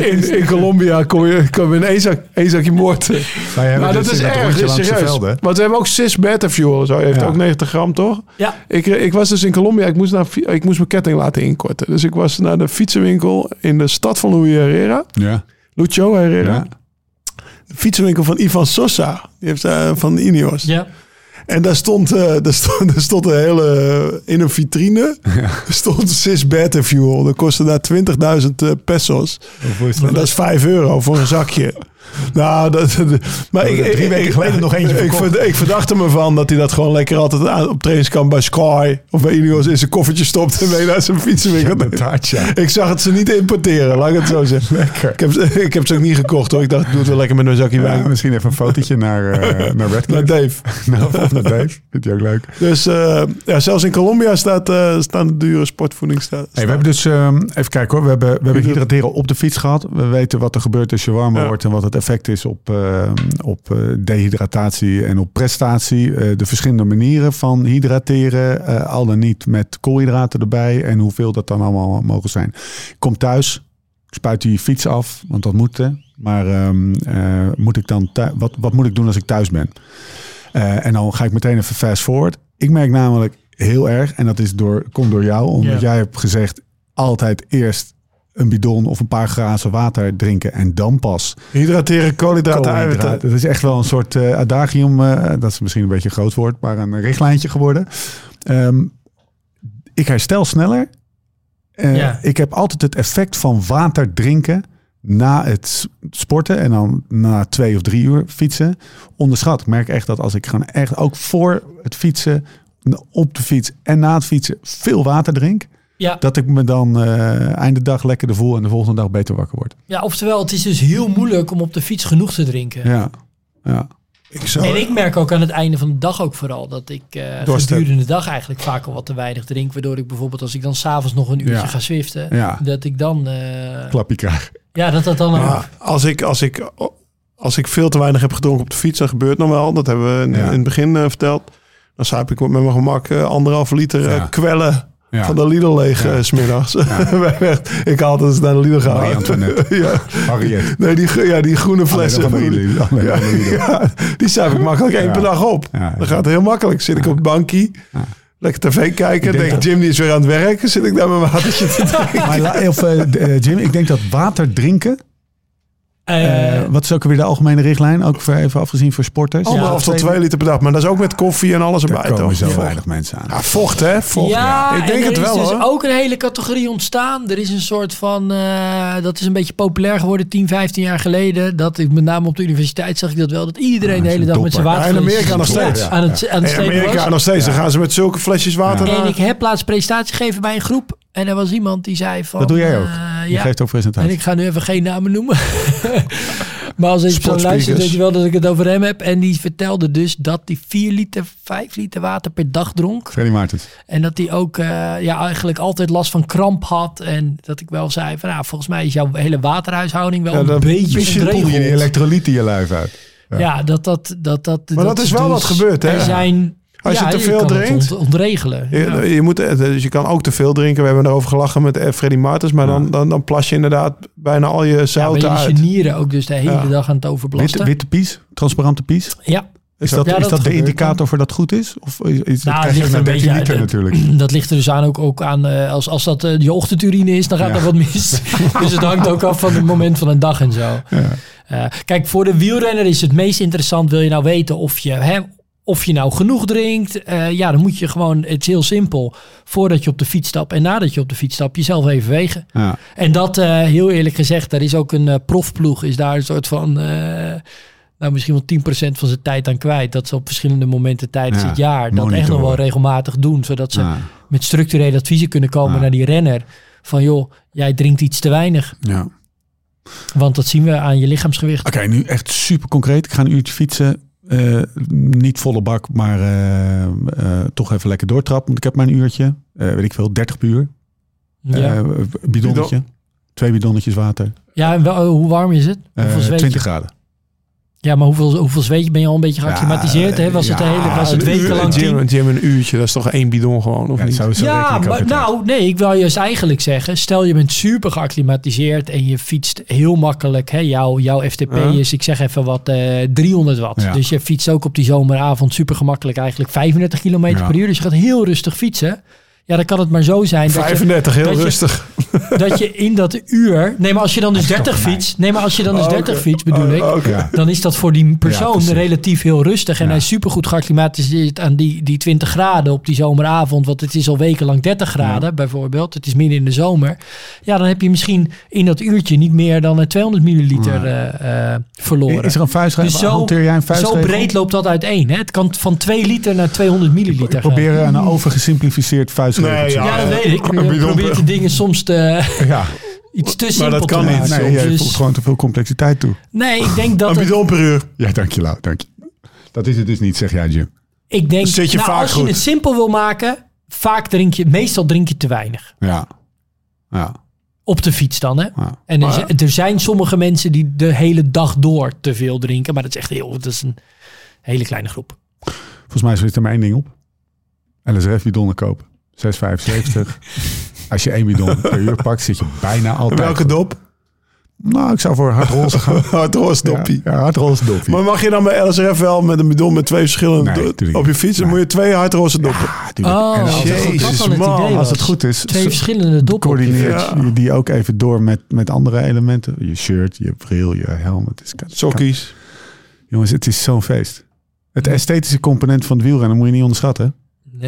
[0.00, 3.08] In, in Colombia kom je, kom je in één, zak, één zakje moord.
[3.56, 5.18] Maar dat is erg, is serieus.
[5.40, 6.86] Want we hebben ook cis beta fuel.
[6.86, 7.26] Zo heeft Ja.
[7.26, 8.20] ook 90 gram, toch?
[8.36, 9.86] Ja, Ik, ik was dus in Colombia.
[9.86, 11.86] Ik moest, naar, ik moest mijn ketting laten inkorten.
[11.90, 15.04] Dus ik was naar de fietsenwinkel in de stad van Louis Herrera.
[15.12, 15.44] Ja,
[15.74, 16.54] Lucio Herrera.
[16.54, 16.64] ja.
[17.66, 19.20] De fietsenwinkel van Ivan Sosa.
[19.40, 20.62] Die heeft eh, van Ineos.
[20.62, 20.86] ja.
[21.46, 24.22] En daar stond, eh, daar stond, daar stond een hele...
[24.24, 25.18] In een vitrine
[25.68, 27.24] stond cis beta fuel.
[27.24, 27.80] Dat kostte daar
[28.40, 29.40] 20.000 eh, pesos.
[30.02, 31.74] En dat is 5 euro voor een zakje.
[32.32, 32.96] Nou, dat,
[33.50, 35.12] maar ik, drie weken geleden nog eentje Ik,
[35.46, 38.98] ik verdacht hem ervan dat hij dat gewoon lekker altijd aan, op trainingskamp bij Sky
[39.10, 41.88] of bij Ineos in zijn koffertje stopt en mee naar zijn fietsenwinkel.
[41.88, 42.38] Taartje.
[42.54, 44.76] Ik zag het ze niet importeren, laat ik het zo zeggen.
[44.76, 45.10] Lekker.
[45.12, 46.62] Ik heb, ze- ik heb ze ook niet gekocht hoor.
[46.62, 48.08] Ik dacht, ik doe het wel lekker met een zakje Ja, wijn.
[48.08, 50.24] misschien even een fotootje naar, eh naar Naar Redcliffe.
[50.24, 50.50] Dave.
[50.90, 51.68] Nou, of naar Dave.
[51.90, 52.44] Vind je ook leuk.
[52.58, 56.22] Dus eh, ja, zelfs in Colombia staat, eh, staan de dure sportvoeding.
[56.22, 59.26] Staat, Hey, we hebben dus, ehm, even kijken hoor, we hebben, we hebben hydrateren op
[59.28, 59.86] de fiets gehad.
[59.92, 61.46] We weten wat er gebeurt als je warmer Ja.
[61.46, 63.14] wordt en wat het effect is op, ehm,
[63.44, 66.14] op eh, dehydratatie en op prestatie.
[66.14, 71.32] Eh, de verschillende manieren van hydrateren, eh, al dan niet met koolhydraten erbij en hoeveel
[71.32, 72.54] dat dan allemaal mogen zijn.
[72.98, 73.62] Kom thuis,
[74.10, 75.76] spuit die fiets af, want dat moet.
[75.76, 75.88] hè.
[76.16, 79.70] Maar ehm, eh, moet ik dan wat, wat moet ik doen als ik thuis ben?
[80.52, 82.38] Eh, en dan ga ik meteen even fast forward.
[82.56, 86.18] Ik merk namelijk heel erg, en dat is door, komt door jou, omdat jij hebt
[86.18, 86.60] gezegd
[86.94, 87.94] altijd eerst
[88.32, 93.18] een bidon of een paar glazen water drinken en dan pas Hydrateren, koolhydraten, eiwitten.
[93.20, 96.14] Dat is echt wel een soort eh, adagium, eh, dat is misschien een beetje een
[96.14, 97.86] groot woord, maar een richtlijntje geworden.
[98.42, 98.84] Ehm,
[99.94, 100.88] ik herstel sneller.
[101.72, 102.18] Eh, Ja.
[102.22, 104.64] Ik heb altijd het effect van water drinken
[105.00, 108.76] na het sporten en dan na twee of drie uur fietsen
[109.16, 109.60] onderschat.
[109.60, 112.44] Ik merk echt dat als ik gewoon echt ook voor het fietsen,
[113.10, 115.66] op de fiets en na het fietsen veel water drink,
[116.02, 119.34] Ja, dat ik me dan eh einde dag lekkerder voel en de volgende dag beter
[119.34, 119.74] wakker word.
[119.86, 122.88] ja, oftewel, het is dus heel moeilijk om op de fiets genoeg te drinken.
[122.90, 123.10] Ja,
[123.64, 123.86] ja.
[124.30, 126.88] Ik zou, En ik merk ook aan het einde van de dag ook vooral dat
[126.90, 127.78] ik eh Dorst heb.
[127.78, 129.72] gedurende de dag eigenlijk vaak al wat te weinig drink.
[129.72, 131.66] Waardoor ik bijvoorbeeld als ik dan s'avonds nog een uurtje Ja.
[131.66, 132.58] ga zwiften, Ja.
[132.62, 133.26] dat ik dan...
[133.26, 134.52] eh, klapje krijg.
[134.72, 135.32] ja, dat dat dan.
[135.34, 136.70] Ja, als, ik, als, ik,
[137.36, 139.72] als ik veel te weinig heb gedronken op de fiets, dat gebeurt nog wel.
[139.72, 140.44] Dat hebben we in, Ja.
[140.46, 141.42] in het begin verteld.
[141.96, 144.26] Dan zuip ik met mijn gemak eh, anderhalve liter eh, Ja.
[144.26, 145.24] kwellen Ja.
[145.24, 146.12] van de Lidl leeg Ja.
[146.12, 146.74] eh, smiddags.
[147.84, 148.96] Ik had altijd naar de Lidl gaan.
[150.26, 150.78] Harriet.
[150.78, 152.34] Nee, die, ja, die groene flessen.
[152.34, 152.54] Lidl.
[152.94, 152.94] Lidl.
[154.16, 155.66] die zuip ik makkelijk één per dag op.
[155.98, 156.80] Dat gaat heel makkelijk.
[156.80, 157.70] Zit ik op het bankje,
[158.38, 159.32] lekker tv kijken.
[159.32, 160.68] denk Denk, dat- Jim die is weer aan het werken.
[160.68, 162.42] Zit ik daar mijn watertje te drinken.
[162.42, 164.98] Maar of, eh, eh, Jim, ik denk dat water drinken.
[166.04, 168.04] Eh, eh, wat is ook weer de algemene richtlijn?
[168.04, 169.46] Ook voor, even afgezien voor sporters.
[169.46, 170.60] Anderhalf tot twee liter per dag.
[170.60, 172.02] Maar dat is ook met koffie en alles erbij.
[172.02, 172.34] komen toch?
[172.34, 172.56] zo Vocht.
[172.56, 173.24] weinig mensen aan.
[173.28, 174.02] Ja, vocht hè?
[174.02, 174.30] Vocht.
[174.30, 175.62] ja, ik denk en er het wel is dus hoor.
[175.62, 177.30] ook een hele categorie ontstaan.
[177.30, 180.98] Er is een soort van, eh, dat is een beetje populair geworden 10, 15 jaar
[180.98, 181.56] geleden.
[181.56, 183.44] Dat ik met name op de universiteit zag ik dat wel.
[183.44, 185.90] Dat iedereen Ah, de hele dag is met zijn water Ja, in Amerika nog steeds.
[185.90, 187.08] aan het, aan het In Amerika was.
[187.08, 187.44] nog steeds.
[187.44, 189.02] Dan gaan ze met zulke flesjes water Ja.
[189.02, 190.96] En ik heb laatst presentatie gegeven bij een groep.
[191.12, 192.40] En er was iemand die zei van...
[192.40, 192.86] Dat doe jij ook.
[192.86, 193.40] eh, Je ja.
[193.42, 194.10] geeft ook En presentatie.
[194.12, 195.36] ik ga nu even geen namen noemen.
[196.76, 199.00] maar als ik zo luister, weet je wel dat ik het over hem heb.
[199.00, 203.10] En die vertelde dus dat hij 4 liter, 5 liter water per dag dronk.
[203.10, 203.68] Freddy Maartens.
[203.86, 204.66] En dat hij ook eh,
[205.00, 207.00] ja, eigenlijk altijd last van kramp had.
[207.00, 210.38] En dat ik wel zei van nou, volgens mij is jouw hele waterhuishouding wel Ja,
[210.52, 211.54] een beetje Poel je ontregeld.
[211.72, 212.98] elektrolyten je lijf uit.
[213.38, 214.14] Ja, dat dat...
[214.18, 215.88] dat, dat Maar dat is wel wat gebeurd, hè?
[215.88, 216.56] Er zijn...
[216.82, 218.68] Als je te veel drinkt- ont- ontregelen.
[218.70, 219.02] Je, Ja.
[219.02, 220.82] je moet, eh, dus je kan ook te veel drinken.
[220.82, 222.52] We hebben erover gelachen met eh, Freddy Martens.
[222.52, 225.40] Maar dan, dan, dan plas je inderdaad bijna al je Ja, ben zouten je je
[225.40, 225.60] uit.
[225.60, 226.56] nieren ook dus de hele Ja.
[226.56, 227.64] dag aan het Witte, overbelasten.
[227.64, 229.16] witte pies, transparante pies.
[229.22, 231.74] Ja, Is dat, Ja, is dat dat de indicator voor dat goed is?
[231.80, 233.58] Of is, is Nou, dat ligt er een 13 beetje liter uit.
[233.58, 233.96] natuurlijk?
[234.18, 237.10] dat ligt er dus aan ook, ook aan eh, als, als dat eh, je ochtendurine
[237.16, 237.54] is, dan gaat Ja.
[237.54, 238.20] er wat mis.
[238.60, 240.60] dus het hangt ook af van het moment van een dag en zo.
[240.60, 240.82] Ja.
[241.46, 244.92] Eh, kijk, voor de wielrenner is het meest interessant, wil je nou weten of je
[244.92, 245.18] hè,
[245.64, 247.02] of je nou genoeg drinkt.
[247.02, 249.14] Eh, ja, dan moet je gewoon, het is heel simpel.
[249.44, 252.10] Voordat je op de fiets stapt en nadat je op de fiets stapt, jezelf even
[252.10, 252.46] wegen.
[252.52, 252.78] Ja.
[252.94, 256.24] En dat, eh, heel eerlijk gezegd, daar is ook een eh, profploeg, is daar een
[256.24, 256.72] soort van,
[257.98, 259.92] nou misschien wel 10% van zijn tijd aan kwijt.
[259.92, 263.44] Dat ze op verschillende momenten tijdens Ja, het jaar dat echt nog wel regelmatig doen.
[263.44, 263.98] Zodat ze Ja.
[264.28, 266.44] met structurele adviezen kunnen komen naar die renner.
[266.82, 268.74] Van joh, jij drinkt iets te weinig.
[268.80, 269.08] Ja.
[270.14, 271.66] Want dat zien we aan je lichaamsgewicht.
[271.66, 273.04] Oké, nu echt super concreet.
[273.06, 274.11] Ik ga een uurtje fietsen.
[274.32, 274.62] Eh,
[274.98, 276.90] niet volle bak, maar eh, eh,
[277.54, 278.46] toch even lekker doortrappen.
[278.46, 279.34] Want ik heb mijn uurtje.
[279.56, 280.68] Eh, weet ik veel, 30 per uur.
[281.40, 281.84] Ja, Eh,
[282.28, 282.82] bidonnetje.
[283.34, 284.32] Twee bidonnetjes water.
[284.54, 285.78] ja en wel, hoe warm is het?
[285.94, 286.68] Eh, Hoeveel zweet 20 je?
[286.68, 286.90] graden.
[287.84, 288.92] Ja, maar hoeveel, hoeveel zweet?
[288.92, 290.16] Ben je al een beetje Ja, geacclimatiseerd?
[290.18, 290.30] hè?
[290.30, 292.18] Was het, de ja, hele, was het Een wekenlang Jim, tien?
[292.18, 294.38] Jim, een uurtje, dat is toch één bidon gewoon, of Ja, niet?
[294.38, 299.06] Ja, maar nou, nee, ik wil juist eigenlijk zeggen, stel je bent super geacclimatiseerd en
[299.06, 300.50] je fietst heel makkelijk.
[300.50, 303.82] Hè, jouw, jouw FTP is, ik zeg even wat, eh 300 watt.
[303.82, 303.92] Ja.
[303.92, 307.46] Dus je fietst ook op die zomeravond super gemakkelijk eigenlijk 35 kilometer Ja.
[307.46, 307.66] per uur.
[307.66, 309.02] Dus je gaat heel rustig fietsen.
[309.44, 311.86] Ja, dan kan het maar zo zijn dat je, 35, heel dat je- rustig.
[312.36, 313.74] dat je in dat uur...
[313.78, 315.16] Nee, maar als je dan dus 30 toch fiets...
[315.16, 316.22] Nee, maar als je dan dus Oh, 30 oké.
[316.22, 317.28] fiets, bedoel Oh, ik...
[317.32, 319.78] Dan is dat voor die persoon relatief heel rustig.
[319.78, 319.90] En Ja.
[319.90, 323.66] hij is supergoed geacclimatiseerd aan die, die 20 graden op die zomeravond.
[323.66, 325.94] Want het is al wekenlang 30 graden bijvoorbeeld.
[325.94, 326.96] Het is midden in de zomer.
[327.42, 330.92] Ja, dan heb je misschien in dat uurtje niet meer dan eh, 200 milliliter Nee.
[330.92, 332.24] eh, eh, verloren.
[332.24, 332.92] Is er een vuistregel?
[332.92, 334.00] Dus zo- jij een Zo vuistregel?
[334.00, 335.10] breed loopt dat uiteen.
[335.10, 335.16] Hè?
[335.16, 337.40] Het kan van 2 liter naar 200 milliliter Ik gaan.
[337.40, 340.52] probeer een overgesimplificeerd Nee, Ja, dat weet ik.
[340.52, 341.92] Je probeert de dingen soms te,
[342.46, 342.64] ja.
[343.12, 344.28] iets te Maar simpel dat kan niet.
[344.28, 346.14] Nee, jij Dus- voegt gewoon te veel complexiteit toe.
[346.30, 347.82] nee, ik denk dat Een het- bidon per uur.
[347.96, 348.58] Ja, dank je, Lau.
[348.60, 348.86] Dank je.
[349.50, 350.70] Dat is het dus niet, zeg jij, Jim.
[351.08, 352.28] Ik denk, Zit je nou, vaak als je goed.
[352.28, 353.36] het simpel wil maken,
[353.68, 355.74] vaak drink je, meestal drink je te weinig.
[355.78, 356.06] Ja.
[356.90, 357.14] Ja.
[357.64, 358.44] Op de fiets dan, hè?
[358.56, 358.82] ja.
[358.86, 362.38] En er, Maar- zijn- er zijn sommige mensen die de hele dag door te veel
[362.38, 363.74] drinken, maar dat is echt heel, dat is een
[364.40, 365.16] hele kleine groep.
[365.80, 366.86] Volgens mij zit er maar één ding op.
[367.84, 368.86] LSRF bidonnen kopen.
[369.14, 370.18] 6,75.
[370.88, 373.20] Als je één bidon per uur pakt, zit je bijna altijd.
[373.20, 373.80] Welke dop?
[374.56, 376.02] Nou, ik zou voor hardroze gaan.
[376.20, 377.00] Hardroze doppie.
[377.04, 377.90] Ja, ja hardroze doppie.
[377.94, 380.64] Maar mag je dan bij LSRF wel met een bidon met twee verschillende Nee, do-
[380.66, 381.36] natuurlijk op je fiets?
[381.38, 381.56] Dan Nee.
[381.56, 382.60] moet je twee hardroze doppen.
[382.62, 383.16] Ja, tuurlijk.
[383.16, 384.76] Oh, en als, het Jezus, man.
[384.76, 386.50] als het goed is, Twee verschillende doppen.
[386.50, 386.72] op je.
[386.76, 387.14] Ja.
[387.34, 389.54] die ook even door met, met andere elementen.
[389.58, 391.24] Je shirt, je bril, je helm.
[391.28, 392.34] Het is, Sokkies.
[393.08, 394.24] Jongens, het is zo'n feest.
[394.72, 397.14] Het esthetische component van het wielrennen moet je niet onderschatten.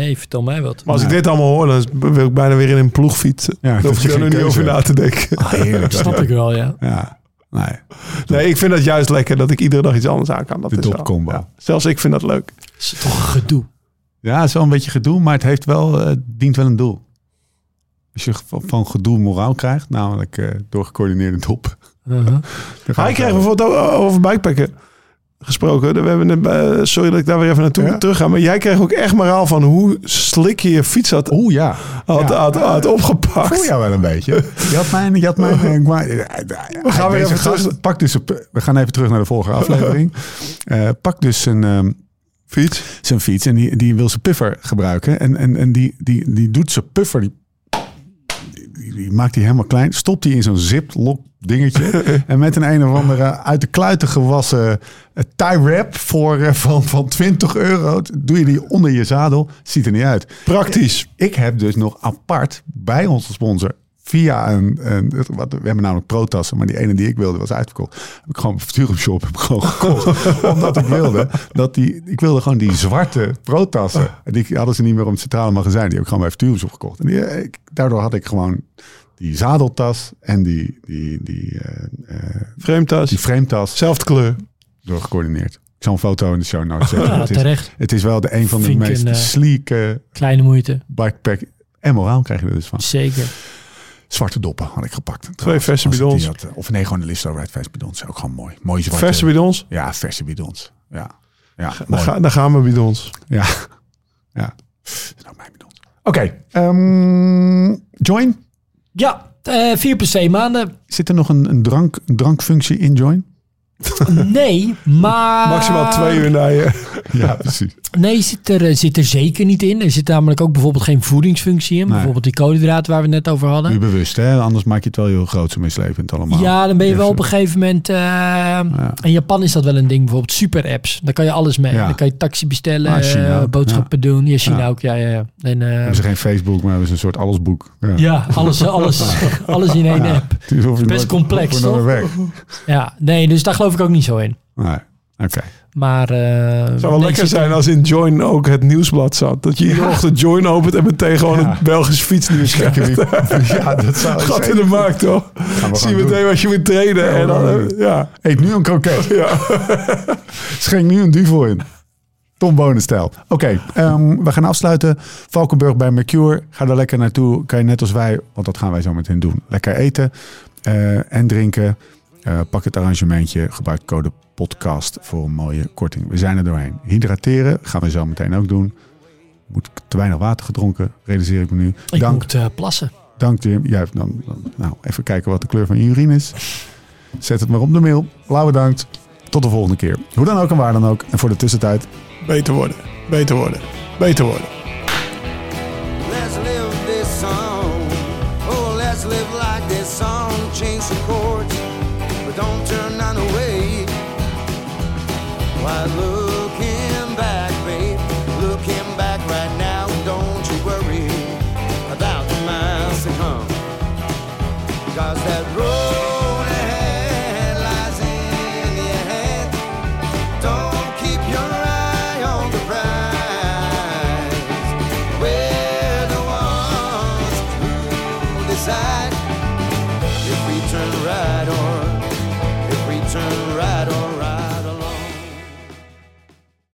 [0.01, 0.85] Nee, vertel mij wat.
[0.85, 3.57] Maar als ik dit allemaal hoor, dan wil ik bijna weer in een ploeg fietsen.
[3.61, 5.37] Ja, Daar dat hoef je ik er nu niet over na te denken.
[5.37, 5.91] Ah, heerlijk.
[5.93, 6.77] Dat snap ik wel, ja.
[6.81, 7.19] Ja,
[7.51, 7.79] nee.
[8.27, 10.61] Nee, ik vind het juist lekker dat ik iedere dag iets anders aan kan.
[10.61, 11.33] Dat De is wel- dopcombo.
[11.33, 11.49] ja.
[11.57, 12.53] Zelfs ik vind dat leuk.
[12.57, 13.65] Dat is toch gedoe.
[14.21, 16.77] Ja, het is wel een beetje gedoe, maar het heeft wel, eh, dient wel een
[16.77, 17.01] doel.
[18.15, 18.33] Als je
[18.67, 21.77] van, gedoe moraal krijgt, namelijk eh door gecoördineerde dop.
[22.09, 22.27] Uh-huh.
[22.95, 23.33] Hij het kreeg wel.
[23.35, 24.75] bijvoorbeeld ook over bikepacken
[25.45, 26.03] gesproken.
[26.03, 27.99] We hebben eh, sorry dat ik daar weer even naartoe Ja.
[27.99, 28.29] terug ga.
[28.29, 31.77] Maar jij kreeg ook echt moraal van hoe slik je je fiets had, Oeh ja.
[32.07, 32.35] had, Ja.
[32.37, 33.55] had, had opgepakt.
[33.55, 34.45] Voel jou wel een beetje.
[34.71, 35.15] Je had mijn...
[35.15, 35.61] Je had mijn eh,
[36.83, 37.81] we gaan weer even terug.
[37.81, 38.23] Pak dus een,
[38.53, 40.13] we gaan even terug naar de vorige aflevering.
[40.65, 41.91] Eh, pak dus zijn, ehm,
[42.47, 42.83] Fiets.
[43.01, 45.21] zijn fiets en die, die wil zijn puffer gebruiken.
[45.21, 47.33] En, en, en die, die, die doet zijn puffer, die,
[48.73, 49.93] die, die maakt hij helemaal klein.
[49.93, 52.03] Stopt hij in zo'n ziplock dingetje.
[52.27, 54.81] en met een een of andere uit de kluiten gewassen
[55.15, 58.01] eh, tie wrap voor, eh, van, van 20 euro.
[58.19, 59.49] Doe je die onder je zadel.
[59.63, 60.27] Ziet er niet uit.
[60.45, 61.13] Praktisch.
[61.17, 63.75] Ik heb dus nog apart bij onze sponsor
[64.05, 67.53] via een, een wat, we hebben namelijk pro-tassen, maar die ene die ik wilde was
[67.53, 67.95] uitverkocht.
[67.95, 72.21] Heb ik gewoon Futurum Shop heb ik gewoon gekocht, omdat ik wilde dat die, ik
[72.21, 74.09] wilde gewoon die zwarte pro-tassen.
[74.25, 75.85] En die hadden ze niet meer om het centrale magazijn.
[75.85, 77.01] Die heb ik gewoon bij Futurum Shop gekocht.
[77.01, 78.61] En die, eh, ik, daardoor had ik gewoon
[79.25, 83.09] die zadeltas en die die die eh, eh, Frametas.
[83.09, 84.37] die frametas Zelfde kleur.
[84.83, 85.55] door gecoördineerd.
[85.55, 85.61] Ik
[85.91, 87.09] zal een foto in de show notes zetten.
[87.13, 87.73] Ja, het, is, terecht.
[87.77, 90.81] het is wel de een van de meest een, eh, sleeke Kleine moeite.
[90.87, 91.41] bikepack
[91.81, 92.81] en moraal krijg je er dus van.
[92.81, 93.27] Zeker.
[94.09, 95.29] Zwarte doppen had ik gepakt.
[95.37, 96.27] Twee verse bidons.
[96.27, 98.07] had, eh, of nee, gewoon de Listo Red verse bidons.
[98.07, 98.55] Ook gewoon mooi.
[98.63, 99.05] Mooie zwarte.
[99.05, 99.67] Verse bidons.
[99.69, 100.73] Ja, verse bidons.
[100.91, 101.11] Ja.
[101.57, 103.11] Ja, ga, daar gaan we bidons.
[103.29, 103.45] Ja.
[104.33, 104.55] Ja.
[104.83, 105.81] Dat is ook mijn bidons.
[106.03, 106.35] Oké.
[106.51, 108.44] ehm, join.
[108.97, 110.77] Ja, eh 4 plus 2 maanden.
[110.87, 113.25] Zit er nog een, een, drank, drankfunctie in Join?
[114.09, 115.49] Nee, maar...
[115.49, 116.84] Maximaal twee uur naar je.
[117.23, 117.75] Ja, precies.
[117.99, 119.83] Nee, zit er, eh, zit er zeker niet in.
[119.83, 121.83] Er zit namelijk ook bijvoorbeeld geen voedingsfunctie in.
[121.85, 121.93] Nee.
[121.93, 123.71] Bijvoorbeeld die koolhydraten waar we net over hadden.
[123.73, 124.41] Nu bewust, hè?
[124.41, 126.41] Anders maak je het wel heel groot zo mislevend allemaal.
[126.41, 127.89] Ja, dan ben je wel op een gegeven moment...
[127.89, 128.61] eh,
[129.03, 131.01] In Japan is dat wel een ding, bijvoorbeeld super apps.
[131.03, 131.73] Daar kan je alles mee.
[131.73, 131.87] Ja.
[131.87, 134.27] Dan kan je taxi bestellen, Ah, China eh, boodschappen doen.
[134.27, 135.25] Ja, China ook, ja, ja.
[135.41, 137.77] En, hebben ze geen Facebook, maar hebben ze een soort allesboek.
[137.97, 138.27] Ja.
[138.35, 139.03] alles, alles,
[139.47, 140.35] alles in één app.
[140.49, 141.89] Best nooit- complex, toch?
[142.67, 144.37] Ja, nee, dus daar geloof ik ook niet zo in.
[144.55, 144.77] Nee.
[145.19, 145.41] Oké.
[145.75, 146.11] Maar...
[146.11, 149.43] eh, Het zou wel lekker zijn als in Join ook het nieuwsblad zat.
[149.43, 151.51] Dat je iedere ochtend Join opent en meteen gewoon Ja.
[151.51, 152.97] het Belgisch fietsnieuws krijgt.
[153.49, 155.31] ja, dat zou Gat in de markt, toch?
[155.73, 156.25] Zie meteen doen.
[156.25, 157.11] wat je moet trainen.
[157.15, 158.09] en dan, ja.
[158.21, 159.05] Eet nu een kroket.
[159.15, 159.29] Ja.
[160.59, 161.61] Schenk nu een duvel in.
[162.39, 163.13] Tom Bonenstijl.
[163.29, 164.97] Oké, ehm, we gaan afsluiten.
[165.31, 166.43] Valkenburg bij Mercure.
[166.51, 167.47] Ga er lekker naartoe.
[167.47, 169.43] Kan je net als wij, want dat gaan wij zo meteen doen.
[169.49, 170.13] Lekker eten
[170.63, 171.77] eh, en drinken.
[172.25, 173.47] Eh, pak het arrangementje.
[173.51, 176.09] Gebruik code podcast voor een mooie korting.
[176.09, 176.79] We zijn er doorheen.
[176.83, 178.75] Hydrateren gaan we zo meteen ook doen.
[179.47, 181.75] Moet te weinig water gedronken, realiseer ik me nu.
[181.91, 182.93] Ik Dank, moet eh, plassen.
[183.19, 183.67] dank Jim.
[183.67, 186.33] Hebt dan, dan, nou, even kijken wat de kleur van je urine is.
[187.19, 188.07] Zet het maar op de mail.
[188.29, 188.87] Lauw bedankt.
[189.31, 189.97] Tot de volgende keer.
[190.15, 191.05] Hoe dan ook en waar dan ook.
[191.11, 191.87] En voor de tussentijd,
[192.27, 192.77] Beter worden.
[193.11, 193.61] Beter worden.
[193.99, 194.64] Beter worden.